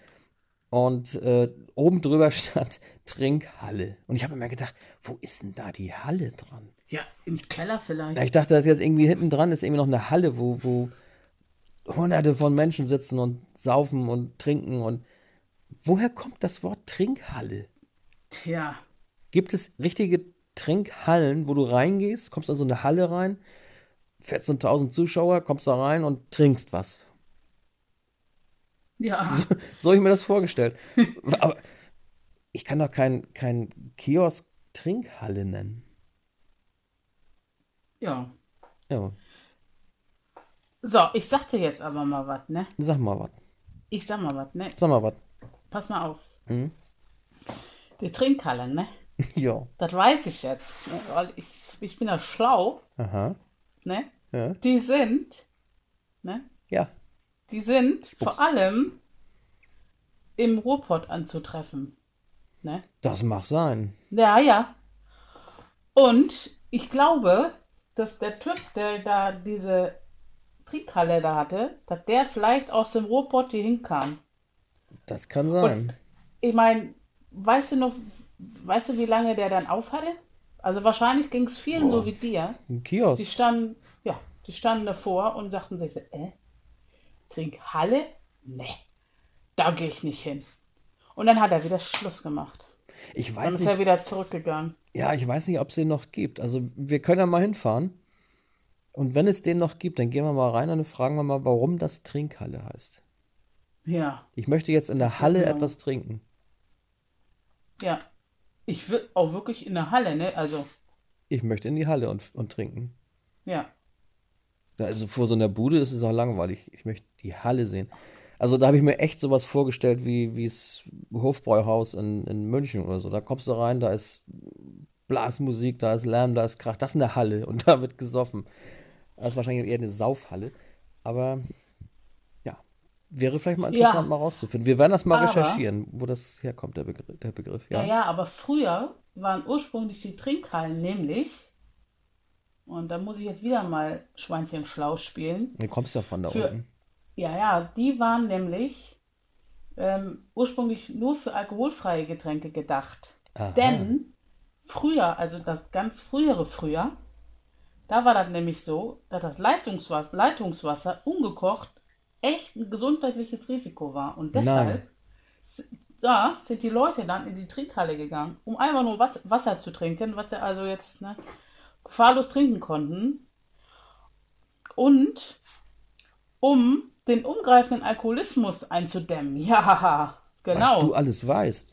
Und 0.72 1.16
äh, 1.24 1.50
oben 1.76 2.02
drüber 2.02 2.30
stand 2.32 2.80
Trinkhalle. 3.06 3.98
Und 4.08 4.16
ich 4.16 4.24
habe 4.24 4.36
mir 4.36 4.50
gedacht, 4.50 4.76
wo 5.02 5.18
ist 5.22 5.42
denn 5.42 5.54
da 5.56 5.72
die 5.72 5.94
Halle 5.94 6.32
dran? 6.32 6.70
Ja, 6.88 7.02
im 7.26 7.38
Keller 7.50 7.80
vielleicht. 7.80 8.18
Ja, 8.18 8.24
ich 8.24 8.32
dachte, 8.32 8.54
dass 8.54 8.66
jetzt 8.66 8.82
irgendwie 8.82 9.08
hinten 9.08 9.30
dran 9.30 9.52
ist 9.52 9.64
irgendwie 9.64 9.78
noch 9.80 9.88
eine 9.88 10.10
Halle, 10.10 10.38
wo, 10.38 10.58
wo 10.62 10.90
hunderte 11.88 12.36
von 12.36 12.54
Menschen 12.54 12.86
sitzen 12.86 13.20
und 13.20 13.42
saufen 13.56 14.08
und 14.10 14.38
trinken. 14.40 14.82
Und 14.82 15.04
woher 15.84 16.10
kommt 16.10 16.44
das 16.44 16.64
Wort 16.64 16.88
Trinkhalle? 16.88 17.68
Tja. 18.30 18.76
Gibt 19.32 19.54
es 19.54 19.72
richtige 19.80 20.26
Trinkhallen, 20.56 21.48
wo 21.48 21.54
du 21.54 21.64
reingehst, 21.64 22.32
kommst 22.32 22.50
in 22.50 22.56
so 22.56 22.64
eine 22.64 22.84
Halle 22.84 23.10
rein, 23.10 23.40
14.000 24.24 24.90
Zuschauer, 24.90 25.42
kommst 25.42 25.68
da 25.68 25.76
rein 25.76 26.04
und 26.04 26.32
trinkst 26.32 26.74
was? 26.74 27.06
Ja. 28.98 29.34
So 29.78 29.90
habe 29.90 29.98
ich 29.98 30.04
mir 30.04 30.10
das 30.10 30.24
vorgestellt. 30.24 30.76
Aber 31.40 31.56
ich 32.52 32.66
kann 32.66 32.80
doch 32.80 32.92
kein, 32.92 33.34
kein 33.34 33.70
Kiosk 33.96 34.46
Trinkhalle 34.74 35.46
nennen. 35.46 35.84
Ja. 38.00 38.32
Ja, 38.90 39.12
So, 40.82 41.00
ich 41.14 41.28
sag 41.28 41.48
dir 41.50 41.60
jetzt 41.60 41.82
aber 41.82 42.06
mal 42.06 42.26
was, 42.28 42.48
ne? 42.50 42.66
sag 42.78 42.98
mal 42.98 43.20
was. 43.20 43.30
Ich 43.90 44.08
sag 44.08 44.22
mal 44.22 44.36
was, 44.36 44.56
ne? 44.56 44.68
Sag 44.74 44.90
mal 44.90 45.04
was. 45.04 45.14
Pass 45.70 45.90
mal 45.90 46.08
auf. 46.08 46.30
Mhm. 46.46 46.72
Die 48.02 48.12
Trinkhalle, 48.12 48.68
ne? 48.68 48.88
Ja. 49.36 49.68
Das 49.78 49.92
weiß 49.92 50.28
ich 50.28 50.44
jetzt, 50.44 50.88
ne? 50.88 51.00
weil 51.14 51.34
ich, 51.36 51.78
ich 51.82 52.00
bin 52.00 52.08
ja 52.08 52.20
schlau, 52.20 52.82
Aha. 52.96 53.36
ne? 53.84 54.06
Ja. 54.32 54.54
Die 54.54 54.80
sind, 54.80 55.46
ne? 56.22 56.42
Ja. 56.70 56.88
Die 57.52 57.60
sind 57.60 58.08
vor 58.18 58.40
allem 58.40 59.00
im 60.38 60.58
Ruhrpott 60.60 61.10
anzutreffen, 61.10 61.98
ne? 62.62 62.82
Das 63.02 63.24
mag 63.24 63.44
sein. 63.44 63.94
Ja, 64.10 64.40
ja. 64.40 64.74
Und 65.94 66.52
ich 66.70 66.90
glaube, 66.90 67.52
dass 67.96 68.20
der 68.20 68.40
Typ, 68.40 68.60
der 68.76 69.00
da 69.00 69.34
diese 69.34 69.96
Trinkhalle 70.66 71.22
da 71.22 71.36
hatte, 71.36 71.78
dass 71.88 72.06
der 72.06 72.30
vielleicht 72.30 72.72
aus 72.72 72.94
dem 72.94 73.06
Ruhrpott 73.06 73.52
hier 73.52 73.64
hinkam. 73.64 74.20
Das 75.12 75.30
kann 75.30 75.50
sein. 75.50 75.94
Ich 76.42 76.54
meine, 76.54 76.94
weißt 77.32 77.74
du 77.74 77.76
noch, 77.78 77.94
weißt 78.64 78.90
du, 78.90 78.98
wie 78.98 79.06
lange 79.06 79.36
der 79.36 79.50
dann 79.50 79.68
auf 79.68 79.92
hatte? 79.92 80.08
Also 80.62 80.84
wahrscheinlich 80.84 81.30
ging 81.30 81.48
es 81.48 81.58
vielen 81.58 81.90
so 81.90 82.06
wie 82.06 82.12
dir. 82.14 82.54
Ein 82.70 82.78
Die 82.80 82.84
Kiosk. 82.84 83.28
standen, 83.28 83.76
ja, 84.04 84.20
die 84.48 84.54
standen 84.54 84.86
davor 84.86 85.36
und 85.36 85.52
sagten 85.52 85.78
sich 85.80 85.94
so, 85.94 86.00
äh, 86.00 86.32
Trinkhalle? 87.30 88.06
Nee, 88.44 88.76
da 89.56 89.72
gehe 89.72 89.88
ich 89.90 90.04
nicht 90.04 90.22
hin. 90.24 90.44
Und 91.16 91.26
dann 91.28 91.40
hat 91.40 91.52
er 91.52 91.64
wieder 91.64 91.80
Schluss 91.80 92.24
gemacht. 92.24 92.68
Ich 93.14 93.28
Dann 93.28 93.36
weiß 93.38 93.54
ist 93.56 93.60
nicht. 93.62 93.70
er 93.70 93.80
wieder 93.80 94.02
zurückgegangen. 94.02 94.76
Ja, 94.94 95.14
ich 95.14 95.26
weiß 95.26 95.48
nicht, 95.48 95.60
ob 95.60 95.70
es 95.70 95.76
den 95.76 95.88
noch 95.88 96.12
gibt. 96.12 96.40
Also 96.40 96.62
wir 96.76 97.02
können 97.02 97.20
ja 97.20 97.26
mal 97.26 97.42
hinfahren. 97.42 97.94
Und 98.92 99.16
wenn 99.16 99.28
es 99.28 99.42
den 99.42 99.60
noch 99.60 99.80
gibt, 99.80 100.00
dann 100.00 100.10
gehen 100.10 100.26
wir 100.26 100.34
mal 100.34 100.50
rein 100.50 100.70
und 100.70 100.80
dann 100.80 100.86
fragen 100.86 101.16
wir 101.16 101.24
mal, 101.24 101.46
warum 101.46 101.78
das 101.78 102.04
Trinkhalle 102.04 102.66
heißt. 102.66 103.02
Ja, 103.86 104.28
Ich 104.36 104.48
möchte 104.48 104.72
jetzt 104.72 104.90
in 104.90 105.00
der 105.00 105.20
Halle 105.20 105.40
genau. 105.42 105.52
etwas 105.56 105.78
trinken. 105.78 106.22
ja. 107.82 108.00
Ich 108.66 108.88
will 108.90 109.10
auch 109.16 109.34
wirklich 109.34 109.66
in 109.66 109.74
der 109.74 109.90
Halle, 109.90 110.16
ne? 110.16 110.38
Also, 110.38 110.64
Ich 111.28 111.42
möchte 111.42 111.68
in 111.70 111.76
die 111.76 111.88
Halle 111.88 112.08
und, 112.12 112.30
und 112.36 112.52
trinken. 112.52 112.94
ja. 113.46 113.66
Also 114.78 115.08
vor 115.08 115.28
so 115.28 115.34
einer 115.36 115.50
Bude 115.50 115.78
ist 115.80 115.92
es 115.92 116.04
auch 116.04 116.12
langweilig. 116.14 116.70
Ich 116.72 116.86
möchte 116.86 117.06
die 117.22 117.36
Halle 117.36 117.66
sehen. 117.66 117.90
Also 118.38 118.56
da 118.58 118.68
habe 118.68 118.78
ich 118.78 118.84
mir 118.84 118.98
echt 119.00 119.20
sowas 119.20 119.44
vorgestellt, 119.44 120.06
wie 120.06 120.38
wie 120.38 120.46
es 120.46 120.84
Hofbräuhaus 121.12 121.96
in, 121.96 122.24
in 122.28 122.46
München 122.46 122.86
oder 122.86 123.00
so. 123.02 123.10
Da 123.10 123.20
kommst 123.20 123.48
du 123.48 123.52
rein, 123.52 123.82
da 123.82 123.90
ist 123.90 124.24
Blasmusik, 125.08 125.80
da 125.80 125.92
ist 125.94 126.06
Lärm, 126.06 126.34
da 126.34 126.46
ist 126.46 126.60
Krach. 126.60 126.78
Das 126.78 126.92
ist 126.92 126.96
eine 126.96 127.16
Halle 127.16 127.46
und 127.46 127.68
da 127.68 127.82
wird 127.82 127.98
gesoffen. 127.98 128.46
Das 129.18 129.30
ist 129.30 129.36
wahrscheinlich 129.36 129.68
eher 129.68 129.80
eine 129.80 129.90
Saufhalle. 129.90 130.50
Aber 131.04 131.42
wäre 133.10 133.40
vielleicht 133.40 133.60
mal 133.60 133.68
interessant, 133.74 134.04
Ja. 134.06 134.10
mal 134.10 134.16
rauszufinden. 134.18 134.66
Wir 134.66 134.78
werden 134.78 134.92
das 134.92 135.06
mal 135.06 135.18
Aber- 135.18 135.26
recherchieren, 135.26 135.88
wo 135.92 136.06
das 136.06 136.42
herkommt, 136.44 136.78
der 136.78 136.84
Begriff. 136.84 137.18
Der 137.20 137.32
Begriff 137.32 137.70
Ja, 137.70 137.82
ja. 137.82 137.88
ja, 137.88 138.04
aber 138.06 138.26
früher 138.26 138.96
waren 139.16 139.46
ursprünglich 139.48 140.02
die 140.02 140.16
Trinkhallen 140.16 140.82
nämlich, 140.82 141.32
und 142.66 142.90
da 142.90 142.98
muss 143.00 143.18
ich 143.18 143.26
jetzt 143.26 143.42
wieder 143.42 143.64
mal 143.64 144.04
Schweinchen 144.16 144.66
schlau 144.66 144.96
spielen. 144.98 145.56
Du 145.58 145.68
kommst 145.68 145.96
ja 145.96 146.02
von 146.02 146.22
da 146.24 146.30
Für- 146.30 146.50
unten. 146.52 146.68
Ja, 147.16 147.36
ja, 147.36 147.72
die 147.76 148.00
waren 148.00 148.28
nämlich 148.28 148.96
ähm, 149.78 150.26
ursprünglich 150.36 150.90
nur 150.90 151.16
für 151.16 151.34
alkoholfreie 151.34 152.06
Getränke 152.06 152.52
gedacht. 152.52 153.16
Aha. 153.34 153.52
Denn 153.54 154.14
früher, 154.66 155.18
also 155.18 155.40
das 155.40 155.72
ganz 155.72 156.02
frühere 156.02 156.46
früher, 156.46 156.92
da 157.88 158.04
war 158.04 158.14
das 158.14 158.30
nämlich 158.30 158.62
so, 158.64 159.02
dass 159.10 159.22
das 159.22 159.38
Leistungswasser, 159.38 160.16
Leitungswasser 160.16 161.02
ungekocht 161.06 161.72
echt 162.22 162.56
ein 162.56 162.70
gesundheitliches 162.70 163.48
Risiko 163.50 163.94
war. 163.94 164.18
Und 164.18 164.36
deshalb 164.36 164.88
da 166.02 166.38
sind 166.40 166.64
die 166.64 166.70
Leute 166.70 167.06
dann 167.06 167.28
in 167.28 167.36
die 167.36 167.48
Trinkhalle 167.48 167.98
gegangen, 167.98 168.38
um 168.46 168.58
einfach 168.58 168.84
nur 168.84 169.00
Wasser 169.00 169.60
zu 169.60 169.72
trinken, 169.72 170.16
was 170.16 170.30
sie 170.30 170.42
also 170.42 170.66
jetzt 170.66 171.02
ne, 171.02 171.16
gefahrlos 171.84 172.30
trinken 172.30 172.60
konnten. 172.60 173.28
Und 174.76 175.40
um 176.40 176.84
den 177.08 177.26
umgreifenden 177.26 177.84
Alkoholismus 177.84 178.70
einzudämmen. 178.70 179.36
Ja, 179.46 180.16
genau. 180.44 180.76
Was 180.76 180.80
du 180.80 180.94
alles 180.94 181.28
weißt. 181.28 181.70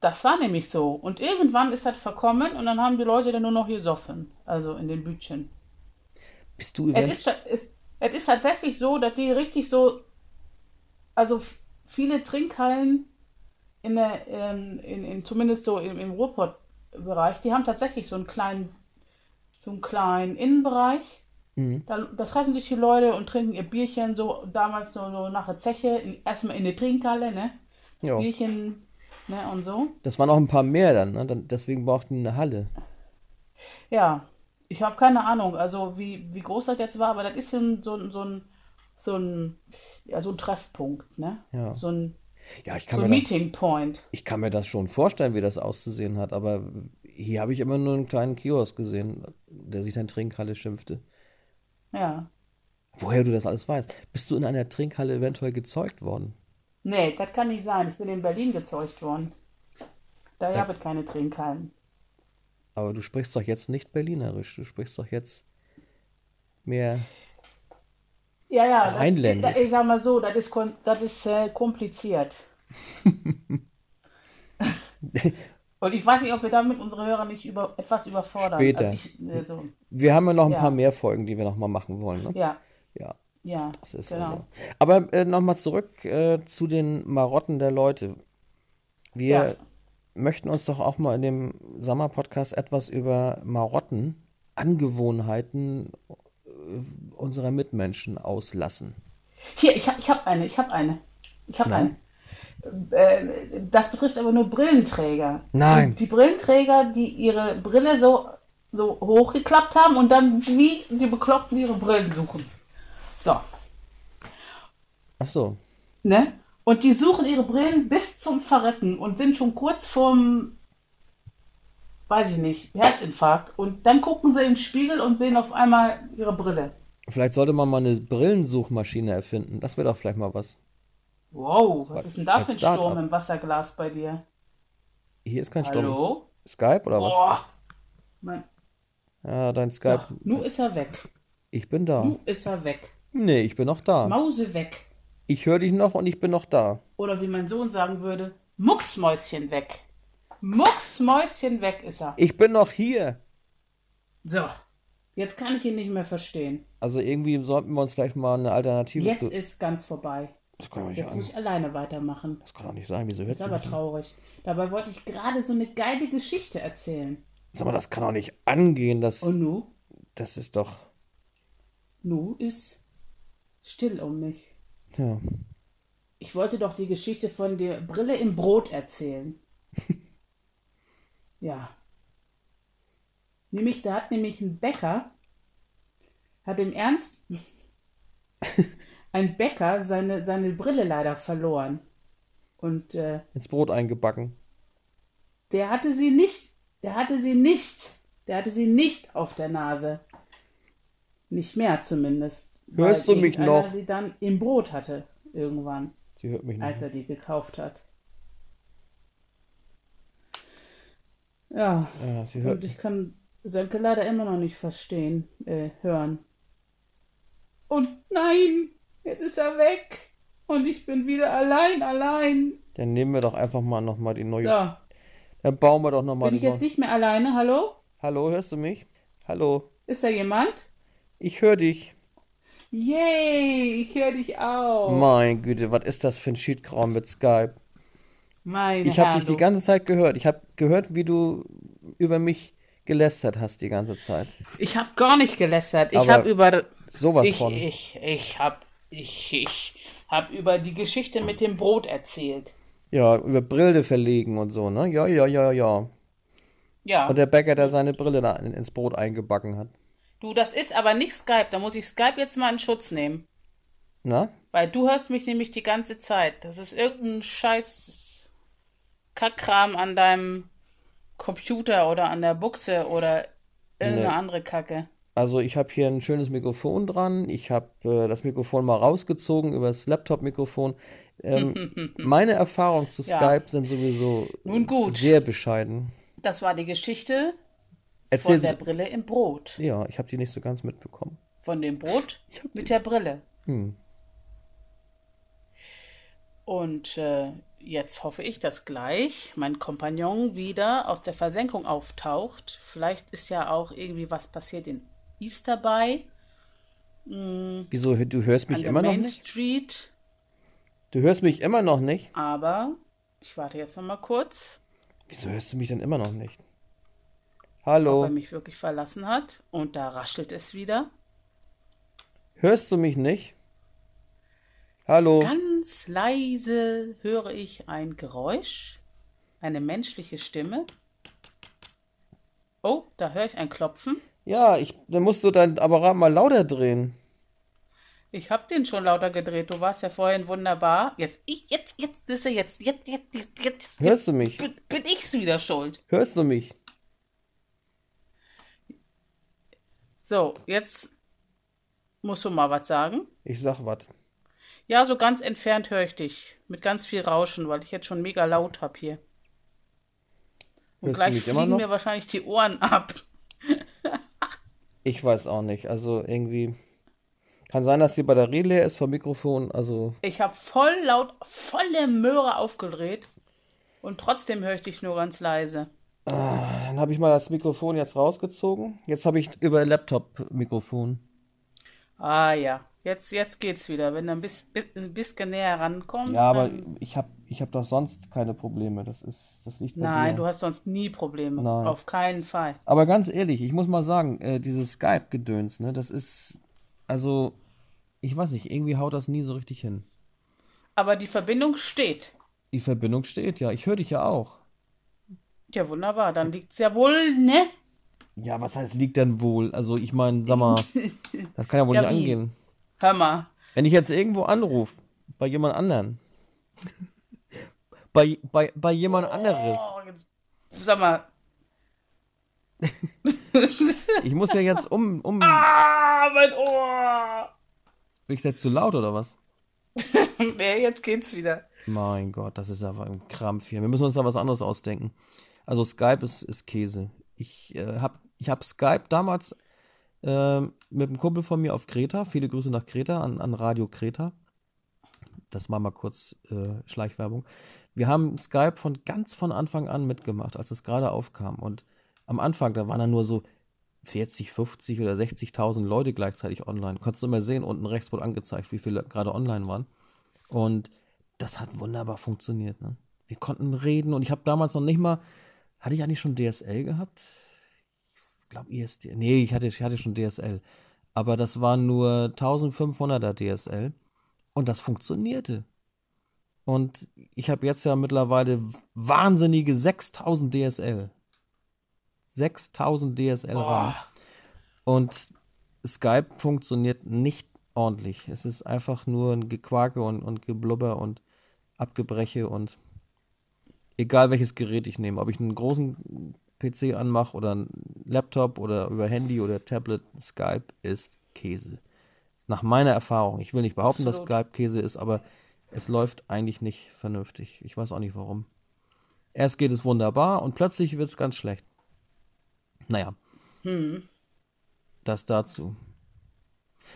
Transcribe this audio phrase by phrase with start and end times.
[0.00, 0.92] Das war nämlich so.
[0.92, 4.30] Und irgendwann ist das verkommen und dann haben die Leute dann nur noch gesoffen.
[4.44, 5.50] Also in den Bütchen.
[6.56, 7.70] Bist du Es event ist, es,
[8.06, 10.00] es ist tatsächlich so, dass die richtig so,
[11.14, 11.42] also
[11.86, 13.06] viele Trinkhallen
[13.82, 18.26] in der, ähm, in, in, zumindest so im, im Ruhrpott-Bereich, die haben tatsächlich so einen
[18.26, 18.74] kleinen,
[19.58, 21.22] so einen kleinen Innenbereich.
[21.54, 21.84] Mhm.
[21.86, 25.46] Da, da treffen sich die Leute und trinken ihr Bierchen, so damals so, so nach
[25.46, 27.50] der Zeche, in, erstmal in der Trinkhalle, ne?
[28.02, 28.18] Ja.
[28.18, 28.86] Bierchen,
[29.28, 29.88] ne, und so.
[30.02, 31.24] Das waren auch ein paar mehr dann, ne?
[31.24, 32.66] Dann, deswegen brauchten die eine Halle.
[33.88, 34.26] Ja,
[34.68, 37.58] ich habe keine Ahnung, also wie, wie groß das jetzt war, aber das ist so
[37.58, 38.44] ein, so ein, so ein,
[38.98, 39.58] so ein,
[40.04, 41.44] ja, so ein Treffpunkt, ne?
[41.52, 41.72] Ja.
[41.72, 42.16] So ein,
[42.64, 44.02] Ja, ich so kann ein mir das, Meeting Point.
[44.10, 46.72] ich kann mir das schon vorstellen, wie das auszusehen hat, aber
[47.04, 51.02] hier habe ich immer nur einen kleinen Kiosk gesehen, der sich dann Trinkhalle schimpfte.
[51.92, 52.30] Ja.
[52.98, 53.94] Woher du das alles weißt.
[54.12, 56.34] Bist du in einer Trinkhalle eventuell gezeugt worden?
[56.84, 57.88] Nee, das kann nicht sein.
[57.90, 59.32] Ich bin in Berlin gezeugt worden.
[60.38, 61.72] Da gab es keine Trinkhallen.
[62.76, 65.44] Aber du sprichst doch jetzt nicht berlinerisch, du sprichst doch jetzt
[66.64, 67.00] mehr.
[68.48, 69.54] Ja, ja, Rheinländisch.
[69.54, 70.54] das, ich sag mal so, das ist,
[70.84, 72.36] das ist äh, kompliziert.
[75.80, 78.58] Und ich weiß nicht, ob wir damit unsere Hörer nicht über, etwas überfordern.
[78.58, 78.90] Später.
[78.90, 80.60] Also ich, äh, so, Wir haben ja noch ein Ja.
[80.60, 82.32] paar mehr Folgen, die wir noch mal machen wollen, ne?
[82.34, 82.56] ja,
[82.94, 84.24] Ja, ja, das ist genau.
[84.24, 84.44] also.
[84.78, 88.16] Aber äh, noch mal zurück äh, zu den Marotten der Leute.
[89.14, 89.54] Wir Ja.
[90.16, 94.22] Möchten uns doch auch mal in dem Sommer-Podcast etwas über Marotten,
[94.54, 96.14] Angewohnheiten äh,
[97.16, 98.94] unserer Mitmenschen auslassen.
[99.56, 100.98] Hier, ich habe ich hab eine, ich habe eine.
[101.46, 101.96] Ich habe eine.
[102.90, 105.42] Äh, das betrifft aber nur Brillenträger.
[105.52, 105.94] Nein.
[105.96, 108.28] Die Brillenträger, die ihre Brille so,
[108.72, 112.44] so hochgeklappt haben und dann wie die Bekloppten ihre Brillen suchen.
[113.20, 113.36] So,
[115.18, 115.56] Ach so.
[116.02, 116.32] ne?
[116.68, 120.58] Und die suchen ihre Brillen bis zum Verrecken und sind schon kurz vorm,
[122.08, 123.56] weiß ich nicht, Herzinfarkt.
[123.56, 126.72] Und dann gucken sie in den Spiegel und sehen auf einmal ihre Brille.
[127.08, 129.60] Vielleicht sollte man mal eine Brillensuchmaschine erfinden.
[129.60, 130.58] Das wäre doch vielleicht mal was.
[131.30, 132.58] Wow, was ist denn da für ein.
[132.58, 134.26] Sturm im Wasserglas bei dir?
[135.24, 135.84] Hier ist kein Sturm.
[135.84, 136.30] Hallo?
[136.48, 137.14] Skype oder was?
[137.14, 137.44] Boah.
[138.22, 138.42] Mein,
[139.22, 140.06] Ja, dein so, Skype.
[140.24, 140.88] nun ist er weg.
[141.52, 142.02] Ich bin da.
[142.02, 142.88] Nun ist er weg.
[143.12, 144.08] Nee, ich bin noch da.
[144.08, 144.85] Mause weg.
[145.26, 146.80] Ich höre dich noch und ich bin noch da.
[146.96, 149.80] Oder wie mein Sohn sagen würde, Mucksmäuschen weg.
[150.40, 152.14] Mucksmäuschen weg ist er.
[152.16, 153.20] Ich bin noch hier.
[154.24, 154.44] So,
[155.14, 156.64] jetzt kann ich ihn nicht mehr verstehen.
[156.80, 159.26] Also irgendwie sollten wir uns vielleicht mal eine Alternative Jetzt zu.
[159.28, 160.34] ist ganz vorbei.
[160.58, 162.38] Das kann doch nicht, Jetzt muss ich alleine weitermachen.
[162.40, 163.06] das kann doch nicht sein.
[163.10, 164.14] Wieso hört Ist sie aber traurig.
[164.44, 167.22] Dabei wollte ich gerade so eine geile Geschichte erzählen.
[167.52, 169.00] Sag mal, das kann doch nicht angehen.
[169.00, 169.66] Das, Und nu?
[170.14, 170.72] das ist doch.
[172.02, 172.84] Nu ist
[173.62, 174.54] still um mich.
[174.98, 175.20] Ja.
[176.18, 179.38] Ich wollte doch die Geschichte von der Brille im Brot erzählen.
[181.40, 181.70] ja.
[183.50, 185.10] Nämlich, da hat nämlich ein Bäcker,
[186.44, 187.20] hat im Ernst
[189.12, 191.80] ein Bäcker seine, seine Brille leider verloren.
[192.58, 194.36] Und äh, Ins Brot eingebacken.
[195.52, 197.90] der hatte sie nicht, der hatte sie nicht,
[198.26, 200.00] der hatte sie nicht auf der Nase.
[201.28, 202.55] Nicht mehr zumindest.
[202.74, 203.70] Hörst du mich noch?
[203.72, 206.64] sie dann im Brot hatte, irgendwann Sie hört mich nicht.
[206.66, 207.86] als er die gekauft hat.
[211.50, 212.56] Ja, Ja, sie hört.
[212.56, 213.14] und ich kann
[213.44, 216.18] Sönke leider immer noch nicht verstehen, äh, hören.
[217.68, 218.70] Und nein,
[219.04, 220.10] jetzt ist er weg.
[220.48, 222.54] Und ich bin wieder allein, allein.
[222.74, 224.44] Dann nehmen wir doch einfach mal nochmal die neue.
[224.46, 224.80] Ja,
[225.42, 226.68] Dann bauen wir doch nochmal bin die ich jetzt neue.
[226.68, 227.74] nicht mehr alleine, hallo?
[228.00, 228.86] Hallo, hörst du mich?
[229.26, 229.70] Hallo.
[229.86, 230.70] Ist da jemand?
[231.18, 231.95] Ich höre dich.
[232.78, 234.90] Yay, ich höre dich auch.
[234.90, 237.54] Mein Güte, was ist das für ein Cheatkram mit Skype?
[238.44, 240.18] Meine Ich habe dich die ganze Zeit gehört.
[240.18, 241.44] Ich habe gehört, wie du
[241.96, 242.54] über mich
[242.84, 244.28] gelästert hast die ganze Zeit.
[244.58, 245.94] Ich habe gar nicht gelästert.
[245.94, 247.54] Ich habe über Sowas ich, von.
[247.54, 248.56] ich, ich habe
[248.90, 249.74] ich, ich
[250.08, 252.52] hab über die Geschichte mit dem Brot erzählt.
[252.90, 254.86] Ja, über Brille verlegen und so, ne?
[254.88, 255.88] Ja, ja, ja, ja.
[256.84, 257.08] Ja.
[257.08, 259.68] Und der Bäcker, der seine Brille da in- ins Brot eingebacken hat.
[260.20, 261.48] Du, das ist aber nicht Skype.
[261.50, 263.26] Da muss ich Skype jetzt mal in Schutz nehmen.
[264.02, 264.28] Na?
[264.52, 266.44] Weil du hörst mich nämlich die ganze Zeit.
[266.44, 268.32] Das ist irgendein scheiß
[269.14, 270.48] Kackkram an deinem
[271.16, 273.26] Computer oder an der Buchse oder
[273.78, 274.14] irgendeine Nee.
[274.14, 274.88] andere Kacke.
[275.14, 277.28] Also ich habe hier ein schönes Mikrofon dran.
[277.30, 280.74] Ich habe äh, das Mikrofon mal rausgezogen über das Laptop-Mikrofon.
[281.22, 283.18] Ähm, meine Erfahrungen zu Ja.
[283.18, 284.96] Skype sind sowieso Nun gut.
[284.98, 285.90] sehr bescheiden.
[286.22, 287.32] Das war die Geschichte
[288.10, 289.58] Erzähl von der Brille im Brot.
[289.58, 291.18] Ja, ich habe die nicht so ganz mitbekommen.
[291.42, 292.20] Von dem Brot
[292.52, 293.22] mit der Brille.
[293.44, 293.76] Hm.
[296.44, 302.58] Und äh, jetzt hoffe ich, dass gleich mein Kompagnon wieder aus der Versenkung auftaucht.
[302.62, 304.82] Vielleicht ist ja auch irgendwie was passiert in
[305.18, 306.04] Easter bei,
[307.08, 309.28] Wieso, du hörst mich immer noch Main nicht?
[309.28, 309.92] Street.
[310.90, 312.10] Du hörst mich immer noch nicht?
[312.14, 312.74] Aber
[313.20, 314.60] ich warte jetzt noch mal kurz,
[315.08, 316.40] Wieso hörst du mich denn immer noch nicht?
[317.66, 319.42] Ob er Hallo, mich wirklich verlassen hat.
[319.50, 320.90] Und da raschelt es wieder.
[322.36, 323.34] hörst du mich nicht?
[324.86, 328.78] Hallo, Ganz leise höre ich ein Geräusch,
[329.40, 330.64] eine menschliche Stimme.
[332.62, 334.00] Oh, da höre ich ein Klopfen.
[334.24, 336.94] ja, ich, dann musst du dein Apparat mal lauter drehen.
[338.12, 339.52] Ich habe den schon lauter gedreht.
[339.52, 340.94] Du warst ja vorhin wunderbar.
[340.96, 344.38] Jetzt, ich, jetzt, jetzt ist er jetzt, jetzt, jetzt, jetzt, jetzt, Hörst du mich?
[344.38, 345.82] bin, bin ich's wieder schuld.
[345.88, 346.54] Hörst du mich?
[350.08, 350.90] So, jetzt
[352.00, 353.08] musst du mal was sagen.
[353.24, 353.88] Ich sag was.
[354.68, 356.36] Ja, so ganz entfernt höre ich dich.
[356.46, 358.98] Mit ganz viel Rauschen, weil ich jetzt schon mega laut habe hier.
[360.78, 362.94] Und Hörst gleich fliegen mir wahrscheinlich die Ohren ab.
[364.84, 365.66] Ich weiß auch nicht.
[365.66, 366.54] Also irgendwie
[367.48, 369.50] kann sein, dass die Batterie leer ist vom Mikrofon.
[369.50, 373.08] Also Ich habe voll laut, volle Möhre aufgedreht.
[373.82, 375.68] Und trotzdem höre ich dich nur ganz leise.
[376.06, 378.78] Dann habe ich mal das Mikrofon jetzt rausgezogen.
[378.86, 381.00] Jetzt habe ich über Laptop-Mikrofon.
[381.98, 383.94] Ah ja, jetzt, jetzt geht's wieder.
[383.94, 384.46] Wenn du ein bisschen,
[384.76, 388.84] ein bisschen näher rankommst, Ja, aber ich habe ich hab doch sonst keine Probleme.
[388.84, 390.18] Das ist, das liegt bei Nein, dir.
[390.18, 391.42] du hast sonst nie Probleme.
[391.42, 391.66] Nein.
[391.66, 392.54] Auf keinen Fall.
[392.64, 396.42] Aber ganz ehrlich, ich muss mal sagen, äh, dieses Skype-Gedöns, ne, das ist,
[396.86, 397.32] also,
[398.00, 399.82] ich weiß nicht, irgendwie haut das nie so richtig hin.
[400.76, 402.12] Aber die Verbindung steht.
[402.52, 403.50] Die Verbindung steht ja.
[403.50, 404.38] Ich höre dich ja auch.
[405.56, 406.12] Ja, wunderbar.
[406.12, 407.46] Dann liegt's ja wohl, ne?
[408.16, 409.54] Ja, was heißt liegt denn wohl?
[409.54, 410.56] Also, ich meine, sag mal,
[411.34, 411.96] das kann ja wohl Ja, nicht wie?
[412.12, 412.32] angehen.
[412.78, 413.26] Hör mal.
[413.54, 414.74] Wenn ich jetzt irgendwo anrufe,
[415.18, 415.98] bei jemand anderen,
[417.94, 420.06] bei, bei, bei jemand anderes, Oh, jetzt,
[420.50, 421.06] sag mal.
[424.02, 427.30] ich muss ja jetzt um, um, ah, mein Ohr.
[428.06, 429.16] bin ich jetzt zu laut oder was?
[430.18, 431.44] Nee, jetzt geht's wieder.
[431.66, 433.60] Mein Gott, das ist aber ein Krampf hier.
[433.62, 434.92] Wir müssen uns da was anderes ausdenken.
[435.46, 436.90] Also Skype ist, ist Käse.
[437.14, 439.36] Ich äh, habe ich hab Skype damals
[440.02, 443.68] äh, mit einem Kumpel von mir auf Kreta, viele Grüße nach Kreta, an, an Radio
[443.68, 444.12] Kreta.
[445.30, 447.24] Das war mal kurz äh, Schleichwerbung.
[447.74, 451.36] Wir haben Skype von ganz von Anfang an mitgemacht, als es gerade aufkam.
[451.36, 451.64] Und
[452.06, 453.22] am Anfang, da waren dann nur so
[453.84, 456.78] 40, 50 oder 60.000 Leute gleichzeitig online.
[456.78, 459.66] Konntest du immer sehen, unten rechts wurde angezeigt, wie viele gerade online waren.
[460.28, 460.70] Und
[461.18, 462.60] das hat wunderbar funktioniert.
[462.62, 462.76] Ne?
[463.06, 465.00] Wir konnten reden und ich habe damals noch nicht mal,
[465.58, 467.02] hatte ich eigentlich schon DSL gehabt?
[468.22, 468.94] Ich glaube ISD.
[468.94, 470.40] Nee, ich hatte, ich hatte schon DSL.
[470.94, 473.72] Aber das war nur 1500er DSL
[474.32, 475.44] und das funktionierte.
[476.44, 478.40] Und ich habe jetzt ja mittlerweile
[478.74, 480.90] wahnsinnige 6000 DSL.
[482.04, 483.74] 6000 DSL RAM.
[484.64, 485.12] Und
[485.66, 488.08] Skype funktioniert nicht ordentlich.
[488.08, 491.02] Es ist einfach nur ein Gequake und, und Geblubber und
[491.56, 492.58] Abgebreche und
[493.76, 497.48] egal welches Gerät ich nehme, ob ich einen großen PC anmache oder einen
[497.84, 501.60] Laptop oder über Handy oder Tablet, Skype ist Käse.
[502.26, 503.20] Nach meiner Erfahrung.
[503.20, 504.10] Ich will nicht behaupten, Absolut.
[504.10, 505.02] dass Skype Käse ist, aber
[505.50, 507.40] es läuft eigentlich nicht vernünftig.
[507.44, 508.26] Ich weiß auch nicht warum.
[509.14, 511.46] Erst geht es wunderbar und plötzlich wird es ganz schlecht.
[512.68, 512.94] Naja.
[514.84, 515.56] Das dazu.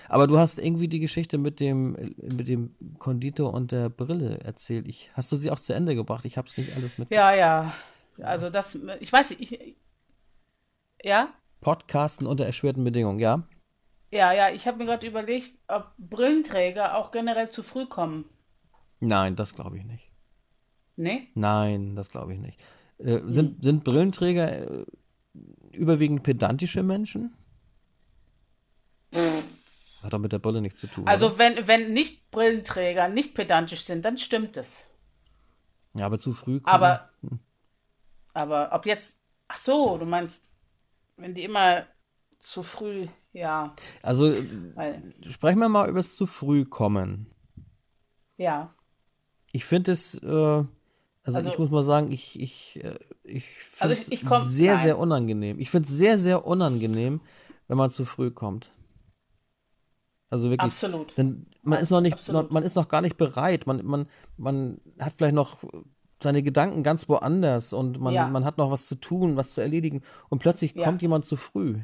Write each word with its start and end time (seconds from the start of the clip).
Aber 0.09 0.26
du 0.26 0.38
hast 0.38 0.59
irgendwie 0.59 0.88
die 0.88 1.01
Geschichte 1.01 1.38
mit 1.38 1.61
dem, 1.61 2.14
mit 2.16 2.49
dem 2.49 2.74
Konditor 2.99 3.55
und 3.55 3.72
der 3.72 3.88
Brille 3.88 4.41
erzählt. 4.41 4.88
Ich, 4.88 5.11
hast 5.14 5.30
du 5.32 5.36
sie 5.36 5.51
auch 5.51 5.61
zu 5.61 5.72
Ende 5.72 5.95
gebracht? 5.95 6.24
Ich 6.24 6.36
habe 6.36 6.49
es 6.49 6.57
nicht 6.57 6.74
alles 6.76 6.99
mit. 6.99 7.11
Ja, 7.11 7.34
ja. 7.34 7.72
Also 8.22 8.51
das, 8.51 8.78
ich 9.01 9.12
weiß 9.12 9.30
nicht, 9.30 9.53
ich, 9.53 9.76
ja? 11.03 11.32
Podcasten 11.61 12.26
unter 12.26 12.45
erschwerten 12.47 12.84
Bedingungen, 12.84 13.18
ja? 13.18 13.47
Ja, 14.11 14.32
ja, 14.32 14.51
ich 14.51 14.66
habe 14.66 14.78
mir 14.78 14.86
gerade 14.86 15.07
überlegt, 15.07 15.53
ob 15.68 15.93
Brillenträger 15.99 16.97
auch 16.97 17.12
generell 17.12 17.49
zu 17.49 17.62
früh 17.62 17.86
kommen. 17.86 18.24
Nein, 18.99 19.36
das 19.36 19.55
glaube 19.55 19.78
ich 19.78 19.84
nicht. 19.84 20.11
Nee? 20.97 21.28
Nein, 21.34 21.95
das 21.97 22.11
glaube 22.11 22.34
ich 22.34 22.41
nicht. 22.41 22.61
Äh, 22.99 23.20
sind, 23.26 23.62
sind 23.62 23.84
Brillenträger 23.84 24.80
äh, 24.80 24.84
überwiegend 25.72 26.22
pedantische 26.22 26.82
Menschen? 26.82 27.34
Hat 30.03 30.12
doch 30.12 30.18
mit 30.18 30.32
der 30.32 30.38
Brille 30.38 30.61
nichts 30.62 30.80
zu 30.80 30.86
tun. 30.86 31.05
oder? 31.05 31.12
Also 31.12 31.38
wenn, 31.38 31.66
wenn 31.66 31.92
nicht 31.92 32.30
Brillenträger 32.30 33.09
nicht 33.09 33.34
pedantisch 33.34 33.82
sind, 33.82 34.05
dann 34.05 34.16
stimmt 34.18 34.57
es. 34.57 34.90
Ja, 35.94 36.07
aber 36.07 36.18
zu 36.18 36.32
früh. 36.32 36.61
kommen- 36.61 36.72
Aber, 36.74 37.11
aber 38.32 38.70
ob 38.72 38.86
jetzt, 38.86 39.18
ach 39.48 39.57
so, 39.59 39.98
du 39.98 40.07
meinst, 40.07 40.44
wenn 41.16 41.34
die 41.34 41.44
immer 41.44 41.86
zu 42.38 42.62
früh, 42.62 43.07
ja. 43.32 43.70
Also 44.03 44.32
Weil, 44.74 45.14
sprechen 45.28 45.59
wir 45.59 45.68
mal 45.68 45.88
über 45.88 45.98
das 45.98 46.16
zu 46.16 46.26
früh 46.26 46.64
kommen. 46.64 47.30
ja. 48.36 48.70
Ich 49.53 49.64
finde 49.64 49.90
es, 49.90 50.14
äh, 50.22 50.26
also, 50.28 50.68
Also- 51.24 51.51
ich 51.51 51.59
muss 51.59 51.70
mal 51.70 51.82
sagen, 51.82 52.12
ich, 52.12 52.38
ich, 52.40 52.82
äh, 52.84 52.96
ich 53.24 53.44
finde 53.46 53.94
Also 53.96 54.12
es 54.14 54.20
komm- 54.24 54.42
sehr, 54.44 54.74
nein. 54.74 54.82
sehr 54.84 54.96
unangenehm. 54.98 55.59
Ich 55.59 55.70
finde 55.70 55.88
es 55.88 55.92
sehr, 55.94 56.20
sehr 56.20 56.46
unangenehm, 56.46 57.20
wenn 57.66 57.76
man 57.76 57.90
zu 57.90 58.05
früh 58.05 58.30
kommt. 58.30 58.70
Also 60.30 60.48
wirklich. 60.50 60.70
Absolut. 60.72 61.16
Denn 61.18 61.46
man 61.62 61.74
Abs- 61.74 61.82
ist 61.84 61.90
noch 61.90 62.00
nicht, 62.00 62.28
noch, 62.32 62.50
man 62.50 62.62
ist 62.62 62.76
noch 62.76 62.88
gar 62.88 63.02
nicht 63.02 63.16
bereit. 63.16 63.66
Man, 63.66 63.84
man, 63.84 64.06
man 64.36 64.80
hat 65.00 65.14
vielleicht 65.18 65.34
noch 65.34 65.58
seine 66.22 66.42
Gedanken 66.42 66.82
ganz 66.82 67.08
woanders 67.08 67.72
und 67.72 68.00
man, 68.00 68.14
Ja. 68.14 68.28
man 68.28 68.44
hat 68.44 68.58
noch 68.58 68.70
was 68.70 68.86
zu 68.86 68.94
tun, 68.94 69.36
was 69.36 69.52
zu 69.54 69.60
erledigen 69.60 70.02
und 70.28 70.38
plötzlich 70.38 70.74
Ja. 70.74 70.84
kommt 70.84 71.02
jemand 71.02 71.26
zu 71.26 71.36
früh. 71.36 71.78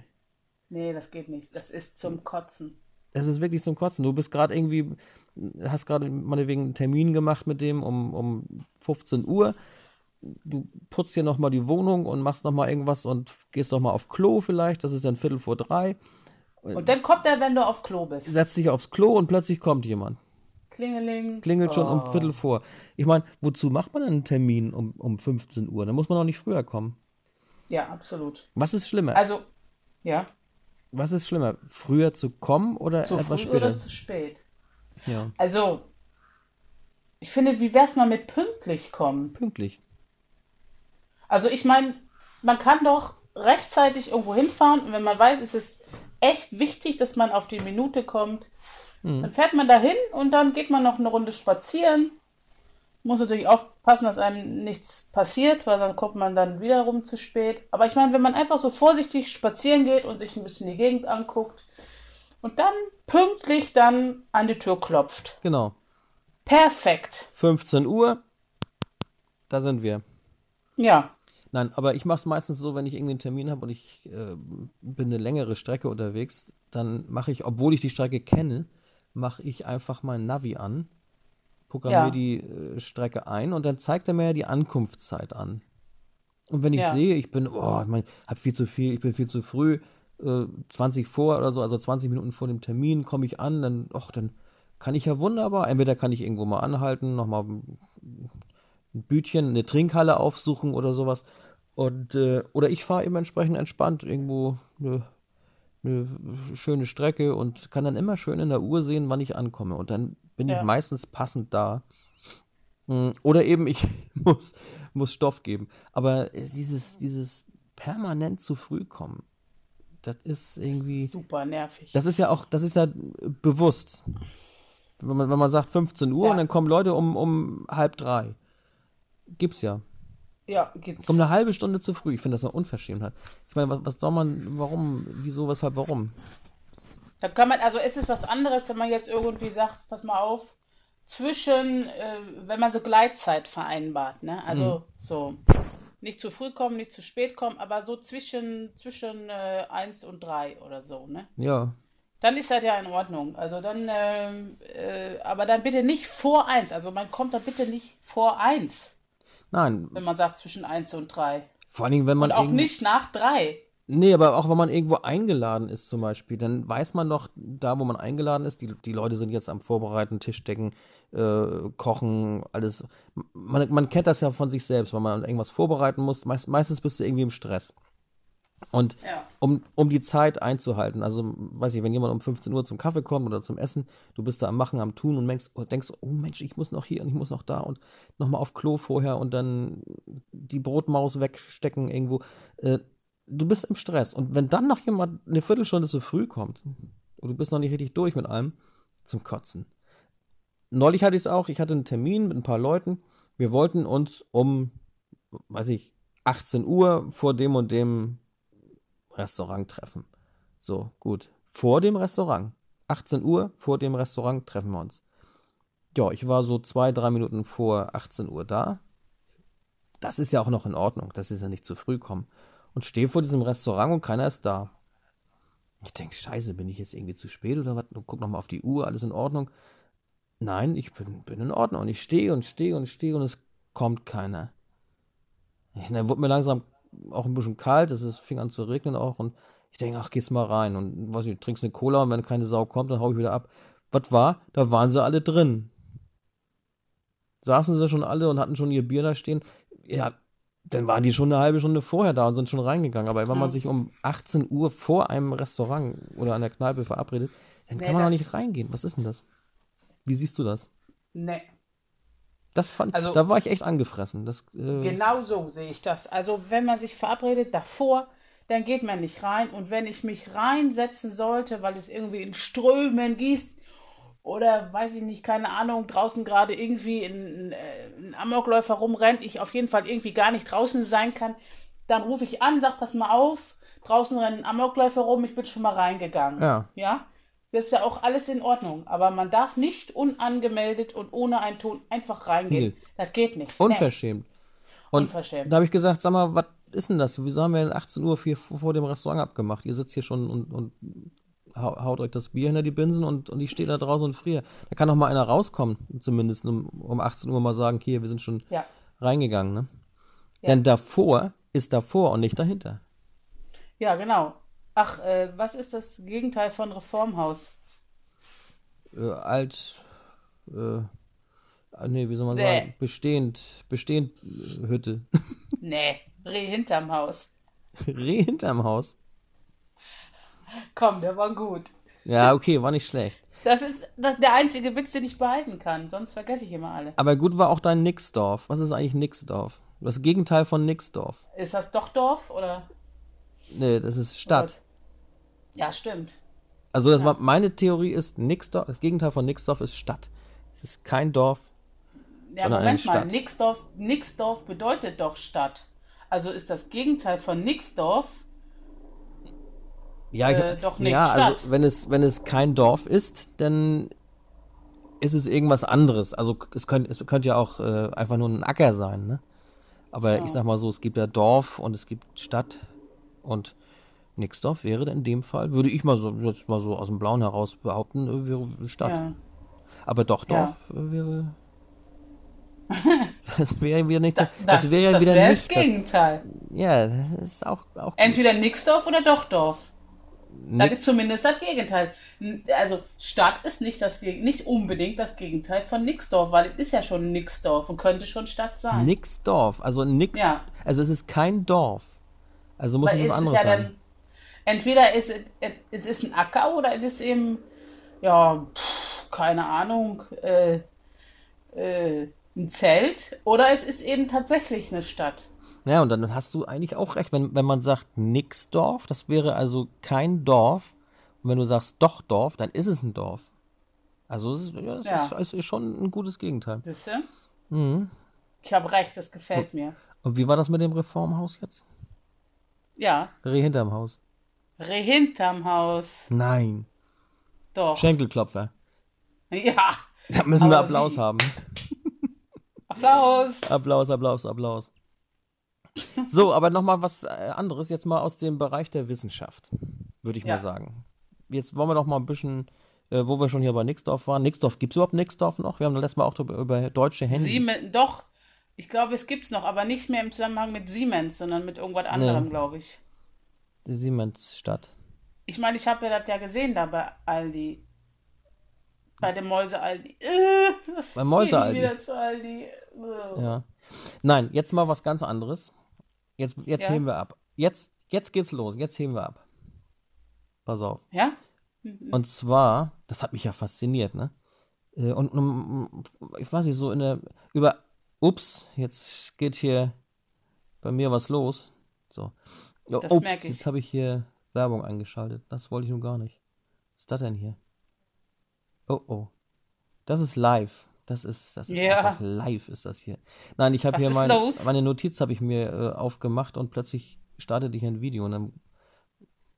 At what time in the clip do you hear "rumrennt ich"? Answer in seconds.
278.75-279.39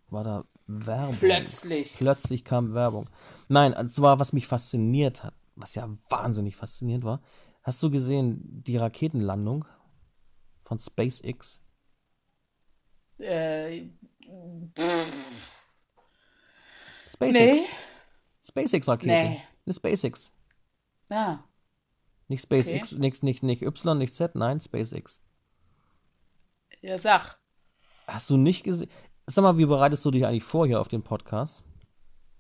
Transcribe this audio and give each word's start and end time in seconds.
war 0.08 0.24
da 0.24 0.44
Werbung. 0.66 1.16
Plötzlich. 1.18 1.94
Plötzlich 1.96 2.44
kam 2.44 2.74
Werbung. 2.74 3.08
Nein, 3.48 3.72
und 3.74 3.90
zwar, 3.90 4.18
was 4.20 4.32
mich 4.34 4.46
fasziniert 4.46 5.24
hat, 5.24 5.34
was 5.56 5.74
ja 5.74 5.88
wahnsinnig 6.10 6.56
faszinierend 6.56 7.04
war. 7.04 7.20
Hast 7.62 7.82
du 7.82 7.90
gesehen, 7.90 8.62
die 8.64 8.76
Raketenlandung 8.76 9.64
von 10.60 10.78
SpaceX? 10.78 11.62
Äh, 13.18 13.88
SpaceX. 17.08 17.56
nee. 17.56 17.64
SpaceX-Rakete. 18.42 19.12
Nee. 19.12 19.42
Eine 19.66 19.74
SpaceX. 19.74 20.32
Ja. 21.10 21.44
Nicht 22.28 22.42
SpaceX, 22.42 22.92
nicht, 22.92 23.22
nicht, 23.22 23.42
nicht 23.42 23.62
Y, 23.62 23.98
nicht 23.98 24.14
Z, 24.14 24.34
nein, 24.34 24.60
SpaceX. 24.60 25.22
Ja, 26.82 26.98
sag. 26.98 27.38
Hast 28.06 28.30
du 28.30 28.36
nicht 28.36 28.64
gesehen? 28.64 28.90
Sag 29.26 29.42
mal, 29.42 29.58
wie 29.58 29.66
bereitest 29.66 30.04
du 30.04 30.10
dich 30.10 30.26
eigentlich 30.26 30.44
vor 30.44 30.66
hier 30.66 30.80
auf 30.80 30.88
den 30.88 31.02
Podcast? 31.02 31.64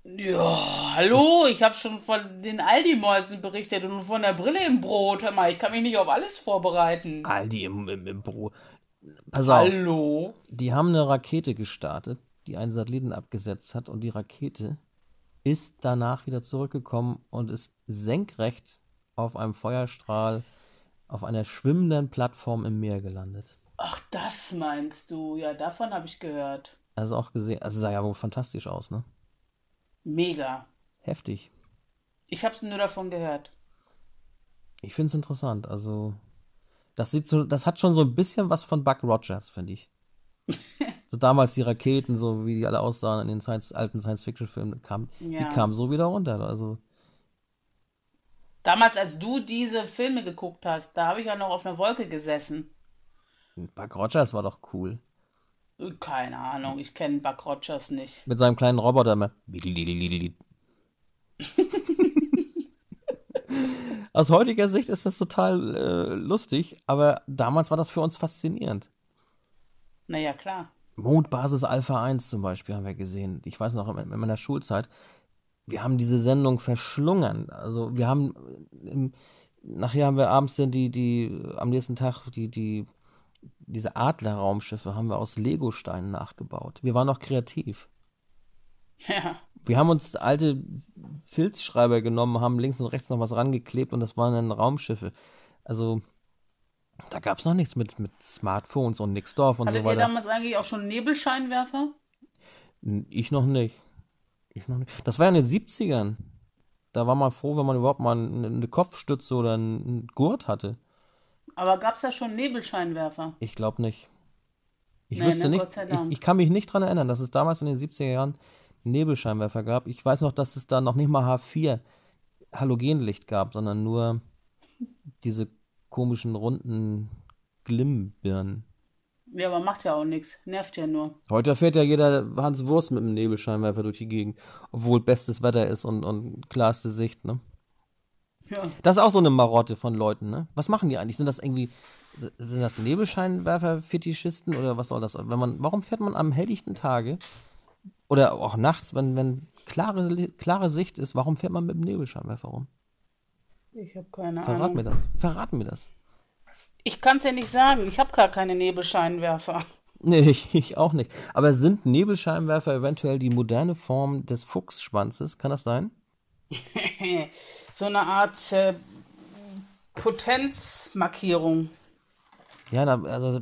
Ja, 0.04 0.94
hallo, 0.94 1.46
ich 1.50 1.62
habe 1.62 1.74
schon 1.74 2.00
von 2.00 2.42
den 2.42 2.60
Aldi-Mäusen 2.60 3.42
berichtet 3.42 3.84
und 3.84 4.02
von 4.02 4.22
der 4.22 4.32
Brille 4.32 4.64
im 4.64 4.80
Brot. 4.80 5.22
Hör 5.22 5.32
mal, 5.32 5.50
ich 5.50 5.58
kann 5.58 5.72
mich 5.72 5.82
nicht 5.82 5.98
auf 5.98 6.08
alles 6.08 6.38
vorbereiten. 6.38 7.26
Aldi 7.26 7.64
im, 7.64 7.88
im, 7.88 8.06
im 8.06 8.22
Büro. 8.22 8.52
Pass 9.30 9.48
auf. 9.48 9.70
Hallo. 9.70 10.34
Die 10.48 10.72
haben 10.72 10.88
eine 10.88 11.08
Rakete 11.08 11.54
gestartet, 11.54 12.18
die 12.46 12.56
einen 12.56 12.72
Satelliten 12.72 13.12
abgesetzt 13.12 13.74
hat 13.74 13.88
und 13.88 14.02
die 14.02 14.08
Rakete 14.08 14.78
ist 15.44 15.76
danach 15.80 16.26
wieder 16.26 16.42
zurückgekommen 16.42 17.24
und 17.30 17.50
ist 17.50 17.72
senkrecht 17.86 18.80
auf 19.16 19.36
einem 19.36 19.54
Feuerstrahl 19.54 20.44
auf 21.06 21.24
einer 21.24 21.44
schwimmenden 21.44 22.10
Plattform 22.10 22.64
im 22.64 22.80
Meer 22.80 23.00
gelandet. 23.00 23.56
Ach, 23.78 24.00
das 24.10 24.52
meinst 24.52 25.10
du? 25.10 25.36
Ja, 25.36 25.54
davon 25.54 25.94
habe 25.94 26.06
ich 26.06 26.18
gehört. 26.18 26.76
Also 26.96 27.16
auch 27.16 27.32
gesehen, 27.32 27.62
also 27.62 27.80
sah 27.80 27.92
ja 27.92 28.02
wohl 28.02 28.14
fantastisch 28.14 28.66
aus, 28.66 28.90
ne? 28.90 29.04
Mega. 30.04 30.66
Heftig. 30.98 31.50
Ich 32.26 32.44
habe 32.44 32.54
nur 32.66 32.78
davon 32.78 33.08
gehört. 33.10 33.52
Ich 34.82 34.94
finde 34.94 35.06
es 35.08 35.14
interessant. 35.14 35.68
Also, 35.68 36.14
das 36.98 37.12
sieht 37.12 37.28
so, 37.28 37.44
das 37.44 37.64
hat 37.64 37.78
schon 37.78 37.94
so 37.94 38.00
ein 38.00 38.14
bisschen 38.16 38.50
was 38.50 38.64
von 38.64 38.82
Buck 38.82 39.04
Rogers, 39.04 39.50
finde 39.50 39.72
ich. 39.74 39.88
so 41.06 41.16
damals 41.16 41.54
die 41.54 41.62
Raketen, 41.62 42.16
so 42.16 42.44
wie 42.44 42.54
die 42.56 42.66
alle 42.66 42.80
aussahen 42.80 43.22
in 43.22 43.28
den 43.28 43.40
Science, 43.40 43.70
alten 43.72 44.00
Science-Fiction-Filmen, 44.00 44.82
kam, 44.82 45.08
Ja. 45.20 45.38
die 45.40 45.54
kamen 45.54 45.72
so 45.74 45.92
wieder 45.92 46.06
runter. 46.06 46.40
Also, 46.40 46.78
Damals, 48.64 48.96
als 48.96 49.18
du 49.20 49.38
diese 49.38 49.84
Filme 49.84 50.24
geguckt 50.24 50.66
hast, 50.66 50.96
da 50.96 51.06
habe 51.06 51.20
ich 51.20 51.26
ja 51.26 51.36
noch 51.36 51.50
auf 51.50 51.64
einer 51.64 51.78
Wolke 51.78 52.08
gesessen. 52.08 52.68
Buck 53.54 53.94
Rogers 53.94 54.34
war 54.34 54.42
doch 54.42 54.58
cool. 54.72 54.98
Keine 56.00 56.36
Ahnung, 56.36 56.80
ich 56.80 56.92
kenne 56.94 57.20
Buck 57.20 57.46
Rogers 57.46 57.90
nicht. 57.92 58.26
Mit 58.26 58.40
seinem 58.40 58.56
kleinen 58.56 58.80
Roboter 58.80 59.12
immer. 59.12 59.30
Aus 64.12 64.30
heutiger 64.30 64.68
Sicht 64.68 64.88
ist 64.88 65.06
das 65.06 65.18
total 65.18 65.76
äh, 65.76 66.14
lustig, 66.14 66.82
aber 66.86 67.22
damals 67.26 67.70
war 67.70 67.76
das 67.76 67.90
für 67.90 68.00
uns 68.00 68.16
faszinierend. 68.16 68.90
Naja, 70.06 70.32
klar. 70.32 70.72
Mondbasis 70.96 71.64
Alpha 71.64 72.02
1 72.02 72.28
zum 72.28 72.42
Beispiel 72.42 72.74
haben 72.74 72.84
wir 72.84 72.94
gesehen. 72.94 73.40
Ich 73.44 73.58
weiß 73.58 73.74
noch, 73.74 73.88
in, 73.96 74.10
in 74.10 74.18
meiner 74.18 74.36
Schulzeit, 74.36 74.88
wir 75.66 75.82
haben 75.82 75.98
diese 75.98 76.18
Sendung 76.18 76.58
verschlungen. 76.58 77.50
Also 77.50 77.96
wir 77.96 78.08
haben, 78.08 78.34
im, 78.82 79.12
nachher 79.62 80.06
haben 80.06 80.16
wir 80.16 80.30
abends 80.30 80.56
dann 80.56 80.70
die, 80.70 80.90
die, 80.90 81.40
am 81.56 81.70
nächsten 81.70 81.94
Tag 81.94 82.30
die, 82.32 82.50
die, 82.50 82.86
diese 83.60 83.96
Adler-Raumschiffe 83.96 84.94
haben 84.94 85.08
wir 85.08 85.18
aus 85.18 85.36
Legosteinen 85.36 86.10
nachgebaut. 86.10 86.80
Wir 86.82 86.94
waren 86.94 87.06
noch 87.06 87.20
kreativ. 87.20 87.88
Ja. 89.06 89.36
Wir 89.64 89.76
haben 89.76 89.90
uns 89.90 90.16
alte 90.16 90.62
Filzschreiber 91.22 92.00
genommen, 92.02 92.40
haben 92.40 92.58
links 92.58 92.80
und 92.80 92.86
rechts 92.86 93.10
noch 93.10 93.20
was 93.20 93.34
rangeklebt 93.34 93.92
und 93.92 94.00
das 94.00 94.16
waren 94.16 94.32
dann 94.34 94.50
Raumschiffe. 94.52 95.12
Also, 95.64 96.00
da 97.10 97.20
gab 97.20 97.38
es 97.38 97.44
noch 97.44 97.54
nichts 97.54 97.76
mit, 97.76 97.98
mit 97.98 98.10
Smartphones 98.22 99.00
und 99.00 99.12
Nixdorf 99.12 99.60
und 99.60 99.68
Hattet 99.68 99.82
so 99.82 99.88
ihr 99.88 99.90
weiter. 99.90 100.00
damals 100.08 100.26
eigentlich 100.26 100.56
auch 100.56 100.64
schon 100.64 100.88
Nebelscheinwerfer? 100.88 101.92
Ich 103.10 103.30
noch 103.30 103.44
nicht. 103.44 103.74
Ich 104.50 104.68
noch 104.68 104.78
nicht. 104.78 104.90
Das 105.04 105.18
war 105.18 105.26
ja 105.26 105.28
in 105.30 105.34
den 105.34 105.44
70ern. 105.46 106.16
Da 106.92 107.06
war 107.06 107.14
man 107.14 107.30
froh, 107.30 107.56
wenn 107.56 107.66
man 107.66 107.76
überhaupt 107.76 108.00
mal 108.00 108.16
eine, 108.16 108.66
Kopfstütze 108.68 109.34
oder 109.34 109.54
einen 109.54 110.06
Gurt 110.14 110.48
hatte. 110.48 110.78
Aber 111.54 111.78
gab 111.78 111.96
es 111.96 112.02
ja 112.02 112.12
schon 112.12 112.34
Nebelscheinwerfer? 112.34 113.34
Ich 113.40 113.54
glaube 113.54 113.82
nicht. 113.82 114.08
Ich 115.08 115.18
Nee, 115.18 115.26
wüsste 115.26 115.48
ne, 115.48 115.56
nicht, 115.56 115.66
ich, 115.76 115.98
ich 116.10 116.20
kann 116.20 116.36
mich 116.36 116.50
nicht 116.50 116.66
dran 116.72 116.82
erinnern, 116.82 117.08
dass 117.08 117.20
es 117.20 117.30
damals 117.30 117.62
in 117.62 117.66
den 117.68 117.76
70er 117.76 118.04
Jahren 118.10 118.36
Nebelscheinwerfer 118.84 119.62
gab. 119.62 119.86
Ich 119.86 120.04
weiß 120.04 120.20
noch, 120.22 120.32
dass 120.32 120.56
es 120.56 120.66
da 120.66 120.80
noch 120.80 120.94
nicht 120.94 121.08
mal 121.08 121.24
H4 121.24 121.80
Halogenlicht 122.54 123.26
gab, 123.26 123.52
sondern 123.52 123.82
nur 123.82 124.20
diese 125.22 125.48
komischen 125.88 126.34
runden 126.34 127.10
Glimmbirnen. 127.64 128.64
Ja, 129.34 129.48
aber 129.48 129.60
macht 129.60 129.84
ja 129.84 129.94
auch 129.94 130.04
nichts. 130.04 130.38
Nervt 130.46 130.76
ja 130.76 130.86
nur. 130.86 131.14
Heute 131.28 131.54
fährt 131.54 131.76
ja 131.76 131.82
jeder 131.82 132.26
Hans 132.36 132.66
Wurst 132.66 132.90
mit 132.90 133.02
einem 133.02 133.14
Nebelscheinwerfer 133.14 133.82
durch 133.82 133.98
die 133.98 134.08
Gegend, 134.08 134.38
obwohl 134.72 135.00
bestes 135.00 135.42
Wetter 135.42 135.66
ist 135.66 135.84
und, 135.84 136.04
und 136.04 136.48
klarste 136.48 136.90
Sicht, 136.90 137.24
ne? 137.24 137.40
Ja. 138.48 138.62
Das 138.82 138.96
ist 138.96 139.02
auch 139.02 139.10
so 139.10 139.18
eine 139.18 139.28
Marotte 139.28 139.76
von 139.76 139.94
Leuten, 139.94 140.30
ne? 140.30 140.48
Was 140.54 140.70
machen 140.70 140.88
die 140.88 140.96
eigentlich? 140.96 141.18
Sind 141.18 141.26
das 141.26 141.38
irgendwie, 141.38 141.70
sind 142.38 142.62
das 142.62 142.78
Nebelscheinwerfer-Fetischisten 142.78 144.56
oder 144.56 144.78
was 144.78 144.88
soll 144.88 145.02
das? 145.02 145.14
Wenn 145.14 145.38
man, 145.38 145.62
warum 145.62 145.82
fährt 145.82 146.00
man 146.00 146.16
am 146.16 146.32
helllichten 146.32 146.74
Tage 146.74 147.18
oder 148.08 148.32
auch 148.34 148.56
nachts, 148.56 148.94
wenn, 148.94 149.16
wenn 149.16 149.46
klare, 149.66 150.28
klare 150.36 150.70
Sicht 150.70 150.98
ist, 150.98 151.14
warum 151.14 151.36
fährt 151.36 151.52
man 151.52 151.66
mit 151.66 151.76
dem 151.76 151.82
Nebelscheinwerfer 151.82 152.48
rum? 152.48 152.66
Ich 153.72 153.94
habe 153.94 154.06
keine 154.10 154.42
Verrat 154.42 154.62
Ahnung. 154.62 154.76
mir 154.76 154.84
das. 154.84 155.12
Verrat 155.16 155.52
mir 155.52 155.64
das. 155.64 155.92
Ich 156.84 157.00
kann 157.00 157.18
es 157.18 157.24
ja 157.24 157.32
nicht 157.32 157.48
sagen. 157.48 157.86
Ich 157.86 157.98
habe 157.98 158.10
gar 158.12 158.28
keine 158.28 158.54
Nebelscheinwerfer. 158.54 159.60
Nee, 160.00 160.20
ich, 160.30 160.54
ich 160.54 160.76
auch 160.76 160.92
nicht. 160.92 161.10
Aber 161.34 161.52
sind 161.52 161.86
Nebelscheinwerfer 161.86 162.74
eventuell 162.74 163.18
die 163.18 163.30
moderne 163.30 163.74
Form 163.74 164.26
des 164.26 164.44
Fuchsschwanzes? 164.44 165.38
Kann 165.38 165.50
das 165.50 165.62
sein? 165.62 165.90
so 167.72 167.84
eine 167.84 168.00
Art 168.00 168.52
äh, 168.52 168.74
Potenzmarkierung. 169.94 171.68
Ja, 172.70 172.84
also 172.84 173.40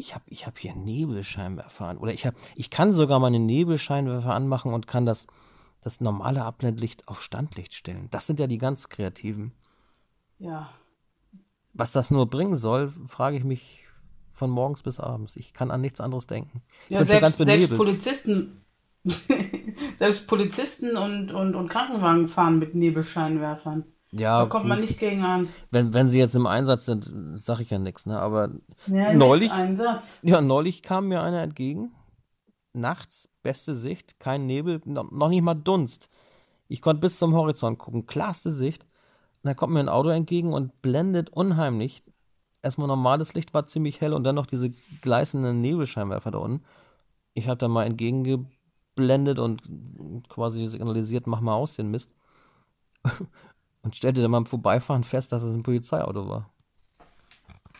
ich 0.00 0.14
habe 0.14 0.24
ich 0.26 0.46
hab 0.46 0.58
hier 0.58 0.74
Nebelscheinwerfer 0.74 1.86
an. 1.86 1.98
Oder 1.98 2.12
ich, 2.12 2.26
hab, 2.26 2.34
ich 2.56 2.70
kann 2.70 2.92
sogar 2.92 3.20
meine 3.20 3.38
Nebelscheinwerfer 3.38 4.34
anmachen 4.34 4.74
und 4.74 4.86
kann 4.86 5.06
das, 5.06 5.26
das 5.80 6.00
normale 6.00 6.44
Abblendlicht 6.44 7.06
auf 7.06 7.22
Standlicht 7.22 7.74
stellen. 7.74 8.08
Das 8.10 8.26
sind 8.26 8.40
ja 8.40 8.46
die 8.46 8.58
ganz 8.58 8.88
Kreativen. 8.88 9.52
Ja. 10.38 10.70
Was 11.72 11.92
das 11.92 12.10
nur 12.10 12.28
bringen 12.28 12.56
soll, 12.56 12.90
frage 13.06 13.36
ich 13.36 13.44
mich 13.44 13.86
von 14.32 14.50
morgens 14.50 14.82
bis 14.82 14.98
abends. 14.98 15.36
Ich 15.36 15.52
kann 15.52 15.70
an 15.70 15.80
nichts 15.80 16.00
anderes 16.00 16.26
denken. 16.26 16.62
Ja, 16.88 17.04
selbst, 17.04 17.38
selbst. 17.38 17.76
Polizisten, 17.76 18.64
selbst 19.98 20.26
Polizisten 20.26 20.96
und, 20.96 21.30
und, 21.30 21.54
und 21.54 21.68
Krankenwagen 21.68 22.26
fahren 22.26 22.58
mit 22.58 22.74
Nebelscheinwerfern. 22.74 23.84
Ja, 24.12 24.40
Da 24.42 24.46
kommt 24.46 24.66
man 24.66 24.80
nicht 24.80 24.98
gegen 24.98 25.22
an. 25.22 25.48
wenn, 25.70 25.94
wenn 25.94 26.08
sie 26.08 26.18
jetzt 26.18 26.34
im 26.34 26.46
Einsatz 26.46 26.86
sind, 26.86 27.04
sage 27.38 27.62
ich 27.62 27.70
ja 27.70 27.78
nichts. 27.78 28.06
Ne? 28.06 28.20
Aber 28.20 28.50
Ja, 28.86 29.12
Neulich-. 29.12 29.50
Ja, 30.22 30.40
neulich 30.40 30.82
kam 30.82 31.08
mir 31.08 31.22
einer 31.22 31.42
entgegen. 31.42 31.92
Nachts, 32.72 33.28
beste 33.42 33.74
Sicht, 33.74 34.20
kein 34.20 34.46
Nebel, 34.46 34.80
no- 34.84 35.08
noch 35.10 35.28
nicht 35.28 35.42
mal 35.42 35.54
Dunst. 35.54 36.08
Ich 36.68 36.82
konnte 36.82 37.00
bis 37.00 37.18
zum 37.18 37.34
Horizont 37.34 37.78
gucken, 37.78 38.06
klarste 38.06 38.50
Sicht. 38.50 38.82
Und 38.82 39.48
dann 39.48 39.56
kommt 39.56 39.72
mir 39.72 39.80
ein 39.80 39.88
Auto 39.88 40.08
entgegen 40.10 40.52
und 40.52 40.80
blendet 40.82 41.30
unheimlich. 41.30 42.02
Erstmal 42.62 42.86
normales 42.88 43.34
Licht 43.34 43.54
war 43.54 43.66
ziemlich 43.66 44.00
hell 44.00 44.12
und 44.12 44.22
dann 44.24 44.34
noch 44.34 44.46
diese 44.46 44.70
gleißenden 45.00 45.60
Nebelscheinwerfer 45.60 46.30
da 46.30 46.38
unten. 46.38 46.62
Ich 47.34 47.48
habe 47.48 47.56
da 47.58 47.66
mal 47.68 47.86
entgegengeblendet 47.86 49.38
und 49.38 49.62
quasi 50.28 50.66
signalisiert, 50.66 51.26
mach 51.26 51.40
mal 51.40 51.54
aus 51.54 51.74
den 51.76 51.90
Mist. 51.90 52.10
Und 53.82 53.96
stellte 53.96 54.20
dann 54.22 54.32
beim 54.32 54.46
Vorbeifahren 54.46 55.04
fest, 55.04 55.32
dass 55.32 55.42
es 55.42 55.54
ein 55.54 55.62
Polizeiauto 55.62 56.28
war. 56.28 56.50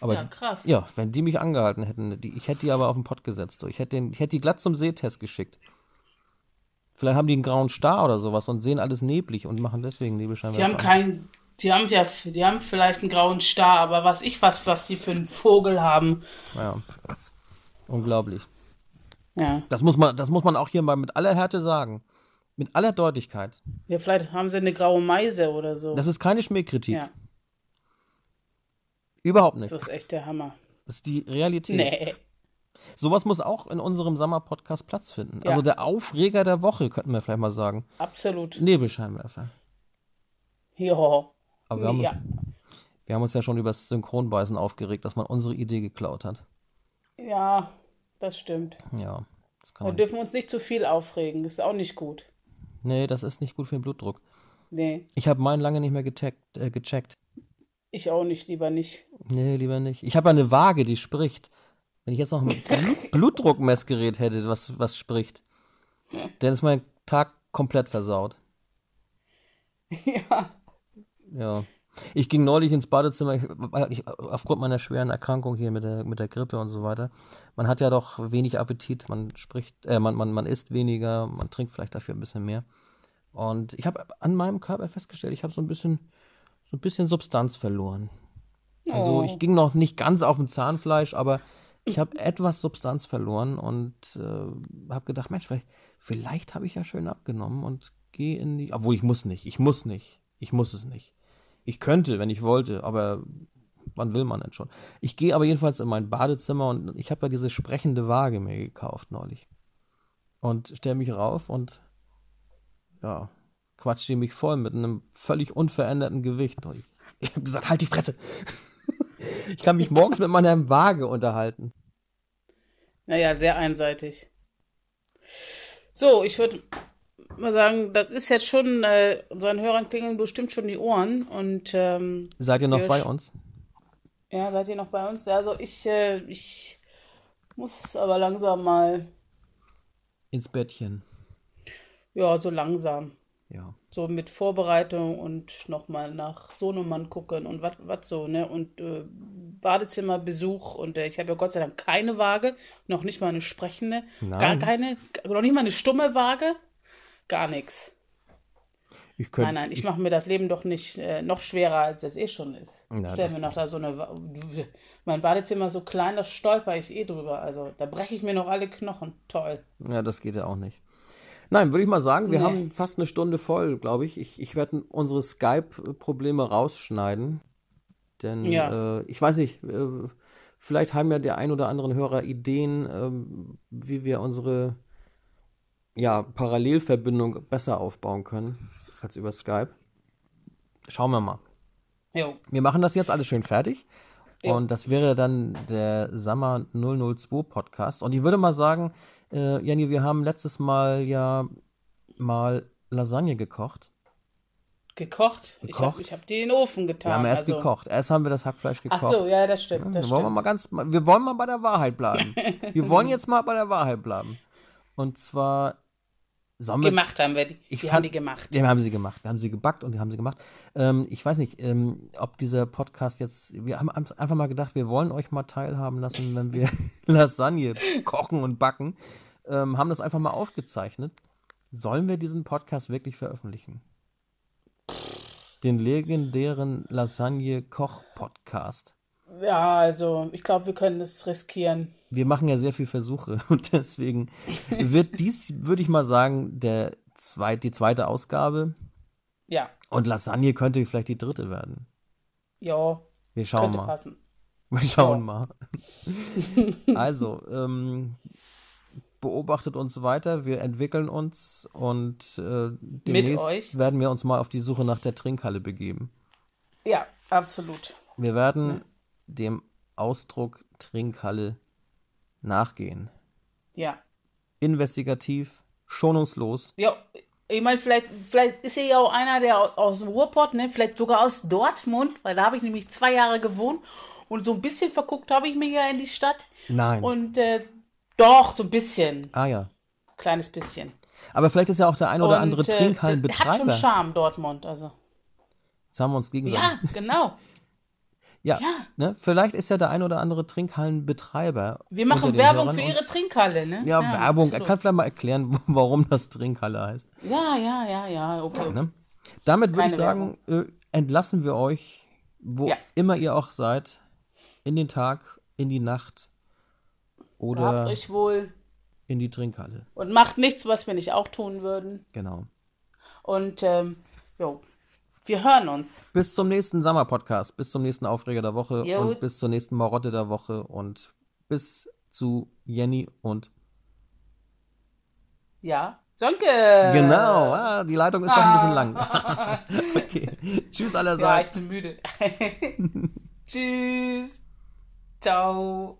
Aber 0.00 0.14
Ja, 0.14 0.24
krass. 0.24 0.64
ja, 0.64 0.86
wenn 0.96 1.12
die 1.12 1.20
mich 1.20 1.38
angehalten 1.38 1.82
hätten, 1.82 2.18
die, 2.20 2.34
ich 2.34 2.48
hätte 2.48 2.60
die 2.62 2.70
aber 2.72 2.88
auf 2.88 2.96
den 2.96 3.04
Pott 3.04 3.22
gesetzt. 3.22 3.62
Ich 3.64 3.78
hätte, 3.78 3.96
den, 3.96 4.12
ich 4.12 4.18
hätte 4.20 4.30
die 4.30 4.40
glatt 4.40 4.60
zum 4.60 4.74
Sehtest 4.74 5.20
geschickt. 5.20 5.58
Vielleicht 6.94 7.16
haben 7.16 7.26
die 7.26 7.34
einen 7.34 7.42
grauen 7.42 7.68
Star 7.68 8.04
oder 8.04 8.18
sowas 8.18 8.48
und 8.48 8.62
sehen 8.62 8.78
alles 8.78 9.02
neblig 9.02 9.46
und 9.46 9.60
machen 9.60 9.82
deswegen 9.82 10.16
Die 10.16 10.24
Nebelscheinwerfer. 10.24 10.64
haben 10.64 10.72
an. 10.72 10.78
keinen, 10.78 11.28
die 11.60 11.72
haben 11.72 11.88
ja, 11.90 12.06
die 12.24 12.44
haben 12.44 12.62
vielleicht 12.62 13.00
einen 13.00 13.10
grauen 13.10 13.40
Star, 13.40 13.78
aber 13.80 14.02
was 14.04 14.22
ich 14.22 14.40
was, 14.40 14.66
was 14.66 14.86
die 14.86 14.96
für 14.96 15.10
einen 15.10 15.28
Vogel 15.28 15.80
haben. 15.82 16.22
Ja. 16.54 16.76
Unglaublich. 17.88 18.42
Ja. 19.34 19.62
Das 19.68 19.82
muss 19.82 19.96
man, 19.96 20.16
das 20.16 20.30
muss 20.30 20.44
man 20.44 20.56
auch 20.56 20.68
hier 20.68 20.82
mal 20.82 20.96
mit 20.96 21.14
aller 21.16 21.34
Härte 21.34 21.60
sagen. 21.60 22.02
Mit 22.60 22.76
aller 22.76 22.92
Deutlichkeit. 22.92 23.62
ja, 23.88 23.98
vielleicht 23.98 24.32
haben 24.32 24.50
sie 24.50 24.58
eine 24.58 24.74
graue 24.74 25.00
Meise 25.00 25.50
oder 25.50 25.78
so. 25.78 25.94
Das 25.94 26.06
ist 26.06 26.20
keine 26.20 26.42
Schmähkritik. 26.42 26.94
ja, 26.94 27.08
Überhaupt 29.22 29.56
nicht. 29.56 29.72
das 29.72 29.80
ist 29.82 29.88
echt 29.88 30.12
der 30.12 30.26
Hammer. 30.26 30.54
Das 30.84 30.96
ist 30.96 31.06
die 31.06 31.20
Realität. 31.26 31.76
Nee. 31.76 32.14
Sowas 32.96 33.24
muss 33.24 33.40
auch 33.40 33.66
in 33.68 33.80
unserem 33.80 34.18
Sommer-Podcast 34.18 34.86
Platz 34.86 35.10
finden. 35.10 35.40
Ja. 35.42 35.52
Also 35.52 35.62
der 35.62 35.80
Aufreger 35.82 36.44
der 36.44 36.60
Woche, 36.60 36.90
könnten 36.90 37.12
wir 37.12 37.22
vielleicht 37.22 37.40
mal 37.40 37.50
sagen. 37.50 37.86
Absolut. 37.96 38.60
Nebelscheinwerfer. 38.60 39.48
Ja. 40.76 40.92
Aber 40.92 41.80
wir 41.80 41.88
haben, 41.88 42.00
ja. 42.00 42.20
wir 43.06 43.14
haben 43.14 43.22
uns 43.22 43.32
ja 43.32 43.40
schon 43.40 43.56
über 43.56 43.70
das 43.70 43.88
Synchronbeißen 43.88 44.58
aufgeregt, 44.58 45.06
dass 45.06 45.16
man 45.16 45.24
unsere 45.24 45.54
Idee 45.54 45.80
geklaut 45.80 46.26
hat. 46.26 46.44
Ja, 47.18 47.72
das 48.18 48.38
stimmt. 48.38 48.76
Ja, 48.98 49.24
das 49.62 49.72
kann 49.72 49.86
Wir 49.86 49.92
man. 49.92 49.96
dürfen 49.96 50.18
uns 50.18 50.34
nicht 50.34 50.50
zu 50.50 50.60
viel 50.60 50.84
aufregen. 50.84 51.46
Ist 51.46 51.62
auch 51.62 51.72
nicht 51.72 51.94
gut. 51.94 52.26
Nee, 52.82 53.06
das 53.06 53.22
ist 53.22 53.40
nicht 53.40 53.56
gut 53.56 53.68
für 53.68 53.76
den 53.76 53.82
Blutdruck. 53.82 54.20
Nee, 54.70 55.06
Ich 55.14 55.26
habe 55.28 55.42
meinen 55.42 55.60
lange 55.60 55.80
nicht 55.80 55.90
mehr 55.90 56.02
getaggt, 56.02 56.56
äh, 56.56 56.70
gecheckt. 56.70 57.18
ich 57.90 58.10
auch 58.10 58.24
nicht, 58.24 58.46
lieber 58.48 58.70
nicht. 58.70 59.06
Nee, 59.28 59.56
lieber 59.56 59.80
nicht. 59.80 60.02
Ich 60.04 60.16
habe 60.16 60.30
eine 60.30 60.50
Waage, 60.50 60.84
die 60.84 60.96
spricht. 60.96 61.50
Wenn 62.04 62.14
ich 62.14 62.18
jetzt 62.20 62.30
noch 62.30 62.42
ein 62.42 62.48
Blut 62.68 63.10
Blutdruckmessgerät 63.10 64.18
hätte, 64.18 64.46
was, 64.48 64.78
was 64.78 64.96
spricht, 64.96 65.42
dann 66.38 66.52
ist 66.52 66.62
mein 66.62 66.82
Tag 67.04 67.32
komplett 67.52 67.88
versaut. 67.88 68.36
ja. 70.04 70.54
Ja. 71.32 71.64
Ich 72.14 72.28
ging 72.28 72.44
neulich 72.44 72.72
ins 72.72 72.86
Badezimmer, 72.86 73.34
ich, 73.34 73.42
ich, 73.90 74.06
aufgrund 74.06 74.60
meiner 74.60 74.78
schweren 74.78 75.10
Erkrankung 75.10 75.56
hier 75.56 75.70
mit 75.70 75.84
der, 75.84 76.04
mit 76.04 76.18
der 76.18 76.28
Grippe 76.28 76.58
und 76.58 76.68
so 76.68 76.82
weiter. 76.82 77.10
Man 77.56 77.66
hat 77.66 77.80
ja 77.80 77.90
doch 77.90 78.30
wenig 78.30 78.60
Appetit, 78.60 79.08
man 79.08 79.32
spricht, 79.36 79.86
äh, 79.86 79.98
man, 79.98 80.14
man, 80.14 80.32
man 80.32 80.46
isst 80.46 80.72
weniger, 80.72 81.26
man 81.26 81.50
trinkt 81.50 81.72
vielleicht 81.72 81.94
dafür 81.94 82.14
ein 82.14 82.20
bisschen 82.20 82.44
mehr. 82.44 82.64
Und 83.32 83.74
ich 83.74 83.86
habe 83.86 84.06
an 84.20 84.34
meinem 84.34 84.60
Körper 84.60 84.88
festgestellt, 84.88 85.32
ich 85.32 85.42
habe 85.42 85.52
so 85.52 85.60
ein 85.60 85.66
bisschen, 85.66 85.98
so 86.64 86.76
ein 86.76 86.80
bisschen 86.80 87.06
Substanz 87.06 87.56
verloren. 87.56 88.10
Also 88.90 89.20
Oh. 89.20 89.22
ich 89.22 89.38
ging 89.38 89.54
noch 89.54 89.74
nicht 89.74 89.96
ganz 89.96 90.22
auf 90.22 90.36
dem 90.36 90.48
Zahnfleisch, 90.48 91.14
aber 91.14 91.40
ich 91.84 91.98
habe 91.98 92.18
etwas 92.18 92.60
Substanz 92.60 93.06
verloren 93.06 93.58
und 93.58 93.94
äh, 94.16 94.92
habe 94.92 95.04
gedacht, 95.04 95.30
Mensch, 95.30 95.46
vielleicht, 95.46 95.66
vielleicht 95.98 96.54
habe 96.54 96.66
ich 96.66 96.74
ja 96.74 96.84
schön 96.84 97.08
abgenommen 97.08 97.64
und 97.64 97.92
gehe 98.12 98.38
in 98.38 98.58
die. 98.58 98.72
Obwohl 98.72 98.94
ich 98.94 99.02
muss 99.02 99.24
nicht, 99.24 99.46
ich 99.46 99.58
muss 99.58 99.84
nicht, 99.84 100.20
ich 100.38 100.52
muss 100.52 100.74
es 100.74 100.84
nicht. 100.84 101.14
Ich 101.64 101.80
könnte, 101.80 102.18
wenn 102.18 102.30
ich 102.30 102.42
wollte, 102.42 102.84
aber 102.84 103.22
wann 103.94 104.14
will 104.14 104.24
man 104.24 104.40
denn 104.40 104.52
schon? 104.52 104.70
Ich 105.00 105.16
gehe 105.16 105.34
aber 105.34 105.44
jedenfalls 105.44 105.80
in 105.80 105.88
mein 105.88 106.10
Badezimmer 106.10 106.68
und 106.68 106.96
ich 106.96 107.10
habe 107.10 107.26
ja 107.26 107.28
diese 107.28 107.50
sprechende 107.50 108.08
Waage 108.08 108.40
mir 108.40 108.56
gekauft 108.56 109.10
neulich. 109.10 109.48
Und 110.40 110.72
stelle 110.74 110.94
mich 110.94 111.12
rauf 111.12 111.50
und 111.50 111.82
ja, 113.02 113.30
quatscht 113.76 114.08
die 114.08 114.16
mich 114.16 114.32
voll 114.32 114.56
mit 114.56 114.74
einem 114.74 115.02
völlig 115.12 115.54
unveränderten 115.54 116.22
Gewicht. 116.22 116.60
Ich, 116.72 116.84
ich 117.18 117.30
habe 117.30 117.42
gesagt, 117.42 117.68
halt 117.68 117.80
die 117.80 117.86
Fresse. 117.86 118.14
ich 119.48 119.58
kann 119.58 119.76
mich 119.76 119.90
morgens 119.90 120.18
mit 120.18 120.28
meiner 120.28 120.68
Waage 120.68 121.06
unterhalten. 121.06 121.72
Naja, 123.06 123.38
sehr 123.38 123.56
einseitig. 123.56 124.30
So, 125.92 126.22
ich 126.24 126.38
würde 126.38 126.62
mal 127.40 127.52
sagen, 127.52 127.92
das 127.92 128.08
ist 128.10 128.28
jetzt 128.28 128.46
schon, 128.46 128.84
äh, 128.84 129.22
unseren 129.28 129.60
Hörern 129.60 129.88
klingeln 129.88 130.16
bestimmt 130.16 130.52
schon 130.52 130.68
die 130.68 130.78
Ohren. 130.78 131.22
Und 131.28 131.72
ähm, 131.74 132.24
Seid 132.38 132.62
ihr 132.62 132.68
noch 132.68 132.86
bei 132.86 133.02
uns? 133.02 133.32
ja, 134.30 134.50
seid 134.50 134.68
ihr 134.68 134.76
noch 134.76 134.86
bei 134.88 135.08
uns? 135.08 135.24
Ja, 135.24 135.36
Also 135.36 135.58
ich, 135.58 135.84
äh, 135.86 136.18
ich 136.28 136.78
muss 137.56 137.96
aber 137.96 138.18
langsam 138.18 138.62
mal, 138.64 139.08
Ins 140.30 140.48
Bettchen. 140.48 141.02
ja, 142.14 142.38
so 142.38 142.50
langsam. 142.50 143.16
Ja. 143.48 143.74
So 143.90 144.06
mit 144.06 144.30
Vorbereitung 144.30 145.18
und 145.18 145.68
nochmal 145.68 146.14
nach 146.14 146.54
Sohnemann 146.54 147.10
gucken 147.10 147.46
und 147.46 147.60
was 147.62 148.08
so, 148.08 148.28
ne? 148.28 148.46
Und 148.48 148.80
äh, 148.80 149.02
Badezimmerbesuch 149.60 150.76
und 150.76 150.96
äh, 150.96 151.06
ich 151.08 151.18
habe 151.18 151.30
ja 151.30 151.34
Gott 151.34 151.50
sei 151.50 151.58
Dank 151.60 151.76
keine 151.76 152.16
Waage, 152.16 152.54
noch 152.86 153.02
nicht 153.02 153.20
mal 153.20 153.26
eine 153.28 153.40
sprechende, 153.40 154.04
gar 154.20 154.38
Nein. 154.54 154.58
keine, 154.60 154.96
noch 155.28 155.40
nicht 155.42 155.52
mal 155.52 155.60
eine 155.60 155.72
stumme 155.72 156.14
Waage, 156.14 156.54
gar 157.30 157.48
nichts. 157.48 157.92
Ich 159.16 159.30
könnte. 159.30 159.52
Nein, 159.52 159.62
nein, 159.64 159.72
ich 159.72 159.84
mache 159.84 160.00
mir 160.00 160.10
das 160.10 160.26
Leben 160.26 160.48
doch 160.48 160.64
nicht 160.64 160.98
äh, 160.98 161.22
noch 161.22 161.40
schwerer, 161.40 161.76
als 161.76 162.02
es 162.02 162.16
eh 162.16 162.26
schon 162.26 162.54
ist. 162.54 162.86
Ja, 162.92 163.10
Stell 163.12 163.30
mir 163.30 163.38
noch 163.38 163.52
da 163.52 163.66
so 163.66 163.76
eine. 163.76 164.08
Mein 165.04 165.20
Badezimmer 165.20 165.66
ist 165.66 165.74
so 165.74 165.82
klein, 165.82 166.16
da 166.16 166.24
stolper 166.24 166.76
ich 166.76 166.90
eh 166.90 167.04
drüber. 167.04 167.40
Also 167.42 167.70
da 167.76 167.86
breche 167.86 168.14
ich 168.14 168.22
mir 168.22 168.34
noch 168.34 168.48
alle 168.48 168.68
Knochen. 168.68 169.12
Toll. 169.28 169.62
Ja, 169.78 170.02
das 170.02 170.20
geht 170.20 170.36
ja 170.36 170.46
auch 170.46 170.56
nicht. 170.56 170.82
Nein, 171.50 171.72
würde 171.72 171.82
ich 171.82 171.88
mal 171.88 172.00
sagen, 172.00 172.30
wir 172.30 172.38
Nee. 172.38 172.44
haben 172.44 172.70
fast 172.70 172.98
eine 172.98 173.06
Stunde 173.06 173.36
voll, 173.38 173.78
glaube 173.78 174.04
ich. 174.06 174.18
Ich, 174.18 174.40
ich 174.40 174.54
werde 174.56 174.82
unsere 174.88 175.22
Skype-Probleme 175.22 176.48
rausschneiden. 176.48 177.40
Denn 178.22 178.44
Ja. 178.44 178.98
äh, 178.98 179.02
ich 179.06 179.20
weiß 179.20 179.36
nicht, 179.38 179.62
äh, 179.64 179.88
vielleicht 180.58 180.94
haben 180.94 181.10
ja 181.10 181.18
der 181.18 181.38
ein 181.38 181.50
oder 181.50 181.68
anderen 181.68 181.94
Hörer 181.94 182.22
Ideen, 182.22 182.88
ähm, 182.90 183.58
wie 183.70 184.04
wir 184.04 184.20
unsere 184.20 184.76
ja, 185.94 186.22
Parallelverbindung 186.22 187.46
besser 187.48 187.80
aufbauen 187.80 188.24
können 188.24 188.70
als 189.02 189.16
über 189.16 189.32
Skype. 189.32 189.70
Schauen 190.88 191.10
wir 191.10 191.20
mal. 191.20 191.38
Jo. 192.14 192.34
Wir 192.50 192.62
machen 192.62 192.82
das 192.82 192.94
jetzt 192.94 193.10
alles 193.10 193.26
schön 193.26 193.42
fertig. 193.42 193.86
Ja. 194.42 194.54
Und 194.54 194.70
das 194.70 194.88
wäre 194.88 195.14
dann 195.14 195.56
der 195.68 196.08
Summer 196.12 196.64
002 196.72 197.42
Podcast. 197.42 198.02
Und 198.02 198.14
ich 198.14 198.22
würde 198.22 198.38
mal 198.38 198.52
sagen, 198.52 198.92
äh, 199.32 199.62
Jenny, 199.62 199.90
wir 199.90 200.02
haben 200.02 200.24
letztes 200.24 200.58
Mal 200.58 201.02
ja 201.02 201.46
mal 202.16 202.66
Lasagne 202.88 203.36
gekocht. 203.36 203.92
Gekocht? 204.96 205.58
Ich 205.62 205.74
habe 205.74 205.86
Gekocht? 205.86 206.00
ich 206.00 206.12
hab 206.12 206.26
die 206.26 206.40
in 206.40 206.48
den 206.48 206.56
Ofen 206.56 206.86
getan. 206.86 207.10
Wir 207.10 207.14
haben 207.16 207.24
erst 207.26 207.48
also. 207.48 207.56
gekocht. 207.56 207.86
Erst 207.86 208.10
haben 208.10 208.24
wir 208.24 208.30
das 208.30 208.44
Hackfleisch 208.44 208.78
Ach 208.88 209.00
gekocht. 209.00 209.12
so, 209.12 209.26
ja, 209.26 209.46
das 209.46 209.62
stimmt. 209.62 209.94
Das 209.94 210.06
wir 210.06 210.10
wollen 210.10 210.22
wir 210.22 210.26
stimmt. 210.26 210.34
mal 210.34 210.42
ganz, 210.42 210.68
wir 210.92 211.06
wollen 211.06 211.22
mal 211.22 211.34
bei 211.34 211.46
der 211.46 211.62
Wahrheit 211.62 211.96
bleiben. 211.96 212.34
wir 212.72 212.88
wollen 212.88 213.08
jetzt 213.08 213.28
mal 213.28 213.42
bei 213.42 213.54
der 213.54 213.68
Wahrheit 213.68 214.02
bleiben. 214.02 214.38
Und 215.00 215.18
zwar, 215.18 215.76
wir, 216.58 216.76
Gemacht 216.90 217.18
haben 217.18 217.34
wir 217.34 217.46
die. 217.46 217.58
Ich 217.70 217.80
die 217.80 217.86
fand- 217.86 217.92
haben 217.94 218.02
die 218.02 218.10
gemacht. 218.10 218.48
Wir 218.50 218.68
haben 218.68 218.80
sie 218.80 218.90
gemacht. 218.90 219.24
Wir 219.24 219.30
haben 219.30 219.38
sie 219.38 219.50
gebackt 219.50 219.82
und 219.82 219.94
wir 219.94 220.00
haben 220.00 220.10
sie 220.10 220.18
gemacht. 220.18 220.36
Ähm, 220.74 221.06
ich 221.08 221.24
weiß 221.24 221.38
nicht, 221.38 221.58
ähm, 221.62 222.10
ob 222.18 222.36
dieser 222.36 222.66
Podcast 222.66 223.18
jetzt. 223.18 223.64
Wir 223.64 223.80
haben 223.80 223.88
einfach 223.88 224.34
mal 224.34 224.48
gedacht, 224.48 224.74
wir 224.74 224.90
wollen 224.90 225.10
euch 225.10 225.30
mal 225.30 225.44
teilhaben 225.44 225.98
lassen, 226.00 226.36
wenn 226.36 226.52
wir 226.52 226.68
Lasagne 227.06 227.72
kochen 228.04 228.42
und 228.42 228.58
backen. 228.58 228.94
Ähm, 229.46 229.78
haben 229.78 229.88
das 229.88 230.02
einfach 230.02 230.18
mal 230.18 230.28
aufgezeichnet. 230.30 231.12
Sollen 231.72 232.10
wir 232.10 232.18
diesen 232.18 232.44
Podcast 232.44 232.90
wirklich 232.90 233.16
veröffentlichen? 233.16 233.80
Den 235.64 235.78
legendären 235.78 236.84
Lasagne-Koch-Podcast. 236.88 238.94
Ja, 239.40 239.78
also 239.78 240.28
ich 240.32 240.42
glaube, 240.42 240.66
wir 240.66 240.74
können 240.74 240.98
das 240.98 241.26
riskieren. 241.26 241.94
Wir 242.10 242.26
machen 242.26 242.48
ja 242.48 242.56
sehr 242.56 242.72
viel 242.72 242.86
Versuche 242.86 243.38
und 243.48 243.72
deswegen 243.72 244.30
wird 244.68 245.20
dies, 245.20 245.54
würde 245.66 245.82
ich 245.82 245.88
mal 245.88 246.04
sagen, 246.04 246.58
der 246.58 246.96
zweit, 247.14 247.64
die 247.64 247.70
zweite 247.70 248.08
Ausgabe. 248.08 248.74
Ja, 249.46 249.68
Und 249.88 250.06
Lasagne 250.06 250.54
könnte 250.54 250.84
vielleicht 250.86 251.08
die 251.08 251.18
dritte 251.18 251.50
werden. 251.50 251.86
ja, 252.60 253.00
Wir 253.34 253.44
schauen 253.44 253.74
mal. 253.74 253.86
passen. 253.86 254.16
Wir 254.70 254.82
schauen 254.82 255.22
mal. 255.22 255.48
Also, 256.94 257.42
ähm, 257.50 258.16
beobachtet 259.20 259.74
uns 259.76 260.00
weiter, 260.02 260.44
wir 260.44 260.60
entwickeln 260.60 261.08
uns 261.08 261.68
und 261.72 262.38
äh, 262.38 262.70
demnächst 262.80 263.76
werden 263.76 264.00
wir 264.00 264.10
uns 264.10 264.24
mal 264.24 264.38
auf 264.38 264.48
die 264.48 264.60
Suche 264.60 264.84
nach 264.84 264.98
der 264.98 265.14
Trinkhalle 265.14 265.60
begeben. 265.60 266.10
Ja, 266.84 267.06
absolut. 267.28 267.94
Wir 268.16 268.34
werden 268.34 268.82
dem 269.34 269.62
Ausdruck 269.96 270.64
Trinkhalle 270.78 271.56
nachgehen. 272.42 273.10
Ja. 273.74 273.98
Investigativ, 274.60 275.62
schonungslos. 275.86 276.72
Ja, 276.76 276.94
ich 277.48 277.62
meine, 277.62 277.78
vielleicht, 277.78 278.06
vielleicht 278.30 278.62
ist 278.64 278.74
hier 278.74 278.84
ja 278.84 278.98
auch 278.98 279.12
einer, 279.12 279.40
der 279.40 279.58
au- 279.58 279.72
aus 279.76 279.98
dem 280.00 280.08
Ruhrpott, 280.08 280.54
ne? 280.54 280.70
vielleicht 280.70 280.96
sogar 280.98 281.22
aus 281.22 281.42
Dortmund, 281.42 282.12
weil 282.22 282.34
da 282.36 282.44
habe 282.44 282.56
ich 282.56 282.62
nämlich 282.62 282.88
zwei 282.90 283.12
Jahre 283.14 283.40
gewohnt 283.40 283.80
und 284.28 284.44
so 284.44 284.52
ein 284.52 284.60
bisschen 284.60 284.90
verguckt 284.92 285.30
habe 285.30 285.48
ich 285.48 285.56
mich 285.56 285.72
ja 285.72 285.88
in 285.88 285.98
die 285.98 286.06
Stadt. 286.06 286.36
Nein. 286.68 287.02
Und 287.02 287.36
äh, 287.38 287.64
doch, 288.16 288.52
so 288.52 288.62
ein 288.62 288.70
bisschen, 288.70 289.26
ah 289.32 289.46
ja. 289.46 289.68
kleines 290.16 290.50
bisschen. 290.50 290.92
Aber 291.32 291.50
vielleicht 291.50 291.70
ist 291.70 291.80
ja 291.80 291.88
auch 291.88 291.96
der 291.96 292.10
ein 292.10 292.22
oder 292.22 292.36
und, 292.36 292.42
andere 292.42 292.62
äh, 292.62 292.64
Hat 292.64 292.70
schon 292.72 292.78
Trinkhallenbetreiber. 292.86 293.70
Charme, 293.72 294.14
Dortmund, 294.14 294.64
also. 294.66 294.90
Jetzt 295.88 296.00
haben 296.00 296.12
wir 296.12 296.18
uns 296.18 296.30
gegenseitig. 296.30 296.62
Ja, 296.62 296.78
genau. 296.92 297.32
Ja, 298.42 298.58
Ja. 298.60 298.86
Ne? 298.96 299.14
Vielleicht 299.18 299.54
ist 299.54 299.68
ja 299.70 299.76
der 299.76 299.90
ein 299.90 300.02
oder 300.02 300.18
andere 300.18 300.46
Trinkhallenbetreiber. 300.46 301.80
Wir 301.90 302.06
machen 302.06 302.34
Werbung 302.34 302.72
für 302.72 302.80
ihre 302.80 303.02
Trinkhalle, 303.04 303.66
ne? 303.66 303.82
Ja, 303.84 304.00
Werbung. 304.00 304.52
Er 304.52 304.60
kann 304.60 304.78
vielleicht 304.78 304.94
mal 304.94 305.04
erklären, 305.04 305.58
warum 305.66 306.08
das 306.08 306.28
Trinkhalle 306.28 306.80
heißt. 306.80 307.10
Ja, 307.22 307.56
ja, 307.56 307.86
ja, 307.88 308.06
ja, 308.06 308.42
okay. 308.42 308.60
okay. 308.60 308.72
Ne? 308.72 308.92
Damit 309.44 309.74
würde 309.76 309.88
ich 309.88 309.94
sagen, 309.96 310.38
äh, 310.48 310.64
entlassen 310.92 311.44
wir 311.44 311.54
euch, 311.54 312.08
wo 312.40 312.68
Ja. 312.68 312.76
immer 312.94 313.16
ihr 313.16 313.34
auch 313.36 313.50
seid, 313.50 314.00
in 314.64 314.76
den 314.76 314.88
Tag, 314.88 315.22
in 315.56 315.68
die 315.68 315.80
Nacht 315.80 316.28
Habt 317.18 317.28
oder 317.38 317.86
euch 317.86 318.08
wohl 318.10 318.52
in 319.06 319.18
die 319.18 319.28
Trinkhalle. 319.30 319.86
und 319.94 320.12
macht 320.12 320.38
nichts, 320.38 320.66
was 320.66 320.86
wir 320.86 320.94
nicht 320.94 321.12
auch 321.12 321.28
tun 321.28 321.62
würden. 321.62 322.04
Genau. 322.12 322.44
Und 323.22 323.62
ähm, 323.62 323.96
jo, 324.38 324.60
wir 325.30 325.44
hören 325.44 325.68
uns. 325.68 326.02
Bis 326.12 326.34
zum 326.34 326.48
nächsten 326.48 326.82
Sommer-Podcast, 326.82 327.56
bis 327.56 327.70
zum 327.70 327.82
nächsten 327.82 328.04
Aufreger 328.04 328.42
der 328.42 328.54
Woche 328.54 328.82
Jo. 328.84 329.00
und 329.00 329.20
bis 329.20 329.38
zur 329.38 329.48
nächsten 329.48 329.76
Marotte 329.76 330.10
der 330.10 330.28
Woche 330.28 330.64
und 330.64 331.14
bis 331.48 331.88
zu 332.08 332.50
Jenny 332.64 333.08
und 333.22 333.52
Ja. 335.60 336.00
Sonke! 336.14 336.44
Genau, 336.92 337.52
ah, 337.54 337.84
die 337.84 337.94
Leitung 337.94 338.24
ist 338.24 338.30
doch 338.36 338.42
ein 338.44 338.52
bisschen 338.54 338.72
lang. 338.72 338.96
okay. 339.96 340.36
Tschüss 340.70 340.78
Ja, 340.80 340.86
ich 340.86 340.96
allerseits. 340.96 341.54
bin 341.54 341.68
müde. 341.68 341.98
Tschüss. 343.46 344.42
Ciao. 345.20 345.98